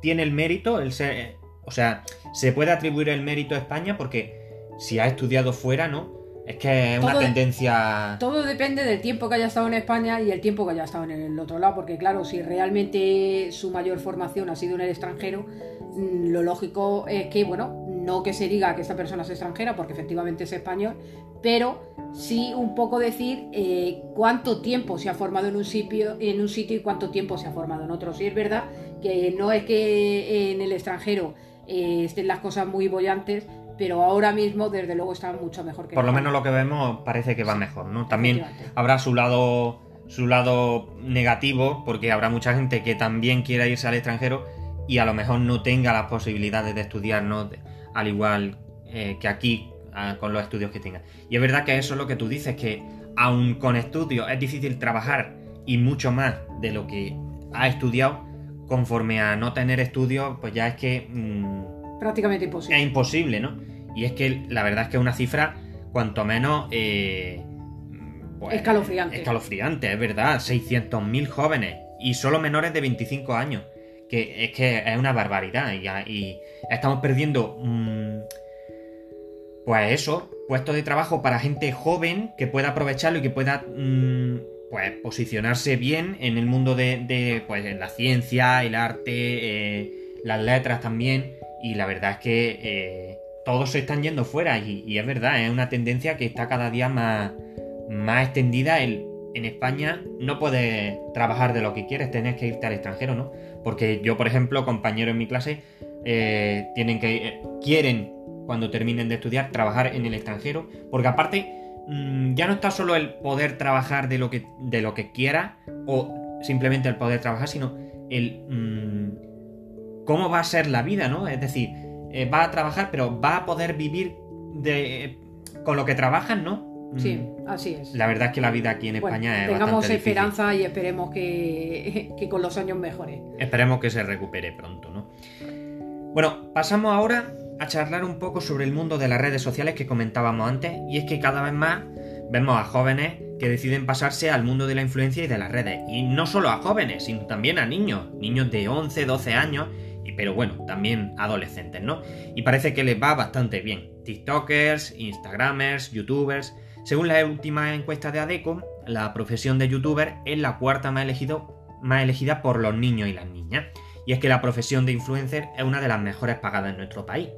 tiene 0.00 0.22
el 0.22 0.32
mérito, 0.32 0.80
el 0.80 0.92
ser, 0.92 1.36
o 1.64 1.70
sea, 1.70 2.04
se 2.32 2.52
puede 2.52 2.70
atribuir 2.70 3.08
el 3.08 3.22
mérito 3.22 3.54
a 3.54 3.58
España 3.58 3.96
porque 3.96 4.40
si 4.78 4.98
ha 4.98 5.06
estudiado 5.06 5.52
fuera, 5.52 5.88
¿no? 5.88 6.22
Es 6.46 6.56
que 6.56 6.96
es 6.96 7.02
una 7.02 7.18
tendencia. 7.18 8.16
todo 8.18 8.42
depende 8.42 8.82
del 8.82 9.00
tiempo 9.00 9.28
que 9.28 9.36
haya 9.36 9.46
estado 9.46 9.68
en 9.68 9.74
España 9.74 10.20
y 10.20 10.32
el 10.32 10.40
tiempo 10.40 10.66
que 10.66 10.72
haya 10.72 10.84
estado 10.84 11.04
en 11.04 11.12
el 11.12 11.38
otro 11.38 11.60
lado, 11.60 11.76
porque 11.76 11.96
claro, 11.98 12.24
si 12.24 12.42
realmente 12.42 13.50
su 13.52 13.70
mayor 13.70 14.00
formación 14.00 14.50
ha 14.50 14.56
sido 14.56 14.74
en 14.74 14.80
el 14.80 14.90
extranjero, 14.90 15.46
mm, 15.94 16.30
lo 16.30 16.42
lógico 16.42 17.06
es 17.06 17.28
que, 17.28 17.44
bueno, 17.44 17.81
no 18.02 18.22
que 18.22 18.32
se 18.32 18.48
diga 18.48 18.74
que 18.74 18.82
esta 18.82 18.96
persona 18.96 19.22
es 19.22 19.30
extranjera, 19.30 19.76
porque 19.76 19.92
efectivamente 19.92 20.44
es 20.44 20.52
español, 20.52 20.96
pero 21.42 21.94
sí 22.12 22.52
un 22.54 22.74
poco 22.74 22.98
decir 22.98 23.48
eh, 23.52 24.02
cuánto 24.14 24.60
tiempo 24.60 24.98
se 24.98 25.08
ha 25.08 25.14
formado 25.14 25.48
en 25.48 25.56
un, 25.56 25.64
sitio, 25.64 26.16
en 26.20 26.40
un 26.40 26.48
sitio 26.48 26.76
y 26.76 26.80
cuánto 26.80 27.10
tiempo 27.10 27.38
se 27.38 27.48
ha 27.48 27.52
formado 27.52 27.84
en 27.84 27.90
otro. 27.90 28.12
Sí 28.12 28.26
es 28.26 28.34
verdad 28.34 28.64
que 29.00 29.34
no 29.36 29.52
es 29.52 29.64
que 29.64 30.52
en 30.52 30.60
el 30.60 30.72
extranjero 30.72 31.34
eh, 31.66 32.04
estén 32.04 32.26
las 32.26 32.40
cosas 32.40 32.66
muy 32.66 32.88
bollantes, 32.88 33.46
pero 33.78 34.02
ahora 34.02 34.32
mismo 34.32 34.68
desde 34.68 34.94
luego 34.94 35.12
está 35.12 35.32
mucho 35.32 35.64
mejor 35.64 35.88
que 35.88 35.94
Por 35.94 36.04
lo 36.04 36.12
menos 36.12 36.32
lo 36.32 36.42
que 36.42 36.50
vemos 36.50 37.00
parece 37.04 37.34
que 37.34 37.44
va 37.44 37.54
mejor, 37.54 37.86
¿no? 37.86 38.06
También 38.06 38.44
habrá 38.74 38.98
su 38.98 39.14
lado 39.14 39.80
su 40.08 40.26
lado 40.26 40.88
negativo 41.00 41.84
porque 41.86 42.12
habrá 42.12 42.28
mucha 42.28 42.54
gente 42.54 42.82
que 42.82 42.94
también 42.94 43.42
quiera 43.42 43.66
irse 43.66 43.88
al 43.88 43.94
extranjero 43.94 44.44
y 44.86 44.98
a 44.98 45.06
lo 45.06 45.14
mejor 45.14 45.40
no 45.40 45.62
tenga 45.62 45.92
las 45.92 46.06
posibilidades 46.06 46.74
de 46.74 46.82
estudiar, 46.82 47.22
¿no? 47.22 47.48
Al 47.94 48.08
igual 48.08 48.58
eh, 48.86 49.16
que 49.20 49.28
aquí 49.28 49.68
con 50.20 50.32
los 50.32 50.42
estudios 50.42 50.70
que 50.70 50.80
tenga. 50.80 51.02
Y 51.28 51.36
es 51.36 51.42
verdad 51.42 51.64
que 51.64 51.76
eso 51.76 51.94
es 51.94 51.98
lo 51.98 52.06
que 52.06 52.16
tú 52.16 52.28
dices, 52.28 52.56
que 52.56 52.82
aun 53.16 53.54
con 53.54 53.76
estudios 53.76 54.30
es 54.30 54.40
difícil 54.40 54.78
trabajar 54.78 55.36
y 55.66 55.78
mucho 55.78 56.12
más 56.12 56.36
de 56.60 56.72
lo 56.72 56.86
que 56.86 57.16
ha 57.52 57.68
estudiado, 57.68 58.24
conforme 58.66 59.20
a 59.20 59.36
no 59.36 59.52
tener 59.52 59.80
estudios, 59.80 60.38
pues 60.40 60.54
ya 60.54 60.68
es 60.68 60.76
que... 60.76 61.06
Mm, 61.08 61.98
Prácticamente 62.00 62.46
imposible. 62.46 62.78
Es 62.78 62.86
imposible, 62.86 63.40
¿no? 63.40 63.58
Y 63.94 64.04
es 64.04 64.12
que 64.12 64.44
la 64.48 64.62
verdad 64.62 64.84
es 64.84 64.88
que 64.88 64.96
es 64.96 65.00
una 65.00 65.12
cifra 65.12 65.56
cuanto 65.92 66.24
menos... 66.24 66.68
Eh, 66.70 67.44
pues, 68.40 68.56
escalofriante. 68.56 69.18
Escalofriante, 69.18 69.92
es 69.92 69.98
verdad. 69.98 70.36
600.000 70.40 71.26
jóvenes 71.28 71.76
y 72.00 72.14
solo 72.14 72.40
menores 72.40 72.72
de 72.72 72.80
25 72.80 73.34
años. 73.34 73.62
Que 74.12 74.44
es 74.44 74.50
que 74.52 74.82
es 74.84 74.98
una 74.98 75.12
barbaridad 75.12 75.72
y, 76.06 76.38
estamos 76.70 77.00
perdiendo... 77.00 77.58
Mm, 77.58 78.18
pues 79.64 79.92
eso, 79.92 80.28
puestos 80.48 80.74
de 80.74 80.82
trabajo 80.82 81.22
para 81.22 81.38
gente 81.38 81.70
joven 81.70 82.32
que 82.36 82.48
pueda 82.48 82.70
aprovecharlo 82.70 83.20
y 83.20 83.22
que 83.22 83.30
pueda 83.30 83.64
mm, 83.64 84.40
pues 84.70 84.90
posicionarse 85.02 85.76
bien 85.76 86.16
en 86.20 86.36
el 86.36 86.46
mundo 86.46 86.74
de, 86.74 87.44
pues 87.46 87.64
en 87.64 87.78
la 87.78 87.88
ciencia, 87.88 88.64
el 88.64 88.74
arte, 88.74 89.12
eh, 89.12 89.92
las 90.24 90.42
letras 90.42 90.80
también. 90.80 91.36
Y 91.62 91.74
la 91.74 91.86
verdad 91.86 92.12
es 92.12 92.16
que 92.18 92.58
eh, 92.62 93.18
todos 93.44 93.70
se 93.70 93.80
están 93.80 94.02
yendo 94.02 94.24
fuera 94.24 94.58
y, 94.58 94.98
es 94.98 95.06
verdad, 95.06 95.44
es 95.44 95.50
una 95.50 95.68
tendencia 95.68 96.16
que 96.16 96.24
está 96.24 96.48
cada 96.48 96.70
día 96.70 96.88
más, 96.88 97.32
más 97.90 98.24
extendida. 98.24 98.80
El, 98.80 99.06
en 99.34 99.44
España 99.44 100.02
no 100.18 100.38
puedes 100.38 100.96
trabajar 101.14 101.52
de 101.52 101.60
lo 101.60 101.74
que 101.74 101.86
quieres, 101.86 102.10
tienes 102.10 102.36
que 102.36 102.48
irte 102.48 102.66
al 102.66 102.72
extranjero, 102.72 103.14
¿no? 103.14 103.32
Porque 103.64 104.00
yo, 104.02 104.16
por 104.16 104.26
ejemplo, 104.26 104.64
compañeros 104.64 105.12
en 105.12 105.18
mi 105.18 105.26
clase, 105.26 105.62
eh, 106.04 106.68
tienen 106.74 107.00
que, 107.00 107.40
quieren, 107.62 108.12
cuando 108.46 108.70
terminen 108.70 109.08
de 109.08 109.16
estudiar, 109.16 109.50
trabajar 109.52 109.94
en 109.94 110.06
el 110.06 110.14
extranjero. 110.14 110.68
Porque 110.90 111.08
aparte 111.08 111.62
Mm, 111.86 112.34
ya 112.34 112.46
no 112.46 112.54
está 112.54 112.70
solo 112.70 112.94
el 112.94 113.14
poder 113.14 113.58
trabajar 113.58 114.08
de 114.08 114.18
lo 114.18 114.30
que, 114.30 114.46
de 114.60 114.82
lo 114.82 114.94
que 114.94 115.10
quiera 115.10 115.56
o 115.86 116.38
simplemente 116.42 116.88
el 116.88 116.96
poder 116.96 117.20
trabajar, 117.20 117.48
sino 117.48 117.76
el 118.08 118.44
mm, 118.48 120.04
cómo 120.04 120.28
va 120.30 120.40
a 120.40 120.44
ser 120.44 120.68
la 120.68 120.82
vida, 120.82 121.08
¿no? 121.08 121.26
Es 121.26 121.40
decir, 121.40 121.70
eh, 122.12 122.28
va 122.32 122.44
a 122.44 122.50
trabajar, 122.50 122.90
pero 122.90 123.20
va 123.20 123.38
a 123.38 123.46
poder 123.46 123.74
vivir 123.74 124.14
de, 124.54 125.18
con 125.64 125.76
lo 125.76 125.84
que 125.84 125.94
trabajan, 125.94 126.44
¿no? 126.44 126.71
Sí, 126.96 127.16
mm. 127.16 127.48
así 127.48 127.74
es. 127.74 127.94
La 127.94 128.06
verdad 128.06 128.28
es 128.28 128.34
que 128.34 128.40
la 128.40 128.50
vida 128.50 128.70
aquí 128.70 128.88
en 128.88 128.96
España 128.96 129.44
es 129.44 129.50
Tengamos 129.50 129.88
esperanza 129.88 130.54
y 130.54 130.62
esperemos 130.62 131.10
que, 131.10 132.12
que 132.18 132.28
con 132.28 132.42
los 132.42 132.56
años 132.58 132.78
mejore. 132.78 133.22
Esperemos 133.38 133.80
que 133.80 133.90
se 133.90 134.02
recupere 134.02 134.52
pronto, 134.52 134.90
¿no? 134.90 135.10
Bueno, 136.12 136.52
pasamos 136.52 136.92
ahora 136.92 137.32
a 137.58 137.66
charlar 137.66 138.04
un 138.04 138.18
poco 138.18 138.40
sobre 138.40 138.64
el 138.64 138.72
mundo 138.72 138.98
de 138.98 139.08
las 139.08 139.20
redes 139.20 139.40
sociales 139.40 139.74
que 139.74 139.86
comentábamos 139.86 140.48
antes, 140.48 140.72
y 140.88 140.98
es 140.98 141.04
que 141.04 141.20
cada 141.20 141.42
vez 141.42 141.52
más 141.52 141.82
vemos 142.30 142.58
a 142.58 142.64
jóvenes 142.64 143.14
que 143.38 143.48
deciden 143.48 143.86
pasarse 143.86 144.30
al 144.30 144.44
mundo 144.44 144.66
de 144.66 144.74
la 144.74 144.82
influencia 144.82 145.24
y 145.24 145.26
de 145.26 145.38
las 145.38 145.50
redes. 145.50 145.80
Y 145.88 146.02
no 146.02 146.26
solo 146.26 146.48
a 146.50 146.58
jóvenes, 146.58 147.04
sino 147.04 147.26
también 147.26 147.58
a 147.58 147.66
niños, 147.66 148.12
niños 148.14 148.50
de 148.50 148.68
11, 148.68 149.04
12 149.04 149.34
años, 149.34 149.68
y, 150.04 150.12
pero 150.12 150.34
bueno, 150.34 150.64
también 150.66 151.14
adolescentes, 151.18 151.82
¿no? 151.82 152.02
Y 152.34 152.42
parece 152.42 152.74
que 152.74 152.84
les 152.84 153.00
va 153.02 153.14
bastante 153.14 153.60
bien. 153.60 153.90
TikTokers, 154.04 154.94
Instagramers, 154.98 155.92
YouTubers. 155.92 156.54
Según 156.84 157.06
la 157.06 157.24
última 157.24 157.74
encuesta 157.74 158.10
de 158.10 158.18
ADECO, 158.18 158.60
la 158.88 159.14
profesión 159.14 159.58
de 159.58 159.68
YouTuber 159.68 160.16
es 160.24 160.38
la 160.38 160.58
cuarta 160.58 160.90
más, 160.90 161.04
elegida 161.04 162.42
por 162.42 162.58
los 162.58 162.74
niños 162.74 163.08
y 163.08 163.12
las 163.12 163.26
niñas. 163.26 163.66
Y 164.04 164.12
es 164.12 164.18
que 164.18 164.28
la 164.28 164.40
profesión 164.40 164.84
de 164.84 164.92
influencer 164.92 165.48
es 165.56 165.62
una 165.62 165.80
de 165.80 165.86
las 165.86 166.00
mejores 166.00 166.36
pagadas 166.40 166.72
en 166.72 166.78
nuestro 166.78 167.06
país. 167.06 167.28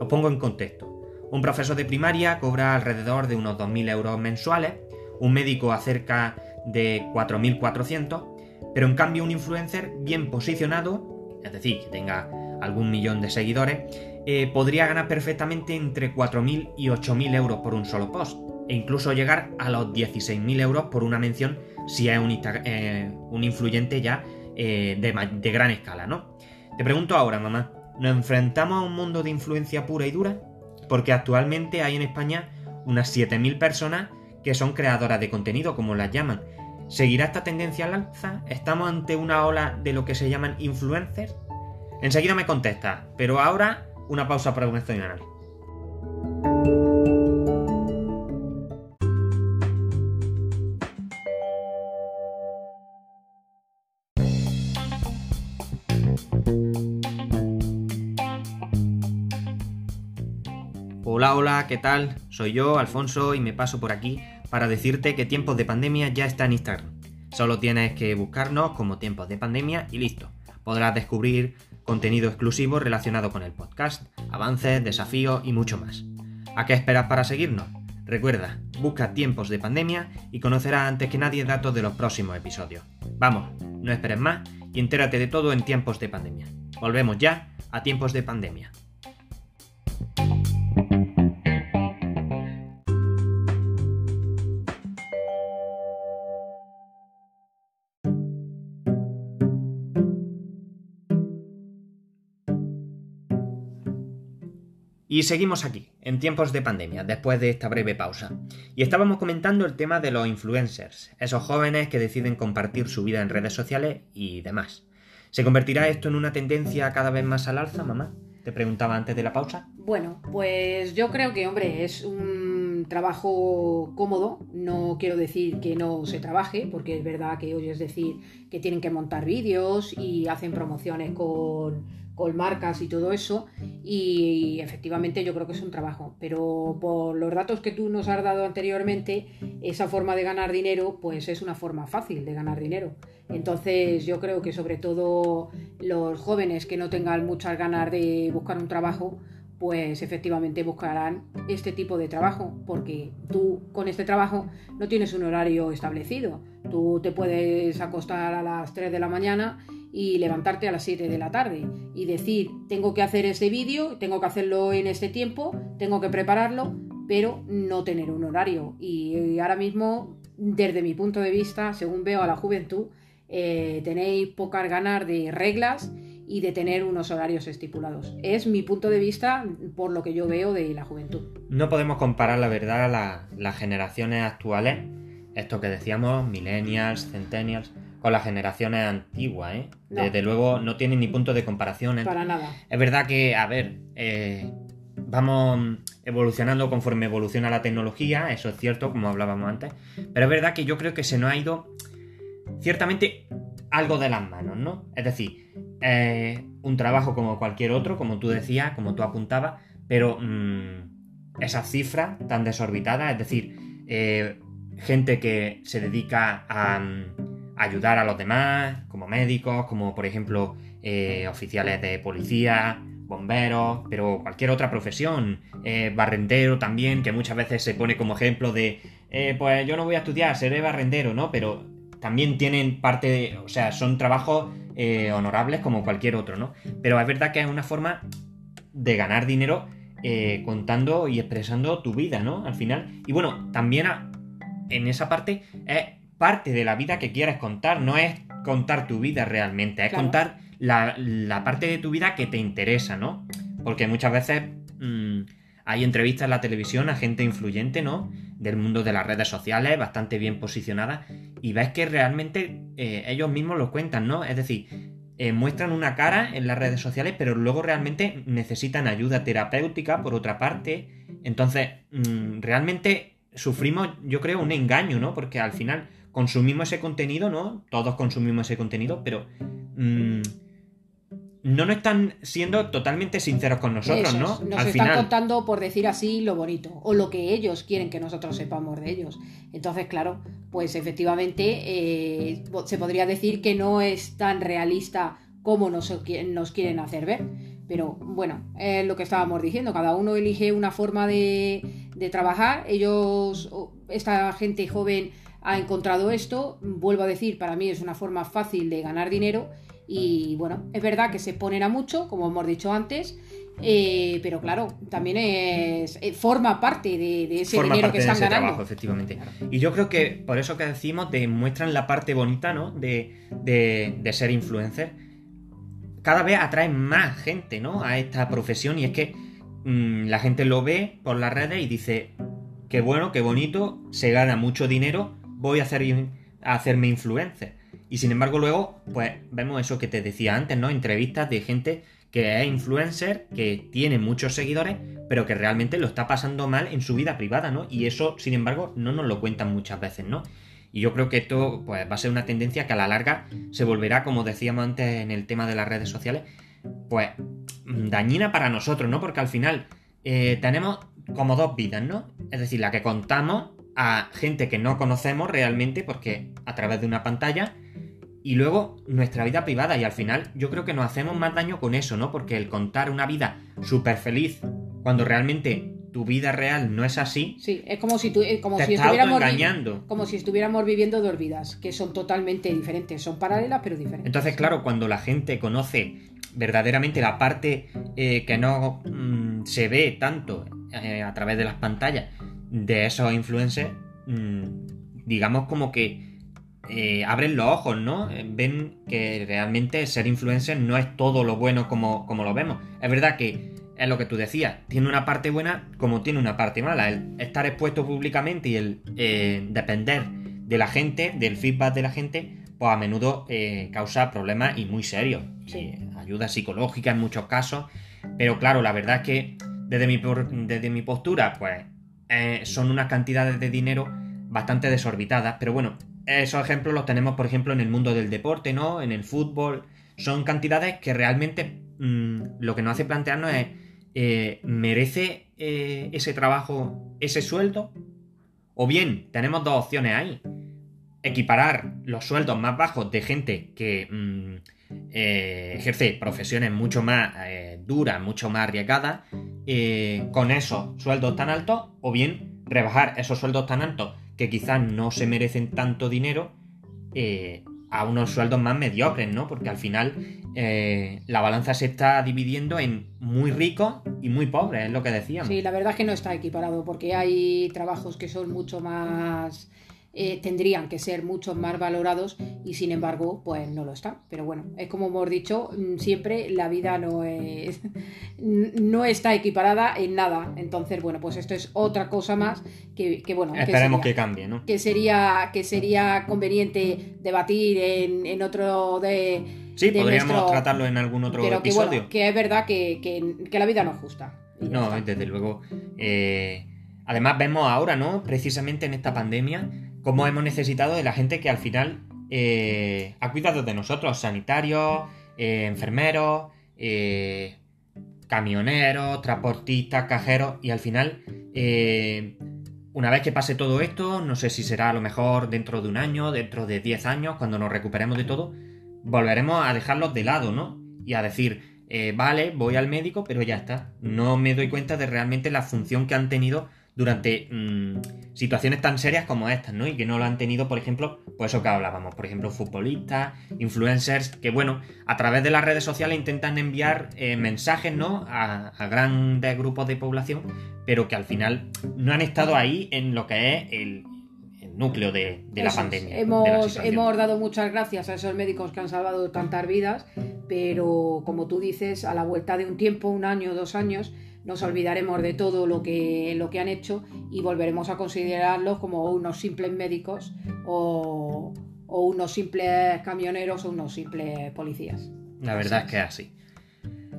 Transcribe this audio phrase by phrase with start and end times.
[0.00, 0.86] Os pongo en contexto.
[1.30, 4.72] Un profesor de primaria cobra alrededor de unos 2.000 euros mensuales,
[5.20, 11.90] un médico acerca de 4.400, pero en cambio un influencer bien posicionado, es decir, que
[11.90, 12.30] tenga
[12.62, 13.80] algún millón de seguidores,
[14.24, 19.12] eh, podría ganar perfectamente entre 4.000 y 8.000 euros por un solo post, e incluso
[19.12, 24.24] llegar a los 16.000 euros por una mención si es un, eh, influyente ya
[24.56, 26.36] eh, de, gran escala, ¿no?
[26.76, 30.40] Te pregunto ahora, mamá, ¿nos enfrentamos a un mundo de influencia pura y dura?
[30.88, 32.50] Porque actualmente hay en España
[32.84, 34.08] unas 7.000 personas
[34.42, 36.42] que son creadoras de contenido, como las llaman.
[36.88, 38.42] ¿Seguirá esta tendencia al alza?
[38.48, 41.34] ¿Estamos ante una ola de lo que se llaman influencers?
[42.02, 45.20] Enseguida me contesta, pero ahora una pausa para promocional.
[61.08, 62.16] Hola, hola, ¿qué tal?
[62.30, 66.26] Soy yo, Alfonso, y me paso por aquí para decirte que Tiempos de Pandemia ya
[66.26, 67.00] está en Instagram.
[67.30, 70.32] Solo tienes que buscarnos como Tiempos de Pandemia y listo.
[70.64, 76.04] Podrás descubrir contenido exclusivo relacionado con el podcast, avances, desafíos y mucho más.
[76.56, 77.68] ¿A qué esperas para seguirnos?
[78.04, 82.82] Recuerda, busca Tiempos de Pandemia y conocerás antes que nadie datos de los próximos episodios.
[83.16, 84.40] Vamos, no esperes más
[84.74, 86.48] y entérate de todo en Tiempos de Pandemia.
[86.80, 88.72] Volvemos ya a Tiempos de Pandemia.
[105.16, 108.38] Y seguimos aquí, en tiempos de pandemia, después de esta breve pausa.
[108.74, 113.22] Y estábamos comentando el tema de los influencers, esos jóvenes que deciden compartir su vida
[113.22, 114.84] en redes sociales y demás.
[115.30, 118.12] ¿Se convertirá esto en una tendencia cada vez más al alza, mamá?
[118.44, 119.70] Te preguntaba antes de la pausa.
[119.78, 124.40] Bueno, pues yo creo que, hombre, es un trabajo cómodo.
[124.52, 128.16] No quiero decir que no se trabaje, porque es verdad que hoy es decir
[128.50, 133.46] que tienen que montar vídeos y hacen promociones con con marcas y todo eso.
[133.84, 136.16] Y efectivamente yo creo que es un trabajo.
[136.18, 139.28] Pero por los datos que tú nos has dado anteriormente,
[139.62, 142.96] esa forma de ganar dinero, pues es una forma fácil de ganar dinero.
[143.28, 148.58] Entonces yo creo que sobre todo los jóvenes que no tengan muchas ganas de buscar
[148.58, 149.18] un trabajo,
[149.58, 154.46] pues efectivamente buscarán este tipo de trabajo, porque tú con este trabajo
[154.78, 156.40] no tienes un horario establecido.
[156.70, 159.66] Tú te puedes acostar a las 3 de la mañana
[159.96, 163.96] y levantarte a las 7 de la tarde y decir, tengo que hacer este vídeo,
[163.96, 166.76] tengo que hacerlo en este tiempo, tengo que prepararlo,
[167.08, 168.76] pero no tener un horario.
[168.78, 172.88] Y ahora mismo, desde mi punto de vista, según veo a la juventud,
[173.30, 175.90] eh, tenéis pocas ganas de reglas
[176.28, 178.14] y de tener unos horarios estipulados.
[178.22, 181.22] Es mi punto de vista por lo que yo veo de la juventud.
[181.48, 184.84] No podemos comparar la verdad a las generaciones actuales,
[185.34, 187.72] esto que decíamos, millennials, centennials,
[188.06, 189.68] con las generaciones antiguas, ¿eh?
[189.90, 191.98] Desde luego no tienen ni punto de comparación.
[191.98, 192.04] ¿eh?
[192.04, 192.52] Para nada.
[192.70, 194.48] Es verdad que, a ver, eh,
[194.96, 199.72] vamos evolucionando conforme evoluciona la tecnología, eso es cierto, como hablábamos antes,
[200.14, 201.74] pero es verdad que yo creo que se nos ha ido
[202.60, 203.26] ciertamente
[203.72, 204.84] algo de las manos, ¿no?
[204.94, 205.52] Es decir,
[206.62, 212.18] un trabajo como cualquier otro, como tú decías, como tú apuntabas, pero mm, esas cifras
[212.28, 213.56] tan desorbitadas, es decir,
[213.88, 214.38] eh,
[214.78, 216.78] gente que se dedica a
[217.56, 224.20] ayudar a los demás, como médicos, como por ejemplo eh, oficiales de policía, bomberos, pero
[224.22, 229.34] cualquier otra profesión, eh, barrendero también, que muchas veces se pone como ejemplo de, eh,
[229.38, 231.30] pues yo no voy a estudiar, seré barrendero, ¿no?
[231.32, 231.64] Pero
[232.00, 234.52] también tienen parte de, o sea, son trabajos
[235.14, 236.52] honorables como cualquier otro, ¿no?
[236.82, 238.02] Pero es verdad que es una forma
[238.74, 239.68] de ganar dinero
[240.44, 242.44] contando y expresando tu vida, ¿no?
[242.44, 243.02] Al final.
[243.06, 243.86] Y bueno, también
[244.68, 249.00] en esa parte es parte de la vida que quieres contar, no es contar tu
[249.00, 253.26] vida realmente, es contar la, parte de tu vida que te interesa, ¿no?
[253.64, 254.42] Porque muchas veces
[254.78, 255.22] mm,
[255.64, 258.10] hay entrevistas en la televisión a gente influyente, ¿no?
[258.38, 261.06] Del mundo de las redes sociales, bastante bien posicionada,
[261.42, 264.24] y ves que realmente eh, ellos mismos lo cuentan, ¿no?
[264.24, 269.24] Es decir, eh, muestran una cara en las redes sociales, pero luego realmente necesitan ayuda
[269.24, 270.88] terapéutica, por otra parte.
[271.24, 275.14] Entonces, mm, realmente sufrimos, yo creo, un engaño, ¿no?
[275.14, 277.62] Porque al final consumimos ese contenido, ¿no?
[277.70, 279.26] Todos consumimos ese contenido, pero
[279.76, 280.22] mm,
[281.42, 284.40] no nos están siendo totalmente sinceros con nosotros, ¿no?
[284.48, 288.34] Nos están contando, por decir así, lo bonito, o lo que ellos quieren que nosotros
[288.34, 289.18] sepamos de ellos.
[289.52, 295.92] Entonces, claro, pues efectivamente eh, se podría decir que no es tan realista como nos,
[296.28, 297.26] nos quieren hacer ver.
[297.68, 302.64] Pero bueno, es lo que estábamos diciendo, cada uno elige una forma de, de trabajar.
[302.68, 303.50] Ellos,
[303.90, 305.10] esta gente joven
[305.46, 306.58] ha encontrado esto.
[306.60, 309.48] Vuelvo a decir, para mí es una forma fácil de ganar dinero
[309.86, 313.16] y bueno, es verdad que se ponen a mucho, como hemos dicho antes,
[313.62, 318.46] eh, pero claro, también es, eh, forma parte de, ese dinero que están ganando.
[318.46, 319.18] Trabajo, efectivamente.
[319.48, 322.72] Y yo creo que por eso que decimos, demuestran la parte bonita, ¿no?
[322.72, 324.94] De, de, ser influencer.
[326.02, 327.84] Cada vez atraen más gente, ¿no?
[327.84, 329.14] A esta profesión y es que
[329.64, 332.10] mm, la gente lo ve por las redes y dice,
[332.68, 335.82] qué bueno, qué bonito, se gana mucho dinero voy a, hacer,
[336.42, 337.54] a hacerme influencer.
[337.88, 340.70] Y sin embargo luego, pues vemos eso que te decía antes, ¿no?
[340.70, 344.76] Entrevistas de gente que es influencer, que tiene muchos seguidores,
[345.08, 347.66] pero que realmente lo está pasando mal en su vida privada, ¿no?
[347.70, 350.22] Y eso, sin embargo, no nos lo cuentan muchas veces, ¿no?
[350.72, 353.28] Y yo creo que esto pues, va a ser una tendencia que a la larga
[353.50, 356.22] se volverá, como decíamos antes en el tema de las redes sociales,
[356.88, 357.10] pues
[357.64, 359.00] dañina para nosotros, ¿no?
[359.00, 359.66] Porque al final
[360.04, 360.80] eh, tenemos
[361.14, 362.08] como dos vidas, ¿no?
[362.30, 366.86] Es decir, la que contamos a gente que no conocemos realmente porque a través de
[366.86, 367.54] una pantalla
[368.22, 371.60] y luego nuestra vida privada y al final yo creo que nos hacemos más daño
[371.60, 372.10] con eso, ¿no?
[372.10, 374.40] Porque el contar una vida súper feliz
[374.82, 377.36] cuando realmente tu vida real no es así.
[377.38, 379.22] Sí, es como si, eh, como si estuviéramos
[379.86, 384.06] como si estuviéramos viviendo dos vidas que son totalmente diferentes, son paralelas pero diferentes.
[384.06, 389.96] Entonces, claro, cuando la gente conoce verdaderamente la parte eh, que no mm, se ve
[389.98, 392.06] tanto eh, a través de las pantallas
[392.50, 393.70] de esos influencers,
[394.06, 394.44] mm,
[395.04, 396.16] digamos como que
[396.68, 398.10] eh, abren los ojos, ¿no?
[398.10, 402.58] Eh, ven que realmente ser influencer no es todo lo bueno como, como lo vemos.
[402.80, 406.36] Es verdad que es lo que tú decías, tiene una parte buena como tiene una
[406.36, 406.88] parte mala.
[406.88, 411.90] El estar expuesto públicamente y el eh, depender de la gente, del feedback de la
[411.90, 415.22] gente, pues a menudo eh, causa problemas y muy serios.
[415.98, 417.66] ayuda psicológica en muchos casos.
[418.18, 419.36] Pero claro, la verdad es que
[419.68, 420.00] desde mi,
[420.46, 421.64] desde mi postura, pues
[422.08, 423.88] eh, son unas cantidades de dinero
[424.28, 425.36] bastante desorbitadas.
[425.38, 428.82] Pero bueno, esos ejemplos los tenemos, por ejemplo, en el mundo del deporte, ¿no?
[428.82, 429.64] En el fútbol.
[429.96, 433.46] Son cantidades que realmente mm, lo que nos hace plantearnos es,
[433.94, 437.72] eh, ¿merece eh, ese trabajo ese sueldo?
[438.54, 440.20] O bien, tenemos dos opciones ahí.
[441.02, 447.14] Equiparar los sueldos más bajos de gente que mm, ejerce profesiones mucho más
[447.66, 449.00] duras, mucho más arriesgadas,
[450.12, 454.90] con esos sueldos tan altos, o bien rebajar esos sueldos tan altos que quizás no
[454.90, 456.32] se merecen tanto dinero
[456.94, 459.26] eh, a unos sueldos más mediocres, ¿no?
[459.26, 459.94] Porque al final
[460.34, 464.90] eh, la balanza se está dividiendo en muy ricos y muy pobres, es lo que
[464.90, 465.28] decíamos.
[465.28, 469.50] Sí, la verdad es que no está equiparado, porque hay trabajos que son mucho más
[469.98, 474.02] eh, tendrían que ser mucho más valorados y sin embargo pues no lo están.
[474.10, 477.62] Pero bueno, es como hemos dicho, mm, siempre la vida no es
[478.18, 480.34] no está equiparada en nada.
[480.36, 482.42] Entonces, bueno, pues esto es otra cosa más
[482.74, 483.34] que, bueno.
[483.34, 484.44] Esperemos que, cambie, ¿no?
[484.44, 489.52] Que sería, que sería conveniente debatir en, otro de.
[489.54, 491.70] Sí, podríamos tratarlo en algún otro pero episodio.
[491.70, 494.12] Que, bueno, que es verdad que, la vida no es justa.
[494.40, 495.40] No, desde luego.
[495.78, 496.46] Eh,
[496.84, 498.02] además, vemos ahora, ¿no?
[498.02, 499.48] Precisamente en esta pandemia,
[499.86, 501.78] cómo hemos necesitado de la gente que al final
[502.10, 504.80] eh, ha cuidado de nosotros, sanitarios,
[505.16, 507.36] eh, enfermeros, eh,
[508.08, 511.04] camioneros, transportistas, cajeros, y al final,
[512.72, 515.68] una vez que pase todo esto, no sé si será a lo mejor dentro de
[515.68, 518.34] un año, dentro de 10 años, cuando nos recuperemos de todo,
[518.82, 520.60] volveremos a dejarlos de lado, ¿no?
[520.84, 521.62] Y a decir,
[521.94, 523.70] vale, voy al médico, pero ya está.
[523.80, 528.78] No me doy cuenta de realmente la función que han tenido durante mm, situaciones tan
[528.78, 529.66] serias como estas, ¿no?
[529.66, 533.14] Y que no lo han tenido, por ejemplo, pues eso que hablábamos, por ejemplo, futbolistas,
[533.38, 538.04] influencers, que bueno, a través de las redes sociales intentan enviar eh, mensajes, ¿no?
[538.08, 540.22] A, grandes grupos de población,
[540.66, 543.84] pero que al final no han estado ahí en lo que es el,
[544.54, 545.98] núcleo de, la pandemia.
[545.98, 549.84] Hemos, hemos dado muchas gracias a esos médicos que han salvado tantas vidas,
[550.28, 553.92] pero como tú dices, a la vuelta de un tiempo, un año, dos años,
[554.26, 558.90] nos olvidaremos de todo lo que, lo que han hecho y volveremos a considerarlos como
[558.90, 561.32] unos simples médicos o,
[561.68, 564.90] unos simples camioneros o unos simples policías.
[565.22, 566.12] La verdad es que es así.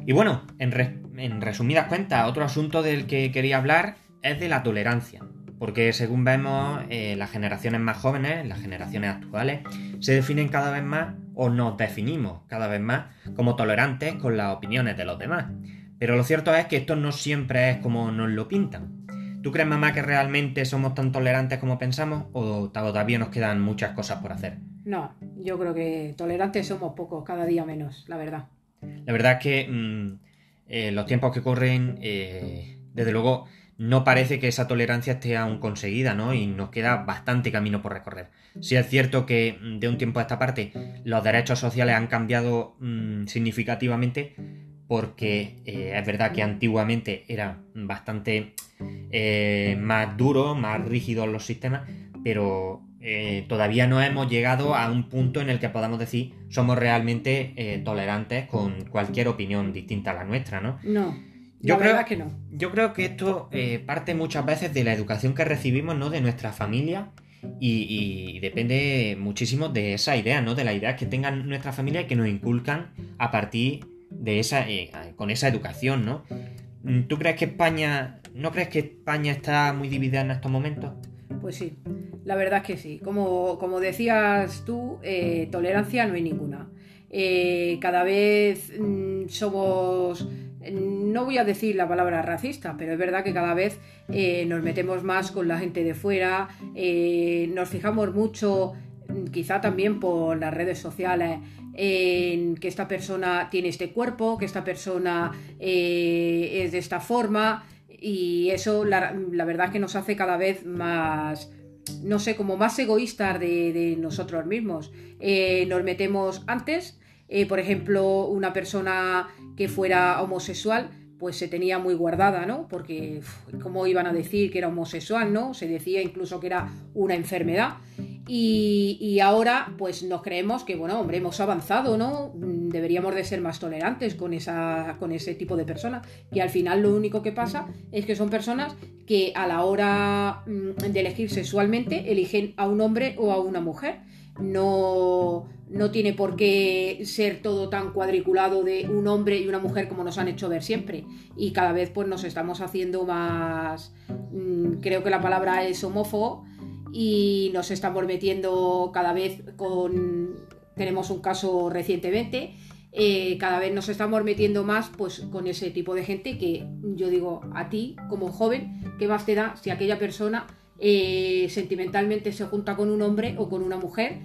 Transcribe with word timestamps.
Y 0.05 0.13
bueno, 0.13 0.43
en, 0.57 1.41
resumidas 1.41 1.87
cuentas, 1.87 2.27
otro 2.29 2.45
asunto 2.45 2.81
del 2.81 3.07
que 3.07 3.31
quería 3.31 3.57
hablar 3.57 3.97
es 4.23 4.39
de 4.39 4.47
la 4.47 4.63
tolerancia. 4.63 5.21
Porque 5.59 5.91
según 5.91 6.23
vemos, 6.23 6.81
eh, 6.89 7.15
las 7.17 7.31
generaciones 7.31 7.81
más 7.81 7.97
jóvenes, 7.97 8.47
las 8.47 8.61
generaciones 8.61 9.09
actuales, 9.09 9.61
se 9.99 10.13
definen 10.13 10.47
cada 10.47 10.71
vez 10.71 10.83
más 10.83 11.15
o 11.33 11.49
nos 11.49 11.77
definimos 11.77 12.41
cada 12.47 12.67
vez 12.67 12.79
más 12.79 13.07
como 13.35 13.55
tolerantes 13.55 14.13
con 14.15 14.37
las 14.37 14.55
opiniones 14.55 14.95
de 14.97 15.05
los 15.05 15.19
demás. 15.19 15.47
Pero 15.99 16.15
lo 16.15 16.23
cierto 16.23 16.53
es 16.55 16.65
que 16.65 16.77
esto 16.77 16.95
no 16.95 17.11
siempre 17.11 17.71
es 17.71 17.77
como 17.77 18.11
nos 18.11 18.29
lo 18.29 18.47
pintan. 18.47 19.05
¿Tú 19.41 19.51
crees, 19.51 19.67
mamá, 19.67 19.93
que 19.93 20.01
realmente 20.01 20.65
somos 20.65 20.93
tan 20.93 21.11
tolerantes 21.11 21.59
como 21.59 21.77
pensamos 21.77 22.25
o 22.33 22.69
todavía 22.69 23.19
nos 23.19 23.29
quedan 23.29 23.61
muchas 23.61 23.91
cosas 23.91 24.21
por 24.21 24.33
hacer? 24.33 24.57
No, 24.83 25.13
yo 25.37 25.57
creo 25.59 25.73
que 25.73 26.13
tolerantes 26.17 26.67
somos 26.67 26.93
pocos, 26.95 27.23
cada 27.23 27.45
día 27.45 27.65
menos, 27.65 28.05
la 28.07 28.17
verdad. 28.17 28.45
La 29.05 29.13
verdad 29.13 29.33
es 29.33 29.39
que 29.39 29.67
mm, 29.69 30.19
eh, 30.67 30.91
los 30.91 31.05
tiempos 31.05 31.33
que 31.33 31.41
corren, 31.41 31.97
eh, 32.01 32.77
desde 32.93 33.11
luego, 33.11 33.45
no 33.77 34.03
parece 34.03 34.39
que 34.39 34.47
esa 34.47 34.67
tolerancia 34.67 35.13
esté 35.13 35.37
aún 35.37 35.59
conseguida, 35.59 36.13
¿no? 36.13 36.33
Y 36.33 36.47
nos 36.47 36.69
queda 36.69 36.97
bastante 36.97 37.51
camino 37.51 37.81
por 37.81 37.93
recorrer. 37.93 38.29
Sí 38.59 38.75
es 38.75 38.87
cierto 38.87 39.25
que 39.25 39.59
mm, 39.61 39.79
de 39.79 39.87
un 39.87 39.97
tiempo 39.97 40.19
a 40.19 40.23
esta 40.23 40.39
parte 40.39 40.73
los 41.03 41.23
derechos 41.23 41.59
sociales 41.59 41.95
han 41.95 42.07
cambiado 42.07 42.75
mm, 42.79 43.27
significativamente, 43.27 44.35
porque 44.87 45.57
eh, 45.65 45.93
es 45.95 46.05
verdad 46.05 46.31
que 46.31 46.41
antiguamente 46.41 47.25
era 47.27 47.59
bastante 47.73 48.53
eh, 49.11 49.77
más 49.79 50.15
duro, 50.17 50.55
más 50.55 50.83
rígidos 50.85 51.27
los 51.27 51.45
sistemas, 51.45 51.81
pero 52.23 52.81
eh, 53.01 53.45
todavía 53.49 53.85
no 53.85 54.01
hemos 54.01 54.29
llegado 54.29 54.75
a 54.75 54.89
un 54.89 55.09
punto 55.09 55.41
en 55.41 55.49
el 55.49 55.59
que 55.59 55.69
podamos 55.69 55.99
decir 55.99 56.33
somos 56.49 56.77
realmente 56.77 57.81
tolerantes 57.83 58.47
con 58.47 58.85
cualquier 58.85 59.27
opinión 59.27 59.73
distinta 59.73 60.11
a 60.11 60.15
la 60.15 60.23
nuestra, 60.23 60.61
¿no? 60.61 60.79
No. 60.83 61.15
Yo 61.59 61.77
creo 61.77 62.05
que 62.05 62.15
no. 62.15 62.31
Yo 62.51 62.71
creo 62.71 62.93
que 62.93 63.05
esto 63.05 63.49
parte 63.85 64.15
muchas 64.15 64.45
veces 64.45 64.73
de 64.73 64.83
la 64.83 64.93
educación 64.93 65.33
que 65.33 65.43
recibimos, 65.43 65.97
¿no? 65.97 66.09
De 66.09 66.21
nuestra 66.21 66.53
familia. 66.53 67.11
Y, 67.59 67.85
y, 68.35 68.39
depende 68.39 69.15
muchísimo 69.19 69.69
de 69.69 69.93
esa 69.93 70.17
idea, 70.17 70.41
¿no? 70.41 70.55
De 70.55 70.63
la 70.63 70.73
idea 70.73 70.95
que 70.95 71.05
tengan 71.05 71.47
nuestra 71.47 71.71
familia 71.71 72.01
y 72.01 72.05
que 72.05 72.15
nos 72.15 72.27
inculcan 72.27 72.91
a 73.19 73.29
partir 73.29 73.85
de 74.09 74.39
esa, 74.39 74.67
eh, 74.69 74.91
con 75.15 75.29
esa 75.29 75.47
educación, 75.47 76.05
¿no? 76.05 76.23
Mm, 76.83 77.03
¿Tú 77.03 77.17
crees 77.17 77.35
que 77.37 77.45
España, 77.45 78.21
no 78.33 78.51
crees 78.51 78.69
que 78.69 78.79
España 78.79 79.31
está 79.31 79.73
muy 79.73 79.89
dividida 79.89 80.21
en 80.21 80.31
estos 80.31 80.51
momentos? 80.51 80.93
Pues 81.41 81.55
sí, 81.55 81.77
la 82.23 82.35
verdad 82.35 82.59
es 82.61 82.65
que 82.65 82.77
sí. 82.77 82.99
Como, 83.03 83.57
como 83.59 83.79
decías 83.79 84.63
tú, 84.65 84.99
eh, 85.03 85.47
tolerancia 85.51 86.07
no 86.07 86.13
hay 86.13 86.21
ninguna. 86.21 86.69
Eh, 87.09 87.77
cada 87.81 88.03
vez 88.03 88.73
mm, 88.77 89.27
somos, 89.27 90.27
no 90.71 91.25
voy 91.25 91.37
a 91.37 91.45
decir 91.45 91.75
la 91.75 91.87
palabra 91.87 92.21
racista, 92.21 92.75
pero 92.77 92.93
es 92.93 92.97
verdad 92.99 93.23
que 93.23 93.33
cada 93.33 93.53
vez 93.53 93.79
nos 94.47 94.63
metemos 94.63 95.03
más 95.03 95.31
con 95.31 95.47
la 95.47 95.59
gente 95.59 95.83
de 95.83 95.93
fuera, 95.93 96.49
nos 97.53 97.69
fijamos 97.69 98.13
mucho, 98.13 98.73
mm, 98.73 98.86
quizá 99.31 99.61
también 99.61 99.99
por 99.99 100.37
las 100.37 100.53
redes 100.53 100.79
sociales, 100.79 101.39
en 101.73 102.55
que 102.55 102.67
esta 102.67 102.87
persona 102.87 103.49
tiene 103.51 103.69
este 103.69 103.91
cuerpo, 103.91 104.37
que 104.37 104.45
esta 104.45 104.63
persona 104.63 105.31
eh, 105.59 106.63
es 106.63 106.71
de 106.71 106.79
esta 106.79 106.99
forma 106.99 107.65
y 107.87 108.49
eso 108.49 108.83
la, 108.83 109.11
verdad 109.45 109.71
que 109.71 109.79
nos 109.79 109.95
hace 109.95 110.15
cada 110.15 110.37
vez 110.37 110.65
más, 110.65 111.51
no 112.03 112.19
sé, 112.19 112.35
como 112.35 112.57
más 112.57 112.77
egoístas 112.79 113.39
de, 113.39 113.95
nosotros 113.99 114.45
mismos. 114.45 114.91
Eh, 115.19 115.65
nos 115.67 115.83
metemos 115.83 116.43
antes, 116.47 116.99
eh, 117.27 117.45
por 117.45 117.59
ejemplo, 117.59 118.25
una 118.25 118.53
persona 118.53 119.27
que 119.55 119.67
fuera 119.67 120.21
homosexual, 120.21 120.89
pues 121.19 121.35
se 121.35 121.47
tenía 121.47 121.79
muy 121.79 121.95
guardada, 121.95 122.45
¿no? 122.45 122.67
Porque, 122.67 123.21
¿cómo 123.61 123.87
iban 123.87 124.07
a 124.07 124.13
decir 124.13 124.51
que 124.51 124.59
era 124.59 124.67
homosexual, 124.67 125.33
¿no? 125.33 125.53
Se 125.53 125.67
decía 125.67 126.01
incluso 126.01 126.39
que 126.39 126.47
era 126.47 126.69
una 126.93 127.15
enfermedad. 127.15 127.77
Y, 128.29 129.19
ahora, 129.21 129.73
pues 129.77 130.03
nos 130.03 130.21
creemos 130.21 130.63
que, 130.65 130.75
bueno, 130.75 130.99
hombre, 130.99 131.17
hemos 131.17 131.39
avanzado, 131.39 131.97
¿no? 131.97 132.33
Mm, 132.35 132.69
deberíamos 132.69 133.15
de 133.15 133.23
ser 133.23 133.39
más 133.39 133.59
tolerantes 133.59 134.15
con, 134.15 134.33
esa, 134.33 134.97
con 134.99 135.13
ese 135.13 135.33
tipo 135.33 135.55
de 135.55 135.63
personas, 135.63 136.05
que 136.31 136.41
al 136.41 136.49
final 136.49 136.81
lo 136.81 136.93
único 136.93 137.21
que 137.23 137.31
pasa 137.31 137.67
es 137.91 138.05
que 138.05 138.15
son 138.15 138.29
personas 138.29 138.75
que 139.05 139.31
a 139.33 139.47
la 139.47 139.63
hora 139.63 140.43
mm, 140.45 140.91
de 140.91 140.99
elegir 140.99 141.29
sexualmente 141.29 142.11
eligen 142.11 142.53
a 142.57 142.67
un 142.67 142.81
hombre 142.81 143.15
o 143.17 143.31
a 143.31 143.39
una 143.39 143.61
mujer. 143.61 143.99
No, 144.39 145.47
no 145.69 145.91
tiene 145.91 146.13
por 146.13 146.35
qué 146.35 147.01
ser 147.03 147.41
todo 147.41 147.69
tan 147.69 147.91
cuadriculado 147.91 148.63
de 148.63 148.87
un 148.89 149.07
hombre 149.07 149.37
y 149.37 149.47
una 149.47 149.59
mujer 149.59 149.87
como 149.87 150.03
nos 150.03 150.17
han 150.17 150.27
hecho 150.27 150.49
ver 150.49 150.63
siempre. 150.63 151.05
Y 151.35 151.51
cada 151.51 151.73
vez 151.73 151.89
pues 151.89 152.07
nos 152.07 152.23
estamos 152.23 152.61
haciendo 152.61 153.05
más, 153.05 153.93
mm, 154.31 154.79
creo 154.81 155.03
que 155.03 155.09
la 155.09 155.21
palabra 155.21 155.65
es 155.65 155.83
homófobo 155.83 156.45
y 156.93 157.51
nos 157.53 157.71
estamos 157.71 158.05
metiendo 158.05 158.91
cada 158.93 159.13
vez 159.13 159.43
con, 159.57 160.35
tenemos 160.75 161.09
un 161.09 161.21
caso 161.21 161.69
recientemente, 161.69 162.55
eh, 162.93 163.37
cada 163.37 163.59
vez 163.59 163.73
nos 163.73 163.89
estamos 163.89 164.23
metiendo 164.23 164.63
más 164.63 164.89
pues 164.97 165.19
con 165.31 165.47
ese 165.47 165.69
tipo 165.69 165.93
de 165.93 166.03
gente 166.03 166.37
que 166.37 166.65
yo 166.95 167.09
digo 167.09 167.41
a 167.53 167.69
ti 167.69 167.95
como 168.09 168.31
joven, 168.31 168.95
¿qué 168.97 169.07
más 169.07 169.25
te 169.25 169.35
da 169.35 169.55
si 169.61 169.69
aquella 169.69 169.99
persona 169.99 170.47
eh, 170.79 171.47
sentimentalmente 171.49 172.31
se 172.31 172.45
junta 172.45 172.75
con 172.75 172.89
un 172.89 173.01
hombre 173.01 173.35
o 173.37 173.49
con 173.49 173.61
una 173.61 173.77
mujer? 173.77 174.21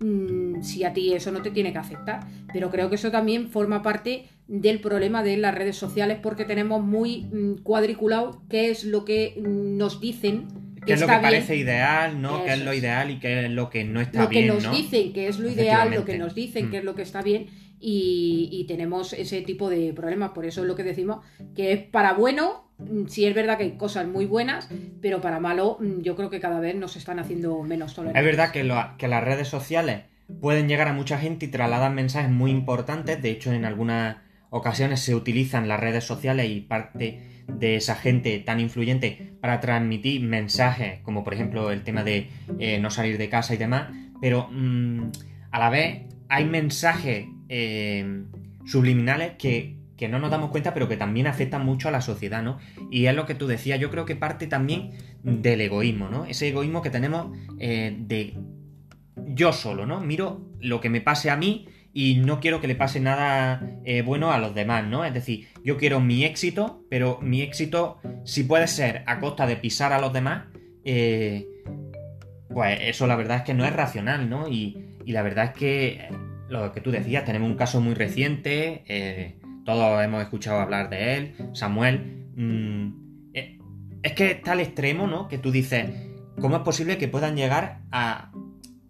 Mm, 0.00 0.43
si 0.62 0.84
a 0.84 0.92
ti 0.92 1.12
eso 1.12 1.32
no 1.32 1.42
te 1.42 1.50
tiene 1.50 1.72
que 1.72 1.78
afectar. 1.78 2.26
Pero 2.52 2.70
creo 2.70 2.88
que 2.88 2.96
eso 2.96 3.10
también 3.10 3.48
forma 3.48 3.82
parte 3.82 4.26
del 4.46 4.80
problema 4.80 5.22
de 5.22 5.36
las 5.36 5.54
redes 5.54 5.76
sociales 5.76 6.18
porque 6.22 6.44
tenemos 6.44 6.82
muy 6.82 7.22
mm, 7.22 7.62
cuadriculado 7.62 8.42
qué 8.48 8.70
es 8.70 8.84
lo 8.84 9.04
que 9.04 9.34
nos 9.38 10.00
dicen 10.00 10.48
qué 10.84 10.92
es 10.92 11.00
lo 11.00 11.06
que 11.06 11.12
parece 11.14 11.56
ideal, 11.56 12.20
¿no? 12.20 12.44
Qué 12.44 12.52
es 12.52 12.64
lo 12.64 12.74
ideal 12.74 13.10
y 13.10 13.18
qué 13.18 13.46
es 13.46 13.50
lo 13.50 13.70
que 13.70 13.84
no 13.84 14.00
está 14.00 14.26
bien. 14.26 14.48
Lo 14.48 14.58
que 14.58 14.62
nos 14.62 14.76
dicen 14.76 15.12
que 15.12 15.28
es 15.28 15.38
lo 15.38 15.48
ideal, 15.48 15.90
lo 15.90 16.04
que 16.04 16.18
nos 16.18 16.34
dicen 16.34 16.70
que 16.70 16.78
es 16.78 16.84
lo 16.84 16.94
que 16.94 17.02
está 17.02 17.22
bien 17.22 17.46
y, 17.80 18.64
tenemos 18.66 19.12
ese 19.12 19.42
tipo 19.42 19.68
de 19.68 19.92
problemas. 19.92 20.30
Por 20.30 20.46
eso 20.46 20.62
es 20.62 20.66
lo 20.66 20.74
que 20.74 20.82
decimos 20.82 21.24
que 21.54 21.72
es 21.72 21.80
para 21.80 22.14
bueno, 22.14 22.70
mm, 22.78 23.06
sí 23.06 23.26
es 23.26 23.34
verdad 23.34 23.58
que 23.58 23.64
hay 23.64 23.76
cosas 23.76 24.06
muy 24.06 24.26
buenas, 24.26 24.68
pero 25.00 25.20
para 25.20 25.40
malo 25.40 25.78
mm, 25.80 26.00
yo 26.00 26.16
creo 26.16 26.30
que 26.30 26.40
cada 26.40 26.60
vez 26.60 26.74
nos 26.74 26.96
están 26.96 27.18
haciendo 27.18 27.62
menos 27.62 27.94
tolerantes. 27.94 28.20
Es 28.20 28.26
verdad 28.26 28.52
que, 28.52 28.96
que 28.98 29.08
las 29.08 29.24
redes 29.24 29.48
sociales 29.48 30.02
pueden 30.40 30.68
llegar 30.68 30.88
a 30.88 30.92
mucha 30.92 31.18
gente 31.18 31.46
y 31.46 31.48
trasladan 31.48 31.94
mensajes 31.94 32.30
muy 32.30 32.50
importantes. 32.50 33.20
De 33.20 33.30
hecho, 33.30 33.52
en 33.52 33.64
algunas 33.64 34.16
ocasiones 34.50 35.00
se 35.00 35.14
utilizan 35.14 35.68
las 35.68 35.80
redes 35.80 36.04
sociales 36.04 36.48
y 36.48 36.60
parte 36.60 37.42
de 37.48 37.76
esa 37.76 37.94
gente 37.94 38.38
tan 38.38 38.60
influyente 38.60 39.34
para 39.40 39.60
transmitir 39.60 40.22
mensajes, 40.22 41.00
como 41.00 41.24
por 41.24 41.34
ejemplo 41.34 41.70
el 41.70 41.82
tema 41.82 42.04
de 42.04 42.30
eh, 42.58 42.78
no 42.80 42.90
salir 42.90 43.18
de 43.18 43.28
casa 43.28 43.54
y 43.54 43.58
demás, 43.58 43.90
pero 44.20 44.48
mm, 44.50 45.10
a 45.50 45.58
la 45.58 45.70
vez 45.70 46.02
hay 46.28 46.44
mensajes 46.44 47.26
eh, 47.48 48.24
subliminales 48.64 49.32
que, 49.38 49.76
no 50.08 50.18
nos 50.18 50.30
damos 50.30 50.50
cuenta, 50.50 50.74
pero 50.74 50.86
que 50.86 50.98
también 50.98 51.26
afectan 51.26 51.64
mucho 51.64 51.88
a 51.88 51.90
la 51.90 52.02
sociedad, 52.02 52.42
¿no? 52.42 52.58
Y 52.90 53.06
es 53.06 53.14
lo 53.14 53.24
que 53.24 53.34
tú 53.34 53.46
decías, 53.46 53.80
yo 53.80 53.90
creo 53.90 54.04
que 54.04 54.14
parte 54.14 54.46
también 54.46 54.90
del 55.22 55.62
egoísmo, 55.62 56.10
¿no? 56.10 56.26
Ese 56.26 56.48
egoísmo 56.48 56.82
que 56.82 56.90
tenemos 56.90 57.34
eh, 57.58 57.96
de 57.98 58.34
yo 59.16 59.52
solo, 59.52 59.86
¿no? 59.86 60.00
Miro 60.00 60.40
lo 60.60 60.80
que 60.80 60.90
me 60.90 61.00
pase 61.00 61.30
a 61.30 61.36
mí 61.36 61.68
y 61.92 62.16
no 62.16 62.40
quiero 62.40 62.60
que 62.60 62.66
le 62.66 62.74
pase 62.74 62.98
nada 62.98 63.62
eh, 63.84 64.02
bueno 64.02 64.32
a 64.32 64.38
los 64.38 64.54
demás, 64.54 64.84
¿no? 64.84 65.04
Es 65.04 65.14
decir, 65.14 65.48
yo 65.64 65.76
quiero 65.78 66.00
mi 66.00 66.24
éxito, 66.24 66.84
pero 66.90 67.20
mi 67.22 67.40
éxito, 67.40 67.98
si 68.24 68.42
puede 68.42 68.66
ser 68.66 69.04
a 69.06 69.20
costa 69.20 69.46
de 69.46 69.56
pisar 69.56 69.92
a 69.92 70.00
los 70.00 70.12
demás, 70.12 70.46
eh, 70.84 71.46
pues 72.52 72.78
eso 72.82 73.06
la 73.06 73.16
verdad 73.16 73.38
es 73.38 73.42
que 73.44 73.54
no 73.54 73.64
es 73.64 73.72
racional, 73.72 74.28
¿no? 74.28 74.48
Y, 74.48 74.90
la 75.06 75.20
verdad 75.20 75.44
es 75.44 75.50
que 75.52 75.86
eh, 75.88 76.08
lo 76.48 76.72
que 76.72 76.80
tú 76.80 76.90
decías, 76.90 77.24
tenemos 77.24 77.48
un 77.48 77.56
caso 77.56 77.80
muy 77.80 77.94
reciente, 77.94 79.36
todos 79.64 80.02
hemos 80.02 80.22
escuchado 80.22 80.60
hablar 80.60 80.88
de 80.88 81.16
él, 81.16 81.34
Samuel. 81.52 82.24
Mm, 82.36 83.04
es 84.02 84.12
que 84.12 84.32
está 84.32 84.52
al 84.52 84.60
extremo, 84.60 85.06
¿no? 85.06 85.28
Que 85.28 85.38
tú 85.38 85.50
dices, 85.50 85.86
¿cómo 86.40 86.56
es 86.56 86.62
posible 86.62 86.98
que 86.98 87.08
puedan 87.08 87.36
llegar 87.36 87.80
a 87.92 88.30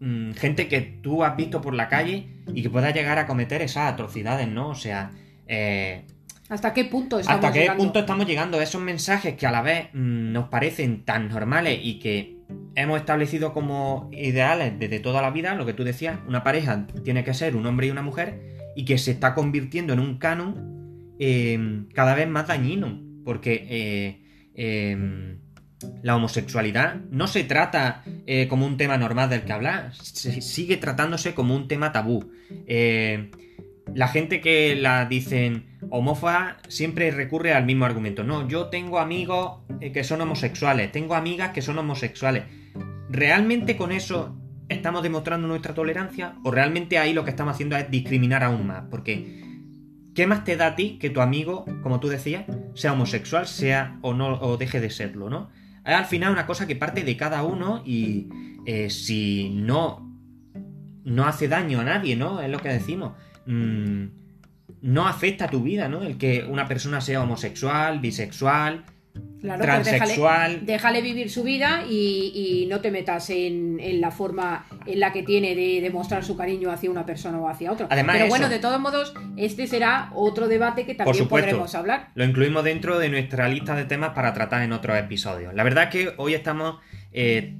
Mm, 0.01 0.32
gente 0.32 0.68
que 0.68 0.80
tú 0.80 1.24
has 1.24 1.36
visto 1.36 1.61
por 1.61 1.74
la 1.74 1.88
calle 1.88 2.26
y 2.53 2.62
que 2.62 2.70
pueda 2.70 2.90
llegar 2.90 3.18
a 3.18 3.26
cometer 3.26 3.62
esas 3.62 3.92
atrocidades, 3.92 4.49
¿no? 4.49 4.68
O 4.70 4.74
sea, 4.74 5.12
eh, 5.47 6.05
¿Hasta 6.49 6.74
qué 6.74 6.84
punto 6.84 7.18
estamos 7.18 7.45
¿Hasta 7.45 7.59
qué 7.59 7.70
punto 7.72 8.01
estamos 8.01 8.26
llegando? 8.26 8.61
Esos 8.61 8.82
mensajes 8.82 9.34
que 9.34 9.47
a 9.47 9.51
la 9.51 9.62
vez 9.62 9.88
mm, 9.95 10.32
nos 10.32 10.49
parecen 10.49 11.05
tan 11.05 11.28
normales 11.28 11.78
y 11.82 11.99
que 11.99 12.36
hemos 12.74 12.99
establecido 12.99 13.53
como 13.53 14.11
ideales 14.12 14.78
desde 14.78 15.01
toda 15.01 15.22
la 15.22 15.30
vida, 15.30 15.55
lo 15.55 15.64
que 15.64 15.72
tú 15.72 15.84
decías, 15.84 16.18
una 16.26 16.42
pareja 16.42 16.86
tiene 17.03 17.24
que 17.24 17.32
ser 17.32 17.57
un 17.57 17.64
hombre 17.66 17.86
y 17.86 17.90
una 17.90 18.03
mujer, 18.03 18.40
y 18.76 18.84
que 18.84 18.99
se 18.99 19.12
está 19.12 19.34
convirtiendo 19.34 19.92
en 19.92 20.01
un 20.01 20.18
canon 20.18 21.14
eh, 21.18 21.86
cada 21.95 22.14
vez 22.14 22.28
más 22.28 22.49
dañino, 22.49 23.01
porque 23.24 23.66
eh, 24.55 25.38
la 26.03 26.16
homosexualidad 26.16 26.97
no 27.11 27.26
se 27.26 27.45
trata 27.45 28.03
eh, 28.26 28.49
como 28.49 28.66
un 28.66 28.76
tema 28.76 28.97
normal 28.97 29.30
del 29.30 29.45
que 29.45 29.53
hablar, 29.53 29.95
sigue 29.95 30.76
tratándose 30.76 31.35
como 31.35 31.55
un 31.55 31.68
tema 31.68 31.93
tabú. 31.93 32.30
Eh, 32.66 33.30
la 33.93 34.09
gente 34.09 34.41
que 34.41 34.74
la 34.76 35.05
dicen 35.05 35.66
homófoba 35.91 36.57
siempre 36.68 37.11
recurre 37.11 37.53
al 37.53 37.64
mismo 37.64 37.85
argumento. 37.85 38.24
No, 38.24 38.49
yo 38.49 38.66
tengo 38.66 38.99
amigos 38.99 39.61
eh, 39.80 39.93
que 39.93 40.05
son 40.05 40.20
homosexuales, 40.20 40.91
tengo 40.91 41.14
amigas 41.14 41.51
que 41.51 41.62
son 41.62 41.78
homosexuales. 41.78 42.45
¿Realmente 43.11 43.76
con 43.76 43.93
eso 43.93 44.37
estamos 44.68 45.03
demostrando 45.03 45.47
nuestra 45.47 45.74
tolerancia? 45.74 46.37
¿O 46.45 46.51
realmente 46.51 46.99
ahí 46.99 47.12
lo 47.12 47.24
que 47.24 47.30
estamos 47.30 47.55
haciendo 47.55 47.76
es 47.76 47.91
discriminar 47.91 48.43
aún 48.43 48.66
más? 48.66 48.85
Porque, 48.91 49.43
¿qué 50.14 50.26
más 50.26 50.45
te 50.45 50.57
da 50.57 50.68
a 50.68 50.76
ti 50.76 50.99
que 50.99 51.11
tu 51.11 51.20
amigo, 51.20 51.64
como 51.82 52.01
tú 52.01 52.09
decías, 52.09 52.45
sea 52.74 52.95
homosexual, 52.95 53.47
sea 53.47 53.99
o 54.03 54.14
no, 54.14 54.41
o 54.41 54.57
deje 54.57 54.80
de 54.80 54.91
serlo, 54.91 55.28
¿no? 55.28 55.51
Al 55.85 56.07
final 56.07 56.32
una 56.32 56.47
cosa 56.47 56.66
que 56.66 56.76
parte 56.76 57.05
de 57.05 57.16
cada 57.16 57.43
uno 57.43 57.82
y 57.85 58.28
eh, 58.66 58.91
si 58.91 59.51
no, 59.51 60.11
no 61.05 61.26
hace 61.26 61.49
daño 61.49 61.80
a 61.80 61.85
nadie, 61.85 62.16
¿no? 62.16 62.41
Es 62.41 62.51
lo 62.51 62.59
que 62.59 62.70
decimos. 62.70 63.12
Mm, 63.47 64.07
no 64.80 65.07
afecta 65.07 65.47
a 65.47 65.51
tu 65.51 65.62
vida, 65.62 65.89
¿no? 65.89 66.03
El 66.03 66.18
que 66.18 66.45
una 66.49 66.66
persona 66.66 67.01
sea 67.01 67.22
homosexual, 67.22 68.01
bisexual, 68.01 68.85
Claro, 69.45 69.62
pues 69.62 70.65
déjale, 70.65 71.03
vivir 71.03 71.29
su 71.29 71.43
vida 71.43 71.85
y, 71.87 72.67
no 72.71 72.81
te 72.81 72.91
metas 72.91 73.29
en, 73.29 73.79
la 74.01 74.11
forma 74.11 74.65
en 74.87 75.01
la 75.01 75.12
que 75.12 75.23
tiene 75.23 75.55
de 75.55 75.83
demostrar 75.83 76.25
su 76.25 76.35
cariño 76.35 76.71
hacia 76.71 76.91
una 76.91 77.05
persona 77.05 77.39
o 77.39 77.49
hacia 77.49 77.71
otra. 77.71 77.87
Pero 77.89 78.29
bueno, 78.29 78.49
de 78.49 78.59
todos 78.59 78.81
modos, 78.81 79.12
este 79.37 79.67
será 79.67 80.11
otro 80.15 80.49
debate 80.49 80.87
que 80.87 80.95
también 80.95 81.29
podremos 81.29 81.75
hablar. 81.75 82.09
Lo 82.15 82.25
incluimos 82.25 82.65
dentro 82.65 82.99
de 82.99 83.11
nuestra 83.11 83.47
lista 83.49 83.75
de 83.75 83.85
temas 83.85 84.11
para 84.15 84.33
tratar 84.33 84.62
en 84.62 84.73
otros 84.73 84.97
episodios. 84.97 85.53
La 85.53 85.62
verdad 85.62 85.85
es 85.85 85.91
que 85.91 86.15
hoy 86.17 86.33
estamos 86.33 86.77
eh, 87.12 87.55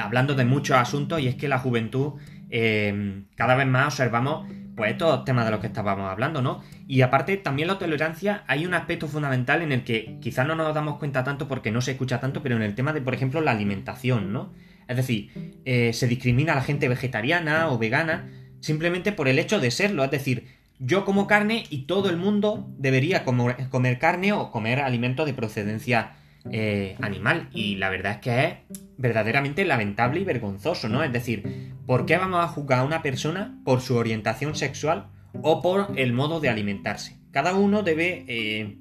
hablando 0.00 0.36
de 0.36 0.44
muchos 0.44 0.76
asuntos 0.76 1.20
y 1.20 1.26
es 1.26 1.34
que 1.34 1.48
la 1.48 1.58
juventud 1.58 2.12
eh, 2.48 3.24
cada 3.34 3.56
vez 3.56 3.66
más 3.66 3.88
observamos 3.88 4.48
pues 4.78 4.92
estos 4.92 5.24
temas 5.24 5.44
de 5.44 5.50
los 5.50 5.60
que 5.60 5.66
estábamos 5.66 6.08
hablando, 6.08 6.40
¿no? 6.40 6.62
Y 6.86 7.02
aparte, 7.02 7.36
también 7.36 7.68
la 7.68 7.78
tolerancia, 7.78 8.44
hay 8.46 8.64
un 8.64 8.72
aspecto 8.72 9.08
fundamental 9.08 9.60
en 9.60 9.72
el 9.72 9.84
que 9.84 10.16
quizás 10.22 10.46
no 10.46 10.54
nos 10.54 10.72
damos 10.74 10.98
cuenta 10.98 11.24
tanto 11.24 11.48
porque 11.48 11.70
no 11.70 11.82
se 11.82 11.90
escucha 11.90 12.20
tanto, 12.20 12.42
pero 12.42 12.56
en 12.56 12.62
el 12.62 12.74
tema 12.74 12.92
de, 12.92 13.02
por 13.02 13.12
ejemplo, 13.12 13.40
la 13.40 13.50
alimentación, 13.50 14.32
¿no? 14.32 14.54
Es 14.86 14.96
decir, 14.96 15.60
eh, 15.64 15.92
se 15.92 16.06
discrimina 16.06 16.52
a 16.52 16.56
la 16.56 16.62
gente 16.62 16.88
vegetariana 16.88 17.68
o 17.70 17.76
vegana 17.76 18.30
simplemente 18.60 19.12
por 19.12 19.28
el 19.28 19.38
hecho 19.38 19.60
de 19.60 19.70
serlo, 19.70 20.04
es 20.04 20.10
decir, 20.10 20.46
yo 20.78 21.04
como 21.04 21.26
carne 21.26 21.64
y 21.70 21.82
todo 21.82 22.08
el 22.08 22.16
mundo 22.16 22.72
debería 22.78 23.24
comer, 23.24 23.98
carne 23.98 24.32
o 24.32 24.50
comer 24.50 24.80
alimentos 24.80 25.26
de 25.26 25.34
procedencia 25.34 26.12
eh, 26.52 26.96
animal. 27.00 27.48
Y 27.52 27.76
la 27.76 27.90
verdad 27.90 28.12
es 28.12 28.18
que 28.18 28.44
es 28.44 28.54
verdaderamente 28.96 29.64
lamentable 29.64 30.20
y 30.20 30.24
vergonzoso, 30.24 30.88
¿no? 30.88 31.02
Es 31.02 31.12
decir, 31.12 31.72
¿por 31.86 32.06
qué 32.06 32.16
vamos 32.16 32.44
a 32.44 32.48
juzgar 32.48 32.80
a 32.80 32.84
una 32.84 33.02
persona 33.02 33.58
por 33.64 33.80
su 33.80 33.96
orientación 33.96 34.54
sexual 34.54 35.08
o 35.42 35.62
por 35.62 35.88
el 35.96 36.12
modo 36.12 36.40
de 36.40 36.48
alimentarse? 36.48 37.18
Cada 37.30 37.54
uno 37.54 37.82
debe, 37.82 38.24
eh, 38.26 38.78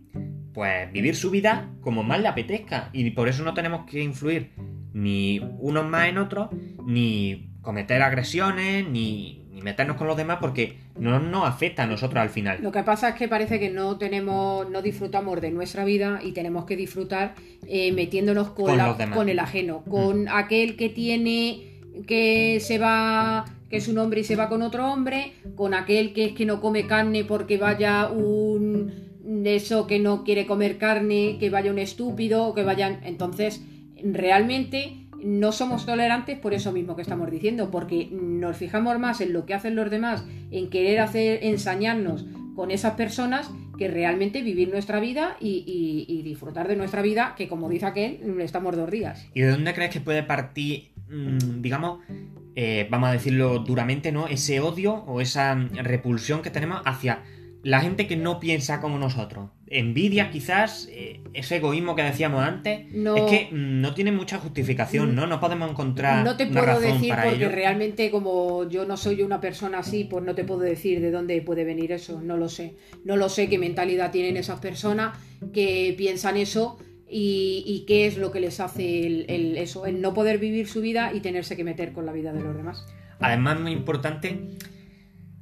pues, 0.53 0.91
vivir 0.91 1.15
su 1.15 1.29
vida 1.29 1.69
como 1.81 2.03
más 2.03 2.21
le 2.21 2.27
apetezca 2.27 2.89
y 2.93 3.09
por 3.11 3.27
eso 3.27 3.43
no 3.43 3.53
tenemos 3.53 3.85
que 3.89 4.01
influir 4.01 4.51
ni 4.93 5.39
unos 5.59 5.85
más 5.85 6.07
en 6.07 6.17
otros, 6.17 6.49
ni 6.85 7.51
cometer 7.61 8.01
agresiones, 8.01 8.89
ni, 8.89 9.36
ni 9.57 9.63
meternos 9.63 9.97
con 9.97 10.05
los 10.05 10.15
demás 10.15 10.37
porque 10.39 10.77
no 10.99 11.19
nos 11.19 11.47
afecta 11.47 11.83
a 11.83 11.87
nosotros 11.87 12.21
al 12.21 12.29
final. 12.29 12.59
Lo 12.61 12.71
que 12.71 12.83
pasa 12.83 13.09
es 13.09 13.15
que 13.15 13.27
parece 13.27 13.59
que 13.59 13.71
no 13.71 13.97
tenemos, 13.97 14.69
no 14.69 14.83
disfrutamos 14.83 15.41
de 15.41 15.49
nuestra 15.49 15.83
vida 15.83 16.19
y 16.23 16.33
tenemos 16.33 16.65
que 16.65 16.75
disfrutar 16.75 17.33
eh, 17.67 17.91
metiéndonos 17.91 18.51
con, 18.51 18.77
con, 19.13 19.29
el 19.29 19.39
ajeno, 19.39 19.83
con 19.89 20.25
mm. 20.25 20.27
aquel 20.29 20.77
que 20.77 20.89
tiene 20.89 21.79
que 22.05 22.59
se 22.61 22.77
va 22.77 23.45
que 23.71 23.77
es 23.77 23.87
un 23.87 23.97
hombre 23.97 24.21
y 24.21 24.23
se 24.23 24.35
va 24.35 24.47
con 24.47 24.61
otro 24.61 24.93
hombre, 24.93 25.33
con 25.55 25.73
aquel 25.73 26.13
que 26.13 26.25
es 26.25 26.31
que 26.33 26.45
no 26.45 26.61
come 26.61 26.85
carne 26.85 27.25
porque 27.25 27.57
vaya 27.57 28.07
un 28.07 29.07
eso 29.45 29.87
que 29.87 29.99
no 29.99 30.23
quiere 30.23 30.45
comer 30.45 30.77
carne, 30.77 31.37
que 31.39 31.49
vaya 31.49 31.71
un 31.71 31.79
estúpido, 31.79 32.53
que 32.53 32.63
vayan. 32.63 32.99
Entonces, 33.03 33.63
realmente 34.03 35.06
no 35.23 35.51
somos 35.51 35.85
tolerantes 35.85 36.37
por 36.37 36.53
eso 36.53 36.71
mismo 36.71 36.95
que 36.95 37.01
estamos 37.01 37.29
diciendo, 37.31 37.71
porque 37.71 38.09
nos 38.11 38.57
fijamos 38.57 38.99
más 38.99 39.21
en 39.21 39.33
lo 39.33 39.45
que 39.45 39.53
hacen 39.53 39.75
los 39.75 39.89
demás, 39.89 40.25
en 40.51 40.69
querer 40.69 40.99
hacer 40.99 41.39
ensañarnos 41.43 42.25
con 42.55 42.71
esas 42.71 42.93
personas 42.93 43.51
que 43.77 43.87
realmente 43.87 44.41
vivir 44.41 44.69
nuestra 44.69 44.99
vida 44.99 45.37
y, 45.39 46.21
disfrutar 46.23 46.67
de 46.67 46.75
nuestra 46.75 47.01
vida, 47.01 47.35
que 47.37 47.47
como 47.47 47.69
dice 47.69 47.85
aquel, 47.85 48.19
estamos 48.41 48.75
dos 48.75 48.89
días. 48.89 49.27
¿Y 49.33 49.41
de 49.41 49.51
dónde 49.51 49.73
crees 49.73 49.91
que 49.91 50.01
puede 50.01 50.23
partir, 50.23 50.89
mm, 51.09 51.61
digamos, 51.61 51.99
eh, 52.55 52.87
vamos 52.89 53.09
a 53.09 53.13
decirlo 53.13 53.59
duramente, 53.59 54.11
¿no? 54.11 54.27
Ese 54.27 54.59
odio 54.59 54.95
o 55.05 55.21
esa 55.21 55.55
repulsión 55.55 56.41
que 56.41 56.49
tenemos 56.49 56.81
hacia 56.85 57.23
la 57.61 57.81
gente 57.81 58.07
que 58.07 58.17
no 58.17 58.39
piensa 58.39 58.81
como 58.81 58.97
nosotros. 58.97 59.51
Envidia, 59.69 60.29
quizás, 60.31 60.87
eh, 60.91 61.21
ese 61.33 61.57
egoísmo 61.57 61.95
que 61.95 62.03
decíamos 62.03 62.41
antes, 62.43 62.85
es 62.87 63.21
que 63.29 63.49
mm, 63.51 63.81
no 63.81 63.93
tiene 63.93 64.11
mucha 64.11 64.39
justificación, 64.39 65.13
¿no? 65.13 65.27
No 65.27 65.39
podemos 65.39 65.69
encontrar. 65.69 66.23
No 66.23 66.37
te 66.37 66.47
puedo 66.47 66.79
decir 66.79 67.13
porque 67.21 67.49
realmente, 67.49 68.09
como 68.09 68.67
yo 68.69 68.85
no 68.85 68.95
soy 68.95 69.21
una 69.23 69.41
persona 69.41 69.79
así, 69.79 70.05
pues 70.05 70.23
no 70.23 70.35
te 70.35 70.45
puedo 70.45 70.61
decir 70.61 71.01
de 71.01 71.11
dónde 71.11 71.41
puede 71.41 71.65
venir 71.65 71.91
eso. 71.91 72.21
No 72.21 72.37
lo 72.37 72.47
sé. 72.47 72.75
No 73.03 73.17
lo 73.17 73.27
sé 73.27 73.49
qué 73.49 73.57
mentalidad 73.57 74.11
tienen 74.11 74.37
esas 74.37 74.59
personas 74.59 75.17
que 75.53 75.93
piensan 75.97 76.37
eso 76.37 76.77
y, 77.09 77.83
qué 77.87 78.07
es 78.07 78.17
lo 78.17 78.31
que 78.31 78.39
les 78.39 78.59
hace 78.59 79.05
el, 79.05 79.57
eso, 79.57 79.85
el 79.85 80.01
no 80.01 80.13
poder 80.13 80.37
vivir 80.37 80.67
su 80.67 80.81
vida 80.81 81.11
y 81.13 81.19
tenerse 81.19 81.55
que 81.57 81.63
meter 81.63 81.91
con 81.91 82.05
la 82.05 82.13
vida 82.13 82.31
de 82.31 82.41
los 82.41 82.55
demás. 82.55 82.85
Además, 83.19 83.59
muy 83.59 83.71
importante, 83.71 84.39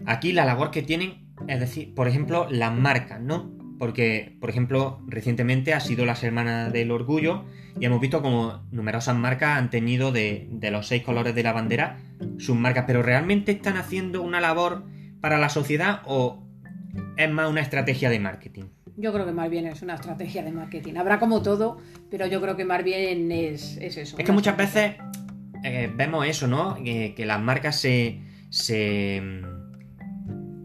aquí 0.06 0.32
la 0.32 0.46
labor 0.46 0.72
que 0.72 0.82
tienen 0.82 1.26
es 1.48 1.60
decir, 1.60 1.94
por 1.94 2.08
ejemplo, 2.08 2.48
las 2.50 2.74
marcas, 2.74 3.22
¿no? 3.22 3.52
Porque, 3.78 4.38
por 4.40 4.50
ejemplo, 4.50 5.02
recientemente 5.08 5.74
ha 5.74 5.80
sido 5.80 6.06
la 6.06 6.16
Semana 6.16 6.70
del 6.70 6.92
Orgullo 6.92 7.44
y 7.80 7.86
hemos 7.86 8.00
visto 8.00 8.22
como 8.22 8.64
numerosas 8.72 9.18
marcas 9.18 9.58
han 9.58 9.70
tenido 9.70 10.12
de, 10.12 10.48
los 10.72 10.88
seis 10.88 11.04
colores 11.04 11.36
de 11.36 11.44
la 11.44 11.52
bandera 11.52 11.98
sus 12.38 12.56
marcas, 12.56 12.86
pero 12.88 13.02
¿realmente 13.04 13.52
están 13.52 13.76
haciendo 13.76 14.22
una 14.22 14.40
labor 14.40 14.84
para 15.20 15.38
la 15.38 15.50
sociedad 15.50 16.02
o 16.06 16.42
es 17.18 17.30
más 17.30 17.50
una 17.50 17.62
estrategia 17.62 18.10
de 18.10 18.20
marketing? 18.20 18.64
Yo 18.98 19.12
creo 19.12 19.26
que 19.26 19.34
más 19.34 19.50
bien 19.50 19.68
es 19.68 19.82
una 19.82 19.96
estrategia 19.96 20.42
de 20.42 20.54
marketing. 20.54 20.96
Habrá 20.96 21.20
como 21.20 21.42
todo, 21.42 21.78
pero 22.10 22.28
yo 22.28 22.42
creo 22.42 22.56
que 22.56 22.64
más 22.64 22.82
bien 22.82 23.30
es, 23.32 23.76
eso. 23.78 24.18
Es 24.18 24.26
que 24.26 24.32
muchas 24.32 24.56
veces 24.56 24.96
eh, 25.66 25.92
vemos 25.94 26.26
eso, 26.26 26.48
¿no? 26.48 26.76
Que, 26.76 27.14
que 27.14 27.26
las 27.26 27.42
marcas 27.42 27.78
se, 27.78 28.22
se 28.50 29.22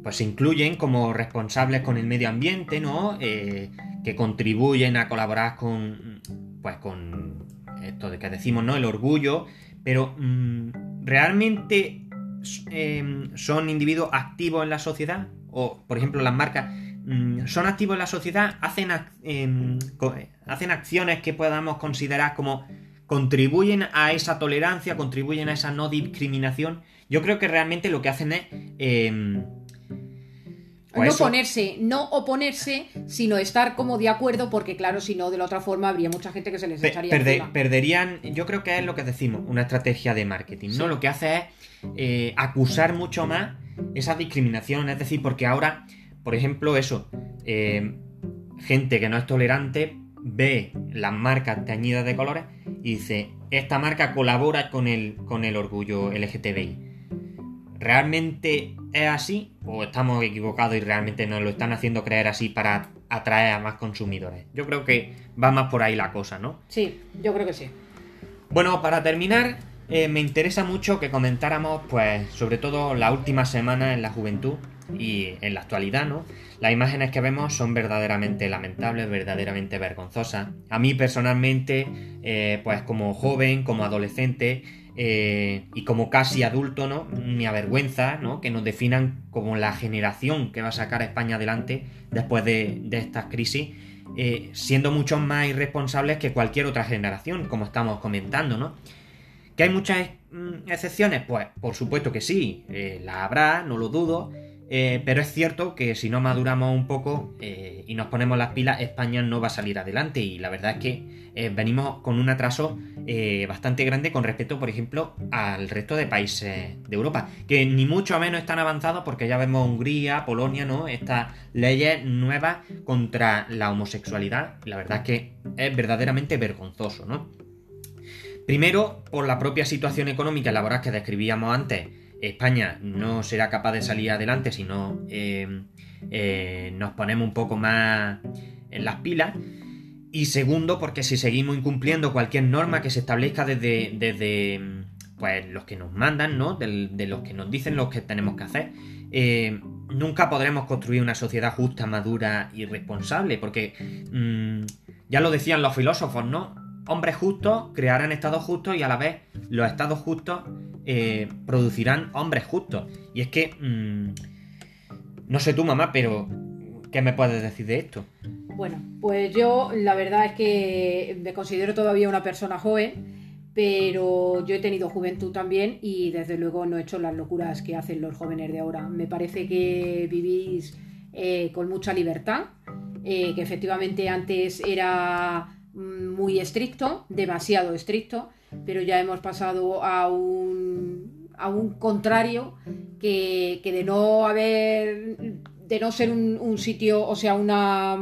pues 0.03 0.17
se 0.17 0.25
incluyen 0.25 0.77
como 0.77 1.13
responsables 1.13 1.83
con 1.83 1.97
el 1.97 2.07
medio 2.07 2.29
ambiente, 2.29 2.81
¿no? 2.81 3.19
Eh, 3.21 3.71
que 4.05 4.17
contribuyen 4.17 4.97
a 4.97 5.09
colaborar 5.09 5.57
con, 5.57 6.21
pues 6.63 6.77
con 6.77 7.47
esto 7.83 8.11
de 8.11 8.19
que 8.19 8.31
decimos, 8.31 8.65
¿no? 8.65 8.77
El 8.77 8.85
orgullo, 8.85 9.47
pero 9.85 10.15
mm, 10.19 11.05
¿realmente 11.05 12.07
em, 12.71 13.37
son 13.37 13.69
individuos 13.69 14.11
activos 14.13 14.63
en 14.63 14.71
la 14.71 14.79
sociedad? 14.79 15.29
O, 15.51 15.85
por 15.87 15.99
ejemplo, 15.99 16.23
las 16.23 16.35
marcas 16.35 16.71
mm, 17.05 17.47
son 17.47 17.67
activos 17.67 17.95
en 17.95 17.99
la 17.99 18.07
sociedad, 18.07 18.57
hacen, 18.61 18.91
em, 19.23 19.79
hacen 20.47 20.71
acciones 20.71 21.21
que 21.21 21.35
podamos 21.35 21.77
considerar 21.77 22.35
como 22.35 22.67
contribuyen 23.07 23.87
a 23.93 24.13
esa 24.13 24.39
tolerancia, 24.39 24.97
contribuyen 24.97 25.49
a 25.49 25.55
esa 25.55 25.73
no 25.73 25.89
discriminación. 25.89 26.83
Yo 27.09 27.23
creo 27.23 27.41
que 27.41 27.49
realmente 27.49 27.91
lo 27.91 28.03
que 28.03 28.09
hacen 28.09 28.33
es 28.33 29.43
no 30.95 31.17
ponerse, 31.17 31.77
no 31.81 32.05
oponerse, 32.11 32.87
sino 33.07 33.37
estar 33.37 33.77
como 33.77 33.99
de 33.99 34.09
acuerdo, 34.09 34.51
porque 34.51 34.77
claro, 34.77 35.01
si 35.01 35.15
no, 35.15 35.31
de 35.31 35.39
la 35.39 35.45
otra 35.45 35.61
forma 35.61 35.89
habría 35.89 36.11
mucha 36.11 36.33
gente 36.33 36.51
que 36.51 36.59
se 36.59 36.67
les 36.67 36.83
echaría. 36.83 37.51
Perderían, 37.53 38.21
yo 38.23 38.47
creo 38.47 38.63
que 38.65 38.79
es 38.79 38.85
lo 38.85 38.95
que 38.95 39.05
decimos, 39.05 39.43
una 39.47 39.63
estrategia 39.63 40.15
de 40.15 40.25
marketing, 40.25 40.71
¿no? 40.77 40.89
Lo 40.89 41.01
que 41.01 41.09
hace 41.09 41.37
es 41.37 41.45
eh, 41.97 42.35
acusar 42.37 42.95
mucho 42.95 43.27
más 43.27 43.55
esa 43.95 44.15
discriminación, 44.15 44.89
es 44.89 44.99
decir, 44.99 45.23
porque 45.23 45.47
ahora, 45.47 45.87
por 46.23 46.35
ejemplo, 46.35 46.77
eso, 46.77 47.09
eh, 47.45 47.95
gente 48.59 49.01
que 49.01 49.09
no 49.09 49.17
es 49.17 49.27
tolerante 49.27 49.97
ve 50.23 50.73
las 50.93 51.13
marcas 51.13 51.65
teñidas 51.65 52.05
de 52.05 52.15
colores 52.15 52.45
y 52.83 52.97
dice, 52.97 53.31
esta 53.51 53.79
marca 53.79 54.13
colabora 54.13 54.71
con 54.71 54.87
el, 54.87 55.17
con 55.25 55.45
el 55.45 55.57
orgullo 55.57 56.13
LGTBI 56.13 56.90
¿Realmente 57.81 58.77
es 58.93 59.09
así? 59.09 59.53
¿O 59.65 59.83
estamos 59.83 60.23
equivocados 60.23 60.77
y 60.77 60.81
realmente 60.81 61.27
nos 61.27 61.41
lo 61.41 61.49
están 61.49 61.73
haciendo 61.73 62.05
creer 62.05 62.29
así 62.29 62.51
para 62.51 62.91
atraer 63.09 63.55
a 63.55 63.59
más 63.59 63.75
consumidores? 63.75 64.45
Yo 64.53 64.67
creo 64.67 64.85
que 64.85 65.15
va 65.43 65.51
más 65.51 65.71
por 65.71 65.83
ahí 65.83 65.97
la 65.97 66.13
cosa, 66.13 66.39
¿no? 66.39 66.61
Sí, 66.69 67.01
yo 67.23 67.33
creo 67.33 67.47
que 67.47 67.55
sí. 67.55 67.71
Bueno, 68.51 68.83
para 68.83 69.03
terminar, 69.03 69.57
eh, 69.89 70.09
me 70.09 70.21
interesa 70.21 70.63
mucho 70.63 71.01
que 71.01 71.11
comentáramos, 71.11 71.81
pues, 71.89 72.29
sobre 72.31 72.59
todo 72.59 72.95
la 72.95 73.11
última 73.13 73.47
semana 73.47 73.95
en 73.95 74.03
la 74.03 74.11
juventud 74.11 74.57
y 74.99 75.37
en 75.41 75.55
la 75.55 75.63
actualidad, 75.63 76.05
¿no? 76.05 76.27
Las 76.61 76.73
imágenes 76.73 77.11
que 77.11 77.23
vemos 77.23 77.55
son 77.55 77.73
verdaderamente 77.73 78.51
lamentables, 78.51 79.09
verdaderamente 79.09 79.79
vergonzosas. 79.79 80.49
A 80.69 80.79
mí 80.79 80.93
personalmente, 80.93 81.87
eh, 82.23 82.61
pues 82.63 82.83
como 82.83 83.15
joven, 83.15 83.63
como 83.63 83.85
adolescente, 83.85 84.65
eh, 84.97 85.67
y 85.75 85.85
como 85.85 86.11
casi 86.11 86.43
adulto, 86.43 86.87
¿no? 86.89 87.05
Me 87.05 87.47
avergüenza, 87.47 88.17
¿no? 88.17 88.41
Que 88.41 88.51
nos 88.51 88.65
definan 88.65 89.23
como 89.31 89.57
la 89.57 89.73
generación 89.73 90.53
que 90.53 90.63
va 90.63 90.69
a 90.69 90.73
sacar 90.73 91.03
a 91.03 91.05
España 91.05 91.37
adelante 91.37 91.85
después 92.11 92.45
de, 92.45 92.83
estas 92.91 93.27
crisis, 93.27 93.71
eh, 94.17 94.51
siendo 94.53 94.91
mucho 94.91 95.19
más 95.19 95.47
irresponsables 95.47 96.19
que 96.19 96.33
cualquier 96.33 96.67
otra 96.67 96.85
generación, 96.85 97.47
como 97.47 97.65
estamos 97.65 98.01
comentando, 98.01 98.59
¿no? 98.59 98.75
¿Que 99.57 99.65
hay 99.65 99.71
muchas 99.71 100.11
mm, 100.33 100.71
excepciones? 100.71 101.23
Pues 101.27 101.47
por 101.61 101.75
supuesto 101.75 102.13
que 102.13 102.21
sí, 102.21 102.65
eh, 102.69 103.01
la 103.05 103.25
habrá, 103.25 103.63
no 103.63 103.77
lo 103.77 103.89
dudo, 103.89 104.33
eh, 104.73 105.03
pero 105.05 105.21
es 105.21 105.33
cierto 105.33 105.75
que 105.75 105.97
si 105.97 106.11
no 106.11 106.21
maduramos 106.21 106.73
un 106.73 106.87
poco 106.87 107.35
eh, 107.41 107.85
y 107.89 107.97
nos 107.97 108.07
ponemos 108.07 108.39
las 108.39 108.51
pilas, 108.51 108.81
España 108.81 109.21
no 109.21 109.41
va 109.41 109.49
a 109.49 109.51
salir 109.51 109.81
adelante. 109.81 110.21
Y 110.21 110.39
la 110.39 110.49
verdad 110.49 110.77
es 110.77 110.77
que 110.79 111.31
eh, 111.35 111.51
venimos 111.53 112.03
con 112.03 112.21
un 112.21 112.29
atraso 112.31 112.79
bastante 113.49 113.85
grande 113.85 114.13
con 114.13 114.23
respecto, 114.23 114.61
por 114.61 114.69
ejemplo, 114.69 115.17
al 115.33 115.69
resto 115.69 115.97
de 115.97 116.07
países 116.07 116.77
de 116.89 116.95
Europa, 116.97 117.29
que 117.49 117.67
ni 117.67 117.85
mucho 117.85 118.21
menos 118.21 118.39
están 118.39 118.61
avanzados 118.61 119.03
porque 119.03 119.27
ya 119.27 119.37
vemos 119.37 119.67
Hungría, 119.67 120.25
Polonia, 120.25 120.65
¿no? 120.65 120.87
Estas 120.87 121.35
leyes 121.53 122.05
nuevas 122.05 122.59
contra 122.85 123.49
la 123.49 123.73
homosexualidad. 123.73 124.65
La 124.65 124.77
verdad 124.77 124.99
es 124.99 125.03
que 125.03 125.33
es 125.57 125.75
verdaderamente 125.75 126.37
vergonzoso, 126.37 127.05
¿no? 127.05 127.31
Primero, 128.47 129.05
por 129.11 129.27
la 129.27 129.41
propia 129.41 129.65
situación 129.65 130.07
económica 130.07 130.51
y 130.51 130.55
laboral 130.55 130.81
que 130.81 130.93
describíamos 130.93 131.53
antes 131.53 131.89
España 132.23 132.79
no 132.83 133.23
será 133.23 133.49
capaz 133.51 133.73
de 133.73 133.83
salir 133.83 134.11
adelante 134.11 134.53
si 134.53 134.65
no 134.65 135.01
eh, 135.09 135.63
eh, 136.11 136.73
nos 136.77 136.93
ponemos 136.93 137.27
un 137.27 137.35
poco 137.35 137.57
más 137.57 138.19
en 138.71 138.85
las 138.85 138.97
pilas. 138.97 139.35
Y 140.13 140.27
segundo, 140.27 140.79
porque 140.79 141.03
si 141.03 141.17
seguimos 141.17 141.57
incumpliendo 141.57 142.13
cualquier 142.13 142.45
norma 142.45 142.83
que 142.83 142.91
se 142.91 143.01
establezca 143.01 143.45
desde, 143.45 143.95
desde 143.97 144.61
pues, 145.19 145.47
los 145.49 145.65
que 145.65 145.77
nos 145.77 145.93
mandan, 145.93 146.37
¿no? 146.37 146.55
De, 146.55 147.07
los 147.07 147.21
que 147.21 147.33
nos 147.33 147.51
dicen 147.51 147.77
lo 147.77 147.91
que 147.91 148.01
tenemos 148.01 148.37
que 148.37 148.43
hacer, 148.43 148.73
eh, 149.13 149.61
nunca 149.89 150.29
podremos 150.29 150.65
construir 150.65 151.01
una 151.01 151.15
sociedad 151.15 151.55
justa, 151.55 151.87
madura 151.87 152.51
y 152.53 152.65
responsable. 152.65 153.39
Porque 153.39 153.75
mm, 154.11 154.67
ya 155.09 155.21
lo 155.21 155.31
decían 155.31 155.63
los 155.63 155.77
filósofos, 155.77 156.25
¿no? 156.25 156.57
Hombres 156.89 157.15
justos 157.15 157.71
crearán 157.73 158.11
estados 158.11 158.43
justos 158.43 158.75
y 158.75 158.83
a 158.83 158.89
la 158.89 158.97
vez 158.97 159.19
los 159.49 159.71
estados 159.71 160.01
justos 160.01 160.43
eh, 160.87 161.29
producirán 161.47 162.11
hombres 162.15 162.45
justos. 162.45 162.91
Y 163.15 163.21
es 163.21 163.29
que, 163.29 163.55
mm, 163.61 164.15
no 165.29 165.41
sé 165.41 165.55
tú, 165.55 165.65
mamá, 165.65 165.93
pero 165.93 166.29
¿qué 166.91 167.03
me 167.03 167.13
puedes 167.13 167.43
decir 167.43 167.67
de 167.67 167.79
esto? 167.79 168.05
Bueno, 168.57 168.83
pues 169.01 169.35
yo 169.35 169.71
la 169.75 169.95
verdad 169.95 170.27
es 170.27 170.33
que 170.33 171.19
me 171.23 171.33
considero 171.33 171.75
todavía 171.75 172.09
una 172.09 172.23
persona 172.23 172.59
joven, 172.59 173.21
pero 173.55 174.45
yo 174.47 174.55
he 174.55 174.59
tenido 174.59 174.89
juventud 174.89 175.33
también 175.33 175.79
y 175.83 176.11
desde 176.11 176.37
luego 176.37 176.67
no 176.67 176.79
he 176.79 176.83
hecho 176.83 176.99
las 176.99 177.15
locuras 177.15 177.63
que 177.63 177.77
hacen 177.77 178.01
los 178.01 178.17
jóvenes 178.17 178.53
de 178.53 178.61
ahora. 178.61 178.89
Me 178.89 179.07
parece 179.07 179.49
que 179.49 180.09
vivís 180.11 180.79
eh, 181.13 181.51
con 181.53 181.69
mucha 181.69 181.93
libertad, 181.93 182.47
eh, 183.05 183.35
que 183.35 183.43
efectivamente 183.43 184.09
antes 184.09 184.61
era 184.67 185.49
mm, 185.75 186.09
muy 186.09 186.39
estricto, 186.39 187.07
demasiado 187.09 187.75
estricto, 187.75 188.29
pero 188.65 188.83
ya 188.83 189.01
hemos 189.01 189.21
pasado 189.21 189.83
a 189.83 190.09
un, 190.09 191.29
a 191.37 191.49
un 191.49 191.75
contrario 191.75 192.55
que, 193.01 193.61
de 193.65 193.85
no 193.85 194.27
haber, 194.27 195.17
de 195.67 195.81
no 195.81 195.93
ser 195.93 196.11
un, 196.11 196.59
sitio, 196.59 197.07
o 197.07 197.17
sea, 197.17 197.35
una 197.35 197.99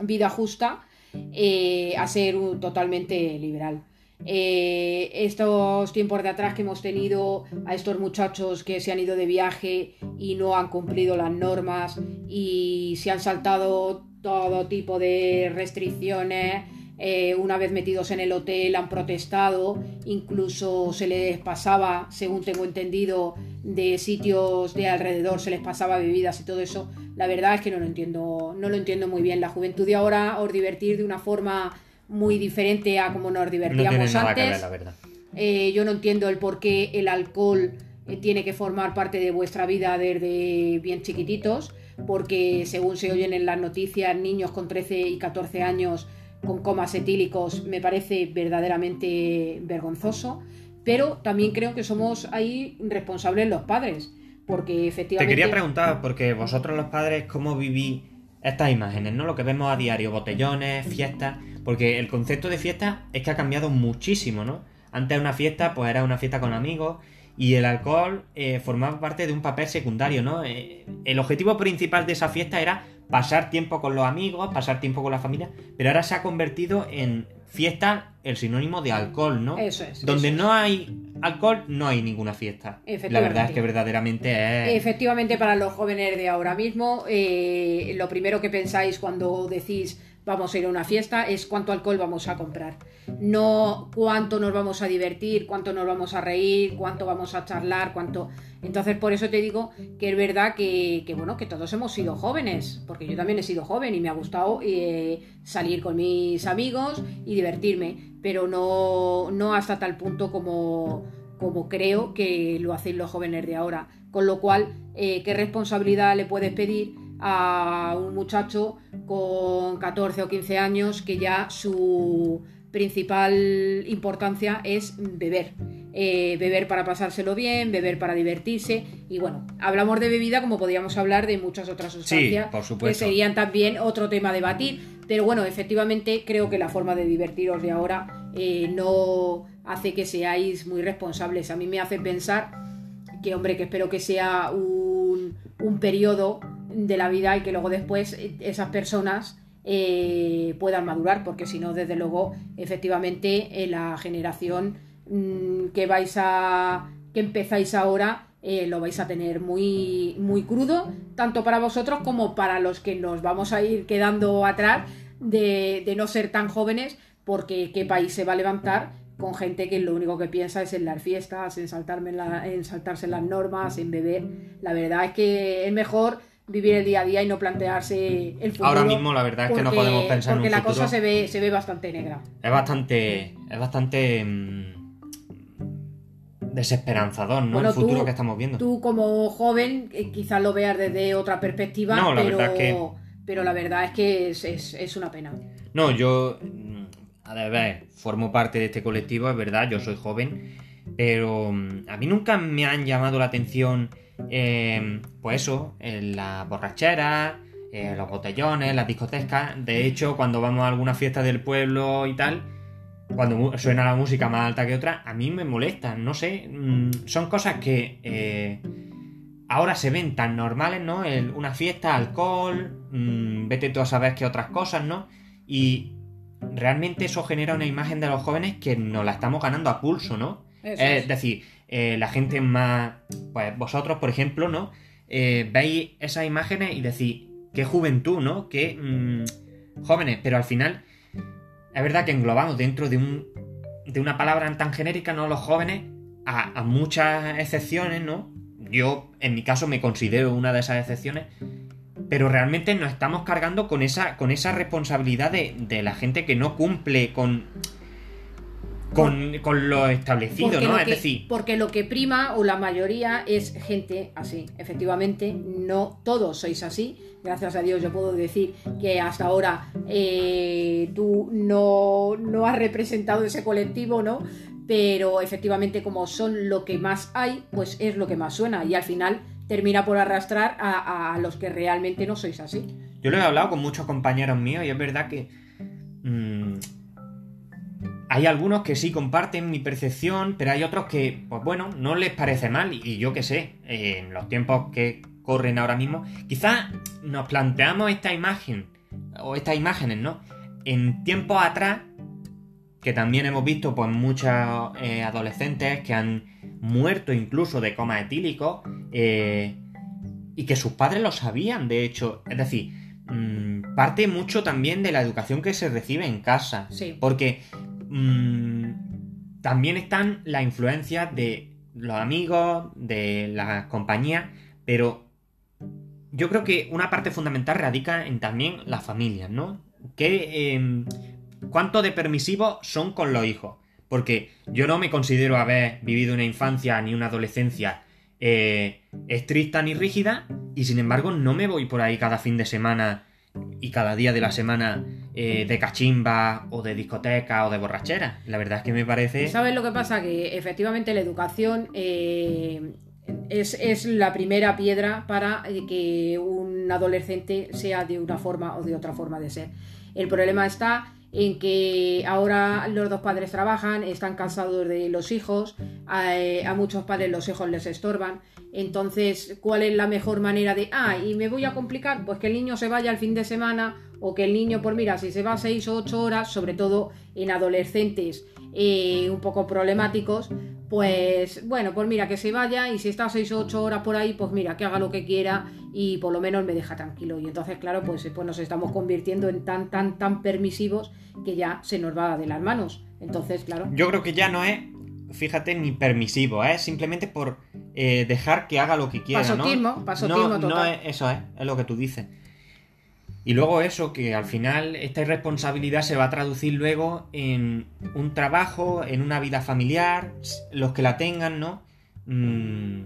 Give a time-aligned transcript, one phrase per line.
[0.00, 0.84] vida justa,
[1.32, 3.84] eh, a ser un, totalmente liberal.
[4.24, 9.16] Eh, estos tiempos de atrás que hemos tenido a estos muchachos que se han ido
[9.16, 15.50] de viaje y no han cumplido las normas y se han saltado todo tipo de
[15.52, 16.64] restricciones
[17.04, 22.62] eh, una vez metidos en el hotel han protestado, incluso se les pasaba, según tengo
[22.62, 23.34] entendido,
[23.64, 26.92] de sitios de alrededor se les pasaba bebidas y todo eso.
[27.16, 29.40] La verdad es que no lo entiendo, no lo entiendo muy bien.
[29.40, 31.76] La juventud de ahora os divertir de una forma
[32.06, 34.60] muy diferente a como nos divertíamos antes.
[34.60, 34.94] la verdad.
[35.34, 37.72] Eh, yo no entiendo el por qué el alcohol
[38.06, 41.74] eh, tiene que formar parte de vuestra vida desde bien chiquititos,
[42.06, 46.06] porque según se oyen en las noticias, niños con 13 y 14 años
[46.44, 50.42] con comas etílicos me parece verdaderamente vergonzoso,
[50.84, 54.12] pero también creo que somos ahí responsables los padres,
[54.46, 55.32] porque efectivamente...
[55.32, 58.02] Te quería preguntar, porque vosotros los padres, ¿cómo vivís
[58.42, 59.24] estas imágenes, ¿no?
[59.24, 63.36] Lo que vemos a diario, botellones, fiestas, porque el concepto de fiesta es que ha
[63.36, 64.64] cambiado muchísimo, ¿no?
[64.90, 66.98] Antes una fiesta, pues era una fiesta con amigos
[67.36, 70.44] y el alcohol eh, formaba parte de un papel secundario, ¿no?
[70.44, 75.02] Eh, el objetivo principal de esa fiesta era pasar tiempo con los amigos, pasar tiempo
[75.02, 79.58] con la familia, pero ahora se ha convertido en fiesta el sinónimo de alcohol, ¿no?
[79.58, 80.06] Eso es.
[80.06, 82.80] Donde no hay alcohol, no hay ninguna fiesta.
[83.10, 84.76] La verdad es que verdaderamente es...
[84.76, 90.54] Efectivamente, para los jóvenes de ahora mismo, eh, lo primero que pensáis cuando decís vamos
[90.54, 92.76] a ir a una fiesta es cuánto alcohol vamos a comprar.
[93.18, 97.92] No cuánto nos vamos a divertir, cuánto nos vamos a reír, cuánto vamos a charlar,
[97.92, 98.28] cuánto.
[98.62, 102.82] Entonces, por eso te digo que es verdad que, bueno, que todos hemos sido jóvenes,
[102.86, 107.02] porque yo también he sido joven y me ha gustado eh, salir con mis amigos
[107.26, 111.04] y divertirme, pero no, no hasta tal punto como,
[111.38, 113.88] como creo que lo hacen los jóvenes de ahora.
[114.12, 120.28] Con lo cual, eh, ¿qué responsabilidad le puedes pedir a un muchacho con 14 o
[120.28, 122.42] 15 años que ya su
[122.72, 125.52] principal importancia es beber.
[125.94, 130.96] Eh, beber para pasárselo bien, beber para divertirse y bueno, hablamos de bebida como podríamos
[130.96, 132.48] hablar de muchas otras sustancias
[132.78, 137.04] que serían también otro tema a debatir, pero bueno, efectivamente creo que la forma de
[137.04, 141.50] divertiros de ahora eh, no hace que seáis muy responsables.
[141.50, 142.50] A mí me hace pensar
[143.22, 146.40] que hombre, que espero que sea un, un periodo
[146.74, 151.58] de la vida y que luego después eh, esas personas eh, puedan madurar, porque si
[151.58, 156.90] no, desde luego, efectivamente, la generación mm, que vais a.
[157.14, 158.28] que empezáis ahora.
[158.44, 162.96] Eh, lo vais a tener muy, muy crudo, tanto para vosotros como para los que
[162.96, 168.12] nos vamos a ir quedando atrás de, de no ser tan jóvenes, porque qué país
[168.12, 168.90] se va a levantar
[169.22, 173.06] con gente que lo único que piensa es en las fiestas, en, saltarme en saltarse
[173.06, 174.24] las normas, en beber.
[174.60, 178.50] La verdad es que es mejor vivir el día a día y no plantearse el
[178.52, 178.68] futuro.
[178.68, 181.28] Ahora mismo la verdad es que no podemos pensar en un la cosa se ve,
[181.28, 182.20] se ve bastante negra.
[182.42, 184.62] Es bastante, es bastante mm,
[186.52, 187.60] desesperanzador, ¿no?
[187.60, 188.58] el futuro que estamos viendo.
[188.58, 192.58] Tú como joven eh, quizás lo veas desde otra perspectiva, no, la pero, verdad es
[192.58, 192.88] que...
[193.24, 195.32] pero la verdad es que es, una pena.
[195.72, 196.84] No, yo, mm,
[197.24, 200.58] a ver, formo parte de este colectivo, es verdad, yo soy joven,
[200.96, 203.90] pero mm, a mí nunca me han llamado la atención
[204.30, 207.34] Em, pues eso, en las borracheras,
[207.72, 209.52] los botellones, las discotecas.
[209.64, 212.42] De hecho, cuando vamos a alguna fiesta del pueblo y tal,
[213.14, 216.48] cuando suena la música más alta que otra, a mí me molesta, no sé.
[216.48, 218.60] Mm, son cosas que eh,
[219.48, 221.02] ahora se ven tan normales, ¿no?
[221.34, 225.08] una fiesta, alcohol, mm, vete tú a saber qué otras cosas, ¿no?
[225.46, 225.96] Y
[226.40, 230.16] realmente eso genera una imagen de los jóvenes que nos la estamos ganando a pulso,
[230.16, 230.44] ¿no?
[230.62, 232.96] es decir, eh, la gente más...
[233.32, 234.72] Pues vosotros, por ejemplo, ¿no?
[235.08, 237.22] Eh, veis esas imágenes y decís,
[237.54, 238.50] qué juventud, ¿no?
[238.50, 240.84] Qué mm, jóvenes, pero al final
[241.74, 243.26] es verdad que englobamos dentro de, un,
[243.86, 245.28] de una palabra tan genérica, ¿no?
[245.28, 245.84] Los jóvenes,
[246.26, 248.30] a, muchas excepciones, ¿no?
[248.58, 251.24] Yo, en mi caso, me considero una de esas excepciones,
[252.10, 256.36] pero realmente nos estamos cargando con esa, con esa responsabilidad de, de la gente que
[256.36, 257.46] no cumple con
[258.92, 260.78] con, lo establecido, ¿no?
[260.78, 261.26] Es decir.
[261.28, 264.46] Porque lo que prima, o la mayoría, es gente así.
[264.58, 266.98] Efectivamente, no todos sois así.
[267.22, 273.24] Gracias a Dios yo puedo decir que hasta ahora eh, tú no, no has representado
[273.24, 274.22] ese colectivo, ¿no?
[274.66, 278.64] Pero efectivamente, como son lo que más hay, pues es lo que más suena.
[278.64, 282.76] Y al final termina por arrastrar a, los que realmente no sois así.
[283.02, 285.28] Yo lo he hablado con muchos compañeros míos y es verdad que.
[286.02, 286.54] Mm,
[288.14, 292.10] hay algunos que sí comparten mi percepción, pero hay otros que, pues bueno, no les
[292.10, 292.74] parece mal.
[292.74, 296.66] Y yo qué sé, en los tiempos que corren ahora mismo, quizás
[297.02, 298.66] nos planteamos esta imagen,
[299.18, 300.20] o estas imágenes, ¿no?
[300.66, 301.78] En tiempos atrás,
[302.82, 304.30] que también hemos visto, pues muchos
[304.82, 306.24] eh, adolescentes que han
[306.60, 309.56] muerto incluso de coma etílico, eh,
[310.36, 312.22] y que sus padres lo sabían, de hecho.
[312.28, 312.74] Es decir,
[313.06, 316.66] mm, parte mucho también de la educación que se recibe en casa.
[316.68, 316.94] Sí.
[317.00, 317.40] Porque
[317.92, 324.30] mm, también están las influencias de los amigos, de la compañía,
[324.64, 325.04] pero
[326.10, 329.64] yo creo que una parte fundamental radica en también las familias, ¿no?
[329.96, 330.84] Que, em,
[331.50, 333.56] ¿Cuánto de permisivos son con los hijos?
[333.88, 337.82] Porque yo no me considero haber vivido una infancia ni una adolescencia
[338.20, 342.46] eh, estricta ni rígida, y sin embargo no me voy por ahí cada fin de
[342.46, 343.06] semana
[343.60, 348.20] y cada día de la semana eh, de cachimba o de discoteca o de borrachera.
[348.26, 349.28] La verdad es que me parece...
[349.28, 350.02] ¿Sabes lo que pasa?
[350.02, 352.74] Que efectivamente la educación eh,
[353.28, 358.62] es, es la primera piedra para eh, que un adolescente sea de una forma o
[358.62, 359.50] de otra forma de ser.
[359.94, 365.56] El problema está en que ahora los dos padres trabajan, están cansados de los hijos,
[365.86, 368.20] a, eh, a muchos padres los hijos les estorban.
[368.52, 372.04] Entonces, ¿cuál es la mejor manera de, ah, y me voy a complicar?
[372.04, 374.74] Pues que el niño se vaya el fin de semana o que el niño, pues
[374.74, 379.46] mira, si se va seis o ocho horas, sobre todo en adolescentes eh, un poco
[379.46, 380.30] problemáticos,
[380.72, 383.94] pues bueno, pues mira, que se vaya y si está seis o ocho horas por
[383.94, 387.20] ahí, pues mira, que haga lo que quiera y por lo menos me deja tranquilo.
[387.20, 390.90] Y entonces, claro, pues, pues nos estamos convirtiendo en tan, tan, tan permisivos
[391.26, 392.86] que ya se nos va de las manos.
[393.00, 393.68] Entonces, claro.
[393.74, 394.60] Yo creo que ya no es,
[395.10, 397.36] fíjate, ni permisivo, es simplemente por
[397.74, 399.20] eh, dejar que haga lo que quiera.
[399.20, 399.84] Pasotismo, ¿no?
[399.84, 400.80] pasotismo no, no total.
[400.84, 402.06] es, eso es, es lo que tú dices.
[403.24, 408.14] Y luego eso, que al final esta irresponsabilidad se va a traducir luego en un
[408.14, 410.12] trabajo, en una vida familiar,
[410.50, 411.62] los que la tengan, ¿no?
[412.06, 412.82] Mm,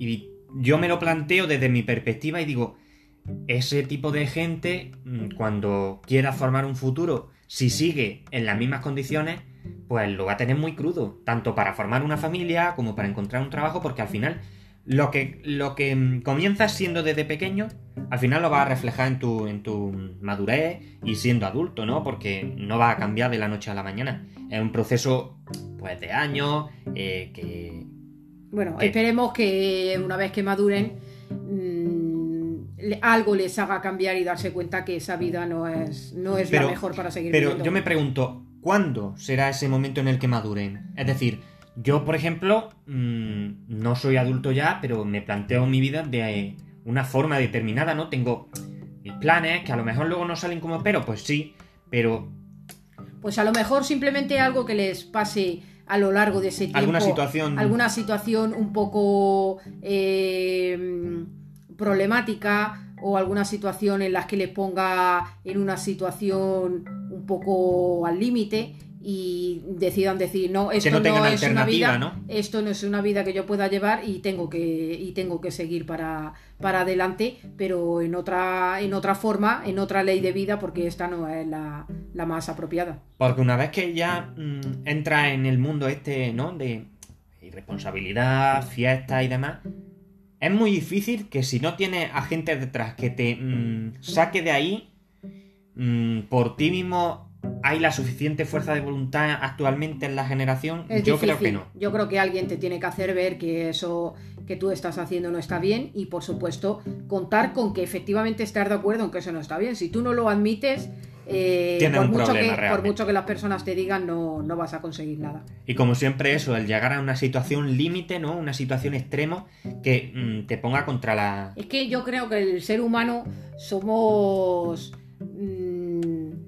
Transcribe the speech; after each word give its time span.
y 0.00 0.30
yo 0.56 0.78
me 0.78 0.88
lo 0.88 0.98
planteo 0.98 1.46
desde 1.46 1.68
mi 1.68 1.82
perspectiva 1.82 2.40
y 2.40 2.44
digo, 2.44 2.76
ese 3.46 3.82
tipo 3.84 4.10
de 4.10 4.26
gente, 4.26 4.92
mm, 5.04 5.36
cuando 5.36 6.00
quiera 6.04 6.32
formar 6.32 6.64
un 6.64 6.74
futuro, 6.74 7.30
si 7.46 7.70
sigue 7.70 8.24
en 8.32 8.46
las 8.46 8.58
mismas 8.58 8.80
condiciones, 8.80 9.40
pues 9.86 10.10
lo 10.10 10.24
va 10.26 10.32
a 10.32 10.36
tener 10.36 10.56
muy 10.56 10.74
crudo, 10.74 11.20
tanto 11.24 11.54
para 11.54 11.74
formar 11.74 12.02
una 12.02 12.16
familia 12.16 12.74
como 12.74 12.96
para 12.96 13.08
encontrar 13.08 13.42
un 13.42 13.50
trabajo, 13.50 13.80
porque 13.80 14.02
al 14.02 14.08
final 14.08 14.40
lo 14.88 15.10
que, 15.10 15.40
lo 15.44 15.74
que 15.74 15.94
mm, 15.94 16.22
comienzas 16.22 16.72
siendo 16.74 17.02
desde 17.02 17.24
pequeño, 17.26 17.68
al 18.10 18.18
final 18.18 18.40
lo 18.40 18.48
vas 18.48 18.62
a 18.66 18.68
reflejar 18.70 19.06
en 19.08 19.18
tu, 19.18 19.46
en 19.46 19.62
tu 19.62 19.92
madurez 20.22 20.80
y 21.04 21.14
siendo 21.16 21.46
adulto, 21.46 21.84
¿no? 21.84 22.02
Porque 22.02 22.54
no 22.56 22.78
va 22.78 22.90
a 22.92 22.96
cambiar 22.96 23.30
de 23.30 23.36
la 23.38 23.48
noche 23.48 23.70
a 23.70 23.74
la 23.74 23.82
mañana. 23.82 24.26
Es 24.50 24.60
un 24.60 24.72
proceso, 24.72 25.38
pues, 25.78 26.00
de 26.00 26.10
años, 26.10 26.70
eh, 26.94 27.30
que... 27.34 27.84
Bueno, 28.50 28.78
esperemos 28.80 29.34
que 29.34 30.00
una 30.02 30.16
vez 30.16 30.32
que 30.32 30.42
maduren 30.42 30.94
mm, 31.30 32.92
algo 33.02 33.34
les 33.34 33.58
haga 33.58 33.82
cambiar 33.82 34.16
y 34.16 34.24
darse 34.24 34.52
cuenta 34.52 34.86
que 34.86 34.96
esa 34.96 35.16
vida 35.16 35.44
no 35.44 35.68
es, 35.68 36.14
no 36.14 36.38
es 36.38 36.48
Pero- 36.48 36.64
la 36.64 36.70
mejor 36.70 36.94
para 36.94 37.10
seguir 37.10 37.30
Pero 37.30 37.48
viviendo. 37.48 37.64
yo 37.66 37.72
me 37.72 37.82
pregunto, 37.82 38.42
¿cuándo 38.62 39.14
será 39.18 39.50
ese 39.50 39.68
momento 39.68 40.00
en 40.00 40.08
el 40.08 40.18
que 40.18 40.28
maduren? 40.28 40.92
Es 40.96 41.06
decir, 41.06 41.40
yo, 41.82 42.04
por 42.04 42.16
ejemplo, 42.16 42.70
mm, 42.86 43.66
no 43.68 43.94
soy 43.94 44.16
adulto 44.16 44.50
ya, 44.50 44.78
pero 44.80 45.04
me 45.04 45.22
planteo 45.22 45.66
mi 45.66 45.80
vida 45.80 46.02
de 46.02 46.56
una 46.84 47.04
forma 47.04 47.38
determinada, 47.38 47.94
¿no? 47.94 48.08
Tengo 48.08 48.48
mis 49.02 49.12
planes, 49.14 49.64
que 49.64 49.72
a 49.72 49.76
lo 49.76 49.84
mejor 49.84 50.08
luego 50.08 50.24
no 50.24 50.34
salen 50.34 50.60
como 50.60 50.76
espero, 50.76 51.04
pues 51.04 51.22
sí, 51.22 51.54
pero 51.90 52.28
Pues 53.20 53.38
a 53.38 53.44
lo 53.44 53.52
mejor 53.52 53.84
simplemente 53.84 54.40
algo 54.40 54.64
que 54.64 54.74
les 54.74 55.04
pase 55.04 55.62
a 55.86 55.98
lo 55.98 56.10
largo 56.12 56.40
de 56.40 56.48
ese 56.48 56.64
tiempo. 56.64 56.78
alguna 56.78 57.00
situación... 57.00 57.58
alguna 57.58 57.88
situación 57.88 58.54
un 58.54 58.72
poco 58.72 59.58
eh, 59.82 61.24
problemática 61.76 62.92
o 63.00 63.16
alguna 63.16 63.44
situación 63.44 64.02
en 64.02 64.12
la 64.12 64.26
que 64.26 64.36
les 64.36 64.48
ponga 64.48 65.38
en 65.44 65.58
una 65.58 65.76
situación 65.76 66.84
un 67.10 67.26
poco 67.26 68.04
al 68.06 68.18
límite 68.18 68.76
y 69.00 69.62
decidan 69.66 70.18
decir 70.18 70.50
no 70.50 70.72
esto 70.72 71.00
no 71.00 71.26
es 71.26 71.42
una 71.42 71.64
vida 71.64 71.98
¿no? 71.98 72.24
esto 72.28 72.62
no 72.62 72.70
es 72.70 72.82
una 72.82 73.00
vida 73.00 73.24
que 73.24 73.32
yo 73.32 73.46
pueda 73.46 73.68
llevar 73.68 74.02
y 74.04 74.18
tengo 74.18 74.50
que 74.50 74.58
y 74.58 75.12
tengo 75.12 75.40
que 75.40 75.50
seguir 75.50 75.86
para, 75.86 76.34
para 76.60 76.80
adelante 76.80 77.38
pero 77.56 78.00
en 78.02 78.14
otra 78.14 78.80
en 78.80 78.94
otra 78.94 79.14
forma 79.14 79.62
en 79.64 79.78
otra 79.78 80.02
ley 80.02 80.20
de 80.20 80.32
vida 80.32 80.58
porque 80.58 80.86
esta 80.86 81.06
no 81.06 81.28
es 81.28 81.46
la, 81.46 81.86
la 82.14 82.26
más 82.26 82.48
apropiada 82.48 83.00
Porque 83.16 83.40
una 83.40 83.56
vez 83.56 83.70
que 83.70 83.94
ya 83.94 84.32
mm, 84.36 84.86
entra 84.86 85.32
en 85.32 85.46
el 85.46 85.58
mundo 85.58 85.88
este, 85.88 86.32
¿no? 86.32 86.52
De 86.52 86.86
irresponsabilidad, 87.42 88.66
fiesta 88.66 89.22
y 89.22 89.28
demás, 89.28 89.58
es 90.40 90.50
muy 90.50 90.70
difícil 90.70 91.28
que 91.28 91.42
si 91.42 91.60
no 91.60 91.74
tienes 91.74 92.10
a 92.12 92.22
gente 92.22 92.56
detrás 92.56 92.94
que 92.94 93.10
te 93.10 93.36
mm, 93.36 93.94
saque 94.00 94.42
de 94.42 94.50
ahí, 94.50 94.90
mm, 95.74 96.22
por 96.22 96.56
ti 96.56 96.70
mismo 96.70 97.27
hay 97.62 97.78
la 97.78 97.92
suficiente 97.92 98.44
fuerza 98.44 98.74
de 98.74 98.80
voluntad 98.80 99.30
actualmente 99.42 100.06
en 100.06 100.16
la 100.16 100.26
generación. 100.26 100.84
Es 100.88 101.02
Yo 101.02 101.14
difícil. 101.14 101.36
creo 101.36 101.38
que 101.38 101.52
no. 101.52 101.66
Yo 101.74 101.92
creo 101.92 102.08
que 102.08 102.18
alguien 102.18 102.48
te 102.48 102.56
tiene 102.56 102.80
que 102.80 102.86
hacer 102.86 103.14
ver 103.14 103.38
que 103.38 103.68
eso 103.68 104.14
que 104.46 104.56
tú 104.56 104.70
estás 104.70 104.96
haciendo 104.96 105.30
no 105.30 105.38
está 105.38 105.58
bien 105.58 105.90
y 105.94 106.06
por 106.06 106.22
supuesto 106.22 106.80
contar 107.06 107.52
con 107.52 107.74
que 107.74 107.82
efectivamente 107.82 108.42
estés 108.42 108.68
de 108.68 108.74
acuerdo 108.74 109.04
en 109.04 109.10
que 109.10 109.18
eso 109.18 109.32
no 109.32 109.40
está 109.40 109.58
bien. 109.58 109.76
Si 109.76 109.90
tú 109.90 110.02
no 110.02 110.14
lo 110.14 110.28
admites, 110.30 110.88
eh, 111.26 111.90
por, 111.94 112.04
un 112.06 112.10
mucho 112.10 112.24
problema 112.24 112.46
que, 112.46 112.50
por 112.50 112.58
realmente. 112.60 112.88
mucho 112.88 113.06
que 113.06 113.12
las 113.12 113.24
personas 113.24 113.64
te 113.64 113.74
digan, 113.74 114.06
no, 114.06 114.42
no 114.42 114.56
vas 114.56 114.72
a 114.72 114.80
conseguir 114.80 115.18
nada. 115.18 115.44
Y 115.66 115.74
como 115.74 115.94
siempre 115.94 116.32
eso, 116.32 116.56
el 116.56 116.66
llegar 116.66 116.94
a 116.94 117.00
una 117.00 117.16
situación 117.16 117.76
límite, 117.76 118.18
¿no? 118.18 118.36
Una 118.38 118.54
situación 118.54 118.94
extremo 118.94 119.46
que 119.82 120.12
mm, 120.14 120.46
te 120.46 120.56
ponga 120.56 120.86
contra 120.86 121.14
la... 121.14 121.52
Es 121.56 121.66
que 121.66 121.88
yo 121.88 122.02
creo 122.04 122.30
que 122.30 122.38
el 122.38 122.62
ser 122.62 122.80
humano 122.80 123.24
somos 123.58 124.94
mm, 125.20 126.47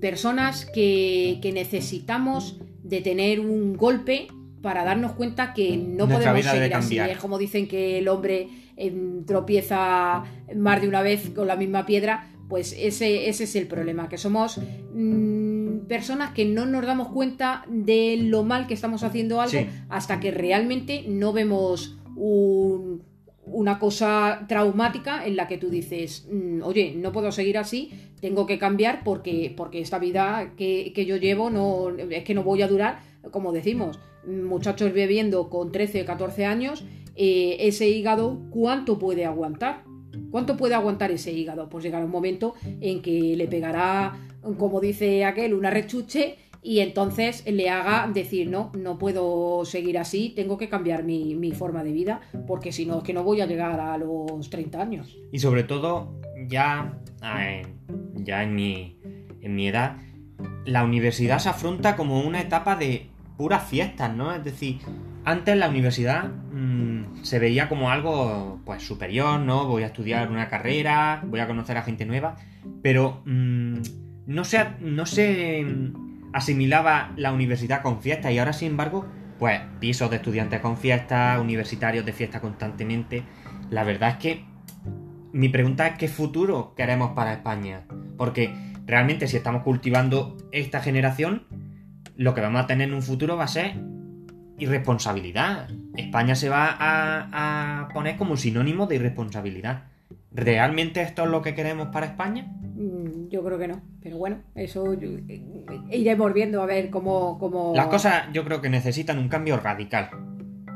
personas 0.00 0.64
que, 0.66 1.38
que 1.42 1.52
necesitamos 1.52 2.60
de 2.82 3.00
tener 3.00 3.40
un 3.40 3.76
golpe 3.76 4.28
para 4.62 4.84
darnos 4.84 5.12
cuenta 5.12 5.52
que 5.54 5.76
no 5.76 6.06
podemos 6.08 6.44
seguir 6.44 6.74
así. 6.74 6.98
Es 6.98 7.18
como 7.18 7.38
dicen 7.38 7.68
que 7.68 7.98
el 7.98 8.08
hombre 8.08 8.48
em, 8.76 9.24
tropieza 9.24 10.24
más 10.56 10.80
de 10.80 10.88
una 10.88 11.02
vez 11.02 11.30
con 11.30 11.46
la 11.46 11.56
misma 11.56 11.86
piedra, 11.86 12.30
pues 12.48 12.74
ese, 12.78 13.28
ese 13.28 13.44
es 13.44 13.56
el 13.56 13.66
problema, 13.66 14.08
que 14.08 14.16
somos 14.18 14.58
mm, 14.94 15.80
personas 15.86 16.32
que 16.32 16.44
no 16.44 16.66
nos 16.66 16.84
damos 16.86 17.08
cuenta 17.08 17.64
de 17.68 18.16
lo 18.22 18.42
mal 18.42 18.66
que 18.66 18.74
estamos 18.74 19.02
haciendo 19.02 19.40
algo 19.40 19.52
Sí. 19.58 19.66
hasta 19.88 20.18
que 20.20 20.30
realmente 20.30 21.04
no 21.08 21.32
vemos 21.32 21.98
un- 22.16 23.02
una 23.52 23.78
cosa 23.78 24.44
traumática 24.48 25.26
en 25.26 25.36
la 25.36 25.46
que 25.48 25.58
tú 25.58 25.70
dices, 25.70 26.26
"Mm, 26.30 26.62
oye, 26.62 26.94
no 26.96 27.12
puedo 27.12 27.32
seguir 27.32 27.58
así, 27.58 27.90
tengo 28.20 28.46
que 28.46 28.58
cambiar 28.58 29.02
porque, 29.04 29.52
porque 29.56 29.80
esta 29.80 29.98
vida 29.98 30.52
que, 30.56 30.92
que 30.94 31.06
yo 31.06 31.16
llevo 31.16 31.50
no, 31.50 31.90
es 31.90 32.24
que 32.24 32.34
no 32.34 32.42
voy 32.42 32.62
a 32.62 32.68
durar, 32.68 33.00
como 33.30 33.52
decimos, 33.52 33.98
muchachos 34.26 34.92
bebiendo 34.92 35.48
con 35.48 35.72
13, 35.72 36.04
14 36.04 36.44
años, 36.44 36.84
eh, 37.16 37.56
ese 37.60 37.88
hígado, 37.88 38.38
¿cuánto 38.50 38.98
puede 38.98 39.24
aguantar? 39.24 39.84
¿Cuánto 40.30 40.56
puede 40.56 40.74
aguantar 40.74 41.10
ese 41.10 41.32
hígado? 41.32 41.68
Pues 41.68 41.84
llegará 41.84 42.04
un 42.04 42.10
momento 42.10 42.54
en 42.80 43.02
que 43.02 43.36
le 43.36 43.46
pegará, 43.46 44.16
como 44.58 44.80
dice 44.80 45.24
aquel, 45.24 45.54
una 45.54 45.70
rechuche 45.70 46.36
y 46.62 46.80
entonces 46.80 47.44
le 47.46 47.70
haga 47.70 48.10
decir, 48.12 48.48
no, 48.50 48.72
no 48.76 48.98
puedo 48.98 49.64
seguir 49.64 49.98
así, 49.98 50.32
tengo 50.34 50.58
que 50.58 50.68
cambiar 50.68 51.04
mi, 51.04 51.34
mi 51.34 51.52
forma 51.52 51.84
de 51.84 51.92
vida, 51.92 52.20
porque 52.46 52.72
si 52.72 52.84
no 52.84 52.98
es 52.98 53.04
que 53.04 53.12
no 53.12 53.22
voy 53.22 53.40
a 53.40 53.46
llegar 53.46 53.78
a 53.80 53.96
los 53.96 54.50
30 54.50 54.80
años. 54.80 55.16
Y 55.30 55.38
sobre 55.38 55.62
todo, 55.62 56.20
ya, 56.48 56.98
ah, 57.22 57.62
ya 58.14 58.42
en, 58.42 58.54
mi, 58.54 58.98
en 59.40 59.54
mi 59.54 59.68
edad, 59.68 59.98
la 60.64 60.84
universidad 60.84 61.38
se 61.38 61.48
afronta 61.48 61.96
como 61.96 62.20
una 62.20 62.40
etapa 62.40 62.76
de 62.76 63.08
puras 63.36 63.68
fiestas, 63.68 64.14
¿no? 64.14 64.34
Es 64.34 64.42
decir, 64.42 64.78
antes 65.24 65.56
la 65.56 65.68
universidad 65.68 66.24
mm, 66.24 67.22
se 67.22 67.38
veía 67.38 67.68
como 67.68 67.90
algo 67.90 68.60
pues 68.64 68.82
superior, 68.82 69.38
¿no? 69.38 69.66
Voy 69.66 69.84
a 69.84 69.86
estudiar 69.86 70.30
una 70.30 70.48
carrera, 70.48 71.22
voy 71.24 71.40
a 71.40 71.46
conocer 71.46 71.76
a 71.76 71.82
gente 71.82 72.04
nueva, 72.04 72.36
pero 72.82 73.22
mm, 73.26 73.78
no, 74.26 74.44
se, 74.44 74.66
no 74.80 75.06
se 75.06 75.64
asimilaba 76.32 77.12
la 77.16 77.32
universidad 77.32 77.82
con 77.82 78.00
fiesta 78.00 78.30
y 78.30 78.38
ahora 78.38 78.52
sin 78.52 78.72
embargo, 78.72 79.06
pues 79.38 79.60
pisos 79.80 80.10
de 80.10 80.16
estudiantes 80.16 80.60
con 80.60 80.76
fiesta, 80.76 81.38
universitarios 81.40 82.04
de 82.04 82.12
fiesta 82.12 82.40
constantemente. 82.40 83.22
La 83.70 83.84
verdad 83.84 84.10
es 84.10 84.16
que 84.16 84.44
mi 85.32 85.48
pregunta 85.48 85.86
es 85.86 85.98
qué 85.98 86.08
futuro 86.08 86.74
queremos 86.76 87.12
para 87.12 87.32
España, 87.32 87.82
porque 88.16 88.54
realmente 88.86 89.28
si 89.28 89.36
estamos 89.36 89.62
cultivando 89.62 90.36
esta 90.52 90.80
generación, 90.80 91.46
lo 92.16 92.34
que 92.34 92.40
vamos 92.40 92.62
a 92.62 92.66
tener 92.66 92.88
en 92.88 92.94
un 92.94 93.02
futuro 93.02 93.36
va 93.36 93.44
a 93.44 93.48
ser 93.48 93.74
irresponsabilidad. 94.58 95.68
España 95.96 96.34
se 96.34 96.48
va 96.48 96.76
a, 96.78 97.88
poner 97.92 98.16
como 98.16 98.36
sinónimo 98.36 98.86
de 98.86 98.96
irresponsabilidad. 98.96 99.84
¿Realmente 100.38 101.02
esto 101.02 101.24
es 101.24 101.30
lo 101.30 101.42
que 101.42 101.54
queremos 101.54 101.88
para 101.88 102.06
España? 102.06 102.46
Mm, 102.76 103.28
yo 103.28 103.42
creo 103.42 103.58
que 103.58 103.66
no, 103.66 103.82
pero 104.00 104.18
bueno, 104.18 104.38
eso 104.54 104.92
eh, 104.92 105.42
iremos 105.90 106.32
viendo 106.32 106.62
a 106.62 106.66
ver 106.66 106.90
cómo, 106.90 107.38
cómo... 107.38 107.72
Las 107.74 107.88
cosas 107.88 108.26
yo 108.32 108.44
creo 108.44 108.60
que 108.60 108.68
necesitan 108.68 109.18
un 109.18 109.28
cambio 109.28 109.56
radical. 109.56 110.10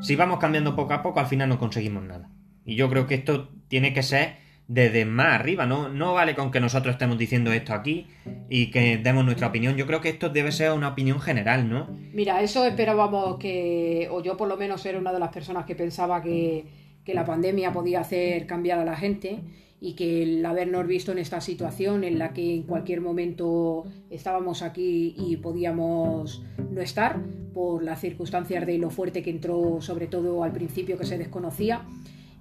Si 0.01 0.17
vamos 0.17 0.41
cambiando 0.41 0.75
poco 0.75 0.95
a 0.95 1.03
poco, 1.03 1.21
al 1.21 1.27
final 1.27 1.49
no 1.49 1.61
conseguimos 1.61 2.03
nada. 2.03 2.29
Y 2.65 2.75
yo 2.75 2.89
creo 2.89 3.07
que 3.07 3.15
esto 3.15 3.51
tiene 3.69 3.93
que 3.93 4.03
ser 4.03 4.35
desde 4.67 5.05
más 5.05 5.41
arriba. 5.41 5.65
No, 5.65 5.89
no 5.89 6.13
vale 6.13 6.35
con 6.35 6.51
que 6.51 6.59
nosotros 6.59 6.95
estemos 6.95 7.17
diciendo 7.17 7.53
esto 7.53 7.73
aquí 7.73 8.09
y 8.49 8.73
que 8.73 8.99
demos 8.99 9.25
nuestra 9.25 9.47
opinión. 9.47 9.77
Yo 9.77 9.87
creo 9.87 10.01
que 10.01 10.09
esto 10.09 10.29
debe 10.29 10.51
ser 10.51 10.73
una 10.73 10.89
opinión 10.89 11.21
general, 11.21 11.71
¿no? 11.71 11.89
Mira, 12.13 12.43
eso 12.43 12.65
esperábamos 12.65 13.39
que, 13.39 14.09
o 14.11 14.23
yo 14.25 14.37
por 14.37 14.49
lo 14.49 14.57
menos 14.57 14.85
era 14.87 14.99
una 14.99 15.13
de 15.13 15.21
las 15.21 15.33
personas 15.33 15.67
que 15.67 15.77
pensaba 15.77 16.21
que, 16.21 16.65
que 17.05 17.15
la 17.15 17.25
pandemia 17.25 17.73
podía 17.73 18.01
hacer 18.01 18.47
cambiar 18.47 18.79
a 18.79 18.85
la 18.85 18.97
gente 18.97 19.41
y 19.81 19.95
que 19.95 20.23
el 20.23 20.47
habernos 20.47 20.87
visto 20.87 21.11
en 21.11 21.19
esta 21.19 21.41
situación 21.41 22.05
en 22.05 22.19
la 22.19 22.33
que 22.33 22.55
en 22.55 22.63
cualquier 22.63 23.01
momento 23.01 23.85
estábamos 24.11 24.63
aquí 24.63 25.15
y 25.19 25.37
podíamos 25.39 26.43
no 26.71 26.81
estar 26.81 27.21
por 27.53 27.83
las 27.83 28.01
circunstancias 28.01 28.65
de 28.65 28.79
lo 28.79 28.91
fuerte 28.91 29.23
que 29.23 29.31
entró 29.31 29.81
sobre 29.81 30.07
todo 30.07 30.45
al 30.45 30.53
principio 30.53 30.97
que 30.97 31.05
se 31.05 31.19
desconocía 31.19 31.85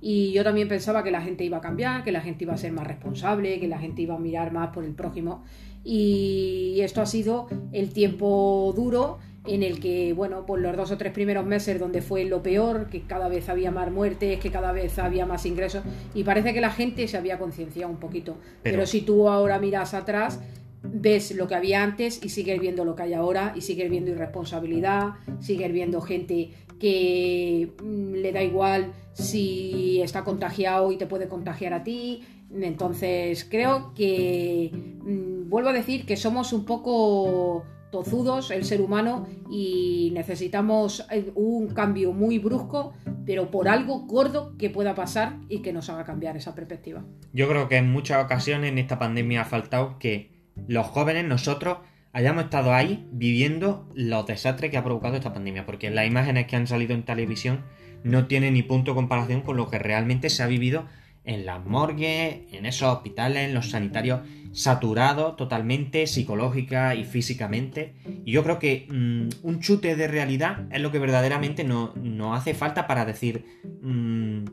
y 0.01 0.31
yo 0.31 0.43
también 0.43 0.67
pensaba 0.67 1.03
que 1.03 1.11
la 1.11 1.21
gente 1.21 1.45
iba 1.45 1.57
a 1.57 1.61
cambiar, 1.61 2.03
que 2.03 2.11
la 2.11 2.21
gente 2.21 2.43
iba 2.43 2.53
a 2.53 2.57
ser 2.57 2.71
más 2.71 2.87
responsable, 2.87 3.59
que 3.59 3.67
la 3.67 3.77
gente 3.77 4.01
iba 4.01 4.15
a 4.15 4.19
mirar 4.19 4.51
más 4.51 4.69
por 4.73 4.83
el 4.83 4.95
prójimo. 4.95 5.43
Y 5.83 6.79
esto 6.81 7.01
ha 7.01 7.05
sido 7.05 7.47
el 7.71 7.93
tiempo 7.93 8.73
duro 8.75 9.19
en 9.45 9.63
el 9.63 9.79
que, 9.79 10.13
bueno, 10.13 10.45
pues 10.45 10.61
los 10.61 10.77
dos 10.77 10.91
o 10.91 10.97
tres 10.97 11.11
primeros 11.13 11.45
meses 11.45 11.79
donde 11.79 12.01
fue 12.01 12.25
lo 12.25 12.43
peor, 12.43 12.89
que 12.89 13.01
cada 13.01 13.27
vez 13.27 13.49
había 13.49 13.71
más 13.71 13.91
muertes, 13.91 14.39
que 14.39 14.51
cada 14.51 14.71
vez 14.71 14.99
había 14.99 15.25
más 15.25 15.45
ingresos, 15.45 15.83
y 16.13 16.23
parece 16.23 16.53
que 16.53 16.61
la 16.61 16.69
gente 16.69 17.07
se 17.07 17.17
había 17.17 17.39
concienciado 17.39 17.91
un 17.91 17.99
poquito. 17.99 18.37
Pero, 18.61 18.85
si 18.85 19.01
tú 19.01 19.29
ahora 19.29 19.57
miras 19.59 19.93
atrás, 19.93 20.39
ves 20.83 21.31
lo 21.35 21.47
que 21.47 21.55
había 21.55 21.83
antes 21.83 22.23
y 22.23 22.29
sigues 22.29 22.59
viendo 22.59 22.85
lo 22.85 22.95
que 22.95 23.03
hay 23.03 23.13
ahora, 23.13 23.53
y 23.55 23.61
sigues 23.61 23.89
viendo 23.89 24.11
irresponsabilidad, 24.11 25.13
sigues 25.39 25.71
viendo 25.71 26.01
gente 26.01 26.51
que 26.79 27.71
mm, 27.81 28.13
le 28.13 28.31
da 28.31 28.43
igual 28.43 28.93
si 29.13 30.01
está 30.01 30.23
contagiado 30.23 30.91
y 30.91 30.97
te 30.97 31.05
puede 31.05 31.27
contagiar 31.27 31.73
a 31.73 31.83
ti. 31.83 32.23
Entonces 32.53 33.45
creo 33.49 33.93
que, 33.95 34.71
mm, 34.73 35.49
vuelvo 35.49 35.69
a 35.69 35.73
decir 35.73 36.05
que 36.05 36.17
somos 36.17 36.53
un 36.53 36.65
poco 36.65 37.63
tozudos 37.91 38.51
el 38.51 38.63
ser 38.63 38.81
humano 38.81 39.27
y 39.49 40.11
necesitamos 40.13 41.05
eh, 41.11 41.31
un 41.35 41.67
cambio 41.73 42.13
muy 42.13 42.39
brusco, 42.39 42.93
pero 43.25 43.51
por 43.51 43.67
algo 43.67 44.07
gordo 44.07 44.55
que 44.57 44.69
pueda 44.69 44.95
pasar 44.95 45.37
y 45.49 45.61
que 45.61 45.73
nos 45.73 45.89
haga 45.89 46.05
cambiar 46.05 46.37
esa 46.37 46.55
perspectiva. 46.55 47.03
Yo 47.33 47.47
creo 47.47 47.67
que 47.67 47.77
en 47.77 47.91
muchas 47.91 48.23
ocasiones 48.23 48.71
en 48.71 48.77
esta 48.77 48.97
pandemia 48.97 49.41
ha 49.41 49.45
faltado 49.45 49.99
que 49.99 50.31
los 50.67 50.87
jóvenes, 50.87 51.25
nosotros, 51.25 51.77
hayamos 52.13 52.45
estado 52.45 52.73
ahí 52.73 53.07
viviendo 53.11 53.87
los 53.93 54.25
desastres 54.25 54.71
que 54.71 54.77
ha 54.77 54.83
provocado 54.83 55.15
esta 55.15 55.33
pandemia, 55.33 55.65
porque 55.65 55.89
las 55.89 56.07
imágenes 56.07 56.47
que 56.47 56.55
han 56.55 56.67
salido 56.67 56.93
en 56.93 57.03
televisión 57.03 57.63
no 58.03 58.27
tienen 58.27 58.53
ni 58.53 58.63
punto 58.63 58.91
de 58.91 58.95
comparación 58.95 59.41
con 59.41 59.57
lo 59.57 59.69
que 59.69 59.79
realmente 59.79 60.29
se 60.29 60.43
ha 60.43 60.47
vivido 60.47 60.85
en 61.23 61.45
las 61.45 61.63
morgues, 61.63 62.41
en 62.51 62.65
esos 62.65 62.93
hospitales, 62.93 63.47
en 63.47 63.53
los 63.53 63.69
sanitarios 63.69 64.21
saturados 64.51 65.35
totalmente 65.37 66.07
psicológica 66.07 66.95
y 66.95 67.05
físicamente. 67.05 67.93
Y 68.25 68.31
yo 68.31 68.43
creo 68.43 68.59
que 68.59 68.87
mm, 68.89 69.45
un 69.47 69.59
chute 69.59 69.95
de 69.95 70.07
realidad 70.07 70.65
es 70.71 70.81
lo 70.81 70.91
que 70.91 70.99
verdaderamente 70.99 71.63
nos 71.63 71.95
no 71.95 72.35
hace 72.35 72.53
falta 72.53 72.87
para 72.87 73.05
decir 73.05 73.45
mmm, 73.81 74.43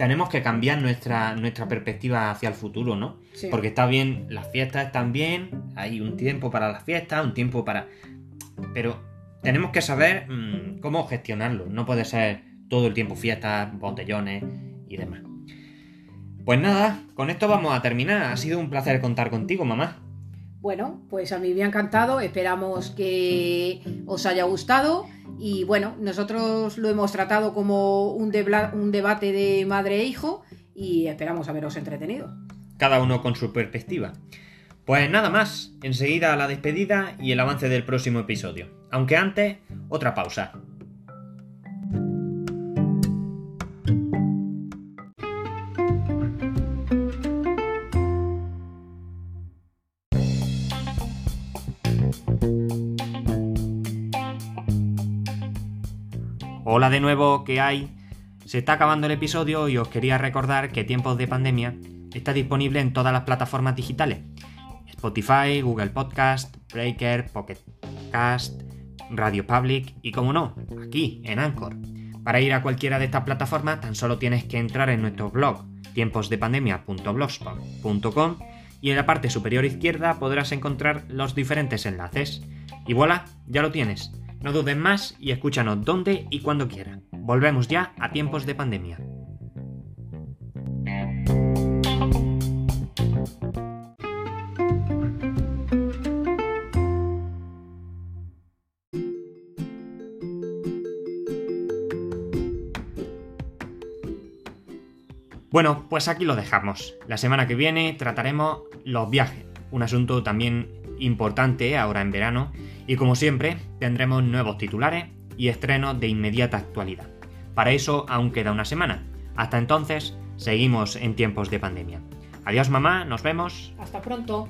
tenemos 0.00 0.30
que 0.30 0.42
cambiar 0.42 0.80
nuestra, 0.80 1.36
nuestra 1.36 1.68
perspectiva 1.68 2.30
hacia 2.30 2.48
el 2.48 2.54
futuro, 2.54 2.96
¿no? 2.96 3.18
Porque 3.50 3.68
está 3.68 3.84
bien, 3.84 4.26
las 4.30 4.50
fiestas 4.50 4.86
están 4.86 5.12
bien, 5.12 5.50
hay 5.76 6.00
un 6.00 6.16
tiempo 6.16 6.50
para 6.50 6.72
las 6.72 6.84
fiestas, 6.84 7.22
un 7.22 7.34
tiempo 7.34 7.66
para... 7.66 7.86
Pero 8.72 8.98
tenemos 9.42 9.72
que 9.72 9.82
saber 9.82 10.26
mm, 10.26 10.80
cómo 10.80 11.06
gestionarlo. 11.06 11.66
No 11.66 11.84
puede 11.84 12.06
ser 12.06 12.44
todo 12.70 12.86
el 12.86 12.94
tiempo 12.94 13.14
fiestas, 13.14 13.78
botellones 13.78 14.42
y 14.88 14.96
demás. 14.96 15.29
Pues 16.50 16.58
nada, 16.60 17.04
con 17.14 17.30
esto 17.30 17.46
vamos 17.46 17.72
a 17.72 17.80
terminar. 17.80 18.32
Ha 18.32 18.36
sido 18.36 18.58
un 18.58 18.70
placer 18.70 19.00
contar 19.00 19.30
contigo, 19.30 19.64
mamá. 19.64 19.98
Bueno, 20.58 21.00
pues 21.08 21.30
a 21.30 21.38
mí 21.38 21.54
me 21.54 21.62
ha 21.62 21.66
encantado. 21.66 22.18
Esperamos 22.18 22.90
que 22.90 23.80
os 24.06 24.26
haya 24.26 24.42
gustado. 24.42 25.06
Y 25.38 25.62
bueno, 25.62 25.94
nosotros 26.00 26.76
lo 26.76 26.88
hemos 26.88 27.12
tratado 27.12 27.54
como 27.54 28.12
un, 28.14 28.32
un 28.72 28.90
debate 28.90 29.30
de 29.30 29.64
madre 29.64 30.00
e 30.00 30.04
hijo 30.06 30.42
y 30.74 31.06
esperamos 31.06 31.48
haberos 31.48 31.76
entretenido. 31.76 32.34
Cada 32.78 33.00
uno 33.00 33.22
con 33.22 33.36
su 33.36 33.52
perspectiva. 33.52 34.14
Pues 34.84 35.08
nada 35.08 35.30
más, 35.30 35.76
enseguida 35.84 36.34
la 36.34 36.48
despedida 36.48 37.14
y 37.20 37.30
el 37.30 37.38
avance 37.38 37.68
del 37.68 37.84
próximo 37.84 38.18
episodio. 38.18 38.66
Aunque 38.90 39.16
antes, 39.16 39.58
otra 39.88 40.16
pausa. 40.16 40.50
Hola 56.64 56.90
de 56.90 57.00
nuevo, 57.00 57.42
¿qué 57.44 57.58
hay? 57.58 57.88
Se 58.44 58.58
está 58.58 58.74
acabando 58.74 59.06
el 59.06 59.14
episodio 59.14 59.70
y 59.70 59.78
os 59.78 59.88
quería 59.88 60.18
recordar 60.18 60.70
que 60.70 60.84
Tiempos 60.84 61.16
de 61.16 61.26
Pandemia 61.26 61.74
está 62.12 62.34
disponible 62.34 62.80
en 62.80 62.92
todas 62.92 63.14
las 63.14 63.22
plataformas 63.22 63.76
digitales. 63.76 64.18
Spotify, 64.86 65.62
Google 65.62 65.88
Podcast, 65.88 66.54
Breaker, 66.70 67.30
Pocket 67.32 67.56
Cast, 68.12 68.60
Radio 69.08 69.46
Public 69.46 69.94
y 70.02 70.12
como 70.12 70.34
no, 70.34 70.54
aquí 70.86 71.22
en 71.24 71.38
Anchor. 71.38 71.78
Para 72.22 72.42
ir 72.42 72.52
a 72.52 72.60
cualquiera 72.60 72.98
de 72.98 73.06
estas 73.06 73.24
plataformas 73.24 73.80
tan 73.80 73.94
solo 73.94 74.18
tienes 74.18 74.44
que 74.44 74.58
entrar 74.58 74.90
en 74.90 75.00
nuestro 75.00 75.30
blog 75.30 75.64
tiemposdepandemia.blogspot.com 75.94 78.36
y 78.82 78.90
en 78.90 78.96
la 78.96 79.06
parte 79.06 79.30
superior 79.30 79.64
izquierda 79.64 80.18
podrás 80.18 80.52
encontrar 80.52 81.06
los 81.08 81.34
diferentes 81.34 81.86
enlaces. 81.86 82.42
Y 82.86 82.92
voilà, 82.92 83.24
ya 83.46 83.62
lo 83.62 83.70
tienes. 83.70 84.12
No 84.42 84.52
dudes 84.52 84.76
más 84.76 85.16
y 85.18 85.32
escúchanos 85.32 85.84
donde 85.84 86.26
y 86.30 86.40
cuando 86.40 86.66
quieran. 86.66 87.04
Volvemos 87.12 87.68
ya 87.68 87.94
a 87.98 88.10
tiempos 88.10 88.46
de 88.46 88.54
pandemia. 88.54 88.98
Bueno, 105.50 105.86
pues 105.90 106.08
aquí 106.08 106.24
lo 106.24 106.36
dejamos. 106.36 106.94
La 107.08 107.18
semana 107.18 107.46
que 107.46 107.56
viene 107.56 107.92
trataremos 107.92 108.60
los 108.84 109.10
viajes, 109.10 109.44
un 109.70 109.82
asunto 109.82 110.22
también 110.22 110.79
importante 111.00 111.76
ahora 111.76 112.00
en 112.00 112.10
verano 112.10 112.52
y 112.86 112.96
como 112.96 113.14
siempre 113.14 113.56
tendremos 113.78 114.22
nuevos 114.22 114.58
titulares 114.58 115.06
y 115.36 115.48
estrenos 115.48 115.98
de 115.98 116.08
inmediata 116.08 116.58
actualidad. 116.58 117.08
Para 117.54 117.72
eso 117.72 118.06
aún 118.08 118.30
queda 118.30 118.52
una 118.52 118.64
semana. 118.64 119.04
Hasta 119.36 119.58
entonces, 119.58 120.16
seguimos 120.36 120.96
en 120.96 121.14
tiempos 121.16 121.50
de 121.50 121.58
pandemia. 121.58 122.00
Adiós 122.44 122.70
mamá, 122.70 123.04
nos 123.04 123.22
vemos. 123.22 123.74
Hasta 123.78 124.00
pronto. 124.00 124.48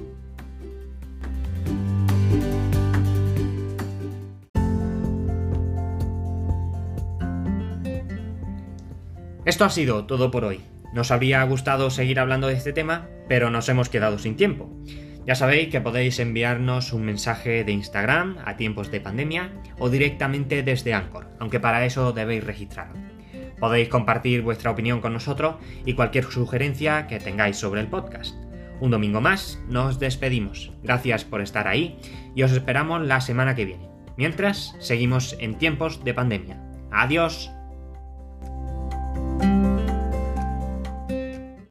Esto 9.44 9.64
ha 9.64 9.70
sido 9.70 10.05
todo 10.07 10.30
por 10.30 10.44
hoy. 10.44 10.61
Nos 10.92 11.11
habría 11.11 11.42
gustado 11.44 11.90
seguir 11.90 12.20
hablando 12.20 12.46
de 12.46 12.55
este 12.55 12.72
tema, 12.72 13.09
pero 13.28 13.51
nos 13.51 13.68
hemos 13.68 13.88
quedado 13.88 14.18
sin 14.18 14.36
tiempo. 14.36 14.70
Ya 15.27 15.35
sabéis 15.35 15.68
que 15.68 15.81
podéis 15.81 16.18
enviarnos 16.18 16.93
un 16.93 17.05
mensaje 17.05 17.62
de 17.64 17.73
Instagram 17.73 18.39
a 18.45 18.57
tiempos 18.57 18.91
de 18.91 19.01
pandemia 19.01 19.53
o 19.79 19.91
directamente 19.91 20.62
desde 20.62 20.95
Anchor, 20.95 21.29
aunque 21.39 21.61
para 21.61 21.85
eso 21.85 22.12
debéis 22.12 22.45
registraros. 22.45 22.99
Podéis 23.59 23.89
compartir 23.89 24.43
vuestra 24.43 24.71
opinión 24.71 25.01
con 25.01 25.12
nosotros 25.12 25.57
y 25.85 25.93
cualquier 25.93 26.25
sugerencia 26.25 27.07
que 27.07 27.21
tengáis 27.21 27.59
sobre 27.59 27.83
el 27.83 27.89
podcast. 27.89 28.35
Un 28.81 28.91
domingo 28.91 29.21
más, 29.21 29.62
nos 29.68 30.01
despedimos. 30.01 30.73
Gracias 30.83 31.25
por 31.25 31.43
estar 31.43 31.68
ahí 31.68 31.99
y 32.35 32.43
os 32.43 32.53
esperamos 32.53 33.07
la 33.07 33.21
semana 33.21 33.55
que 33.55 33.66
viene. 33.66 33.91
Mientras, 34.16 34.75
seguimos 34.81 35.37
en 35.39 35.59
tiempos 35.59 36.03
de 36.03 36.14
pandemia. 36.14 36.62
Adiós. 36.91 37.51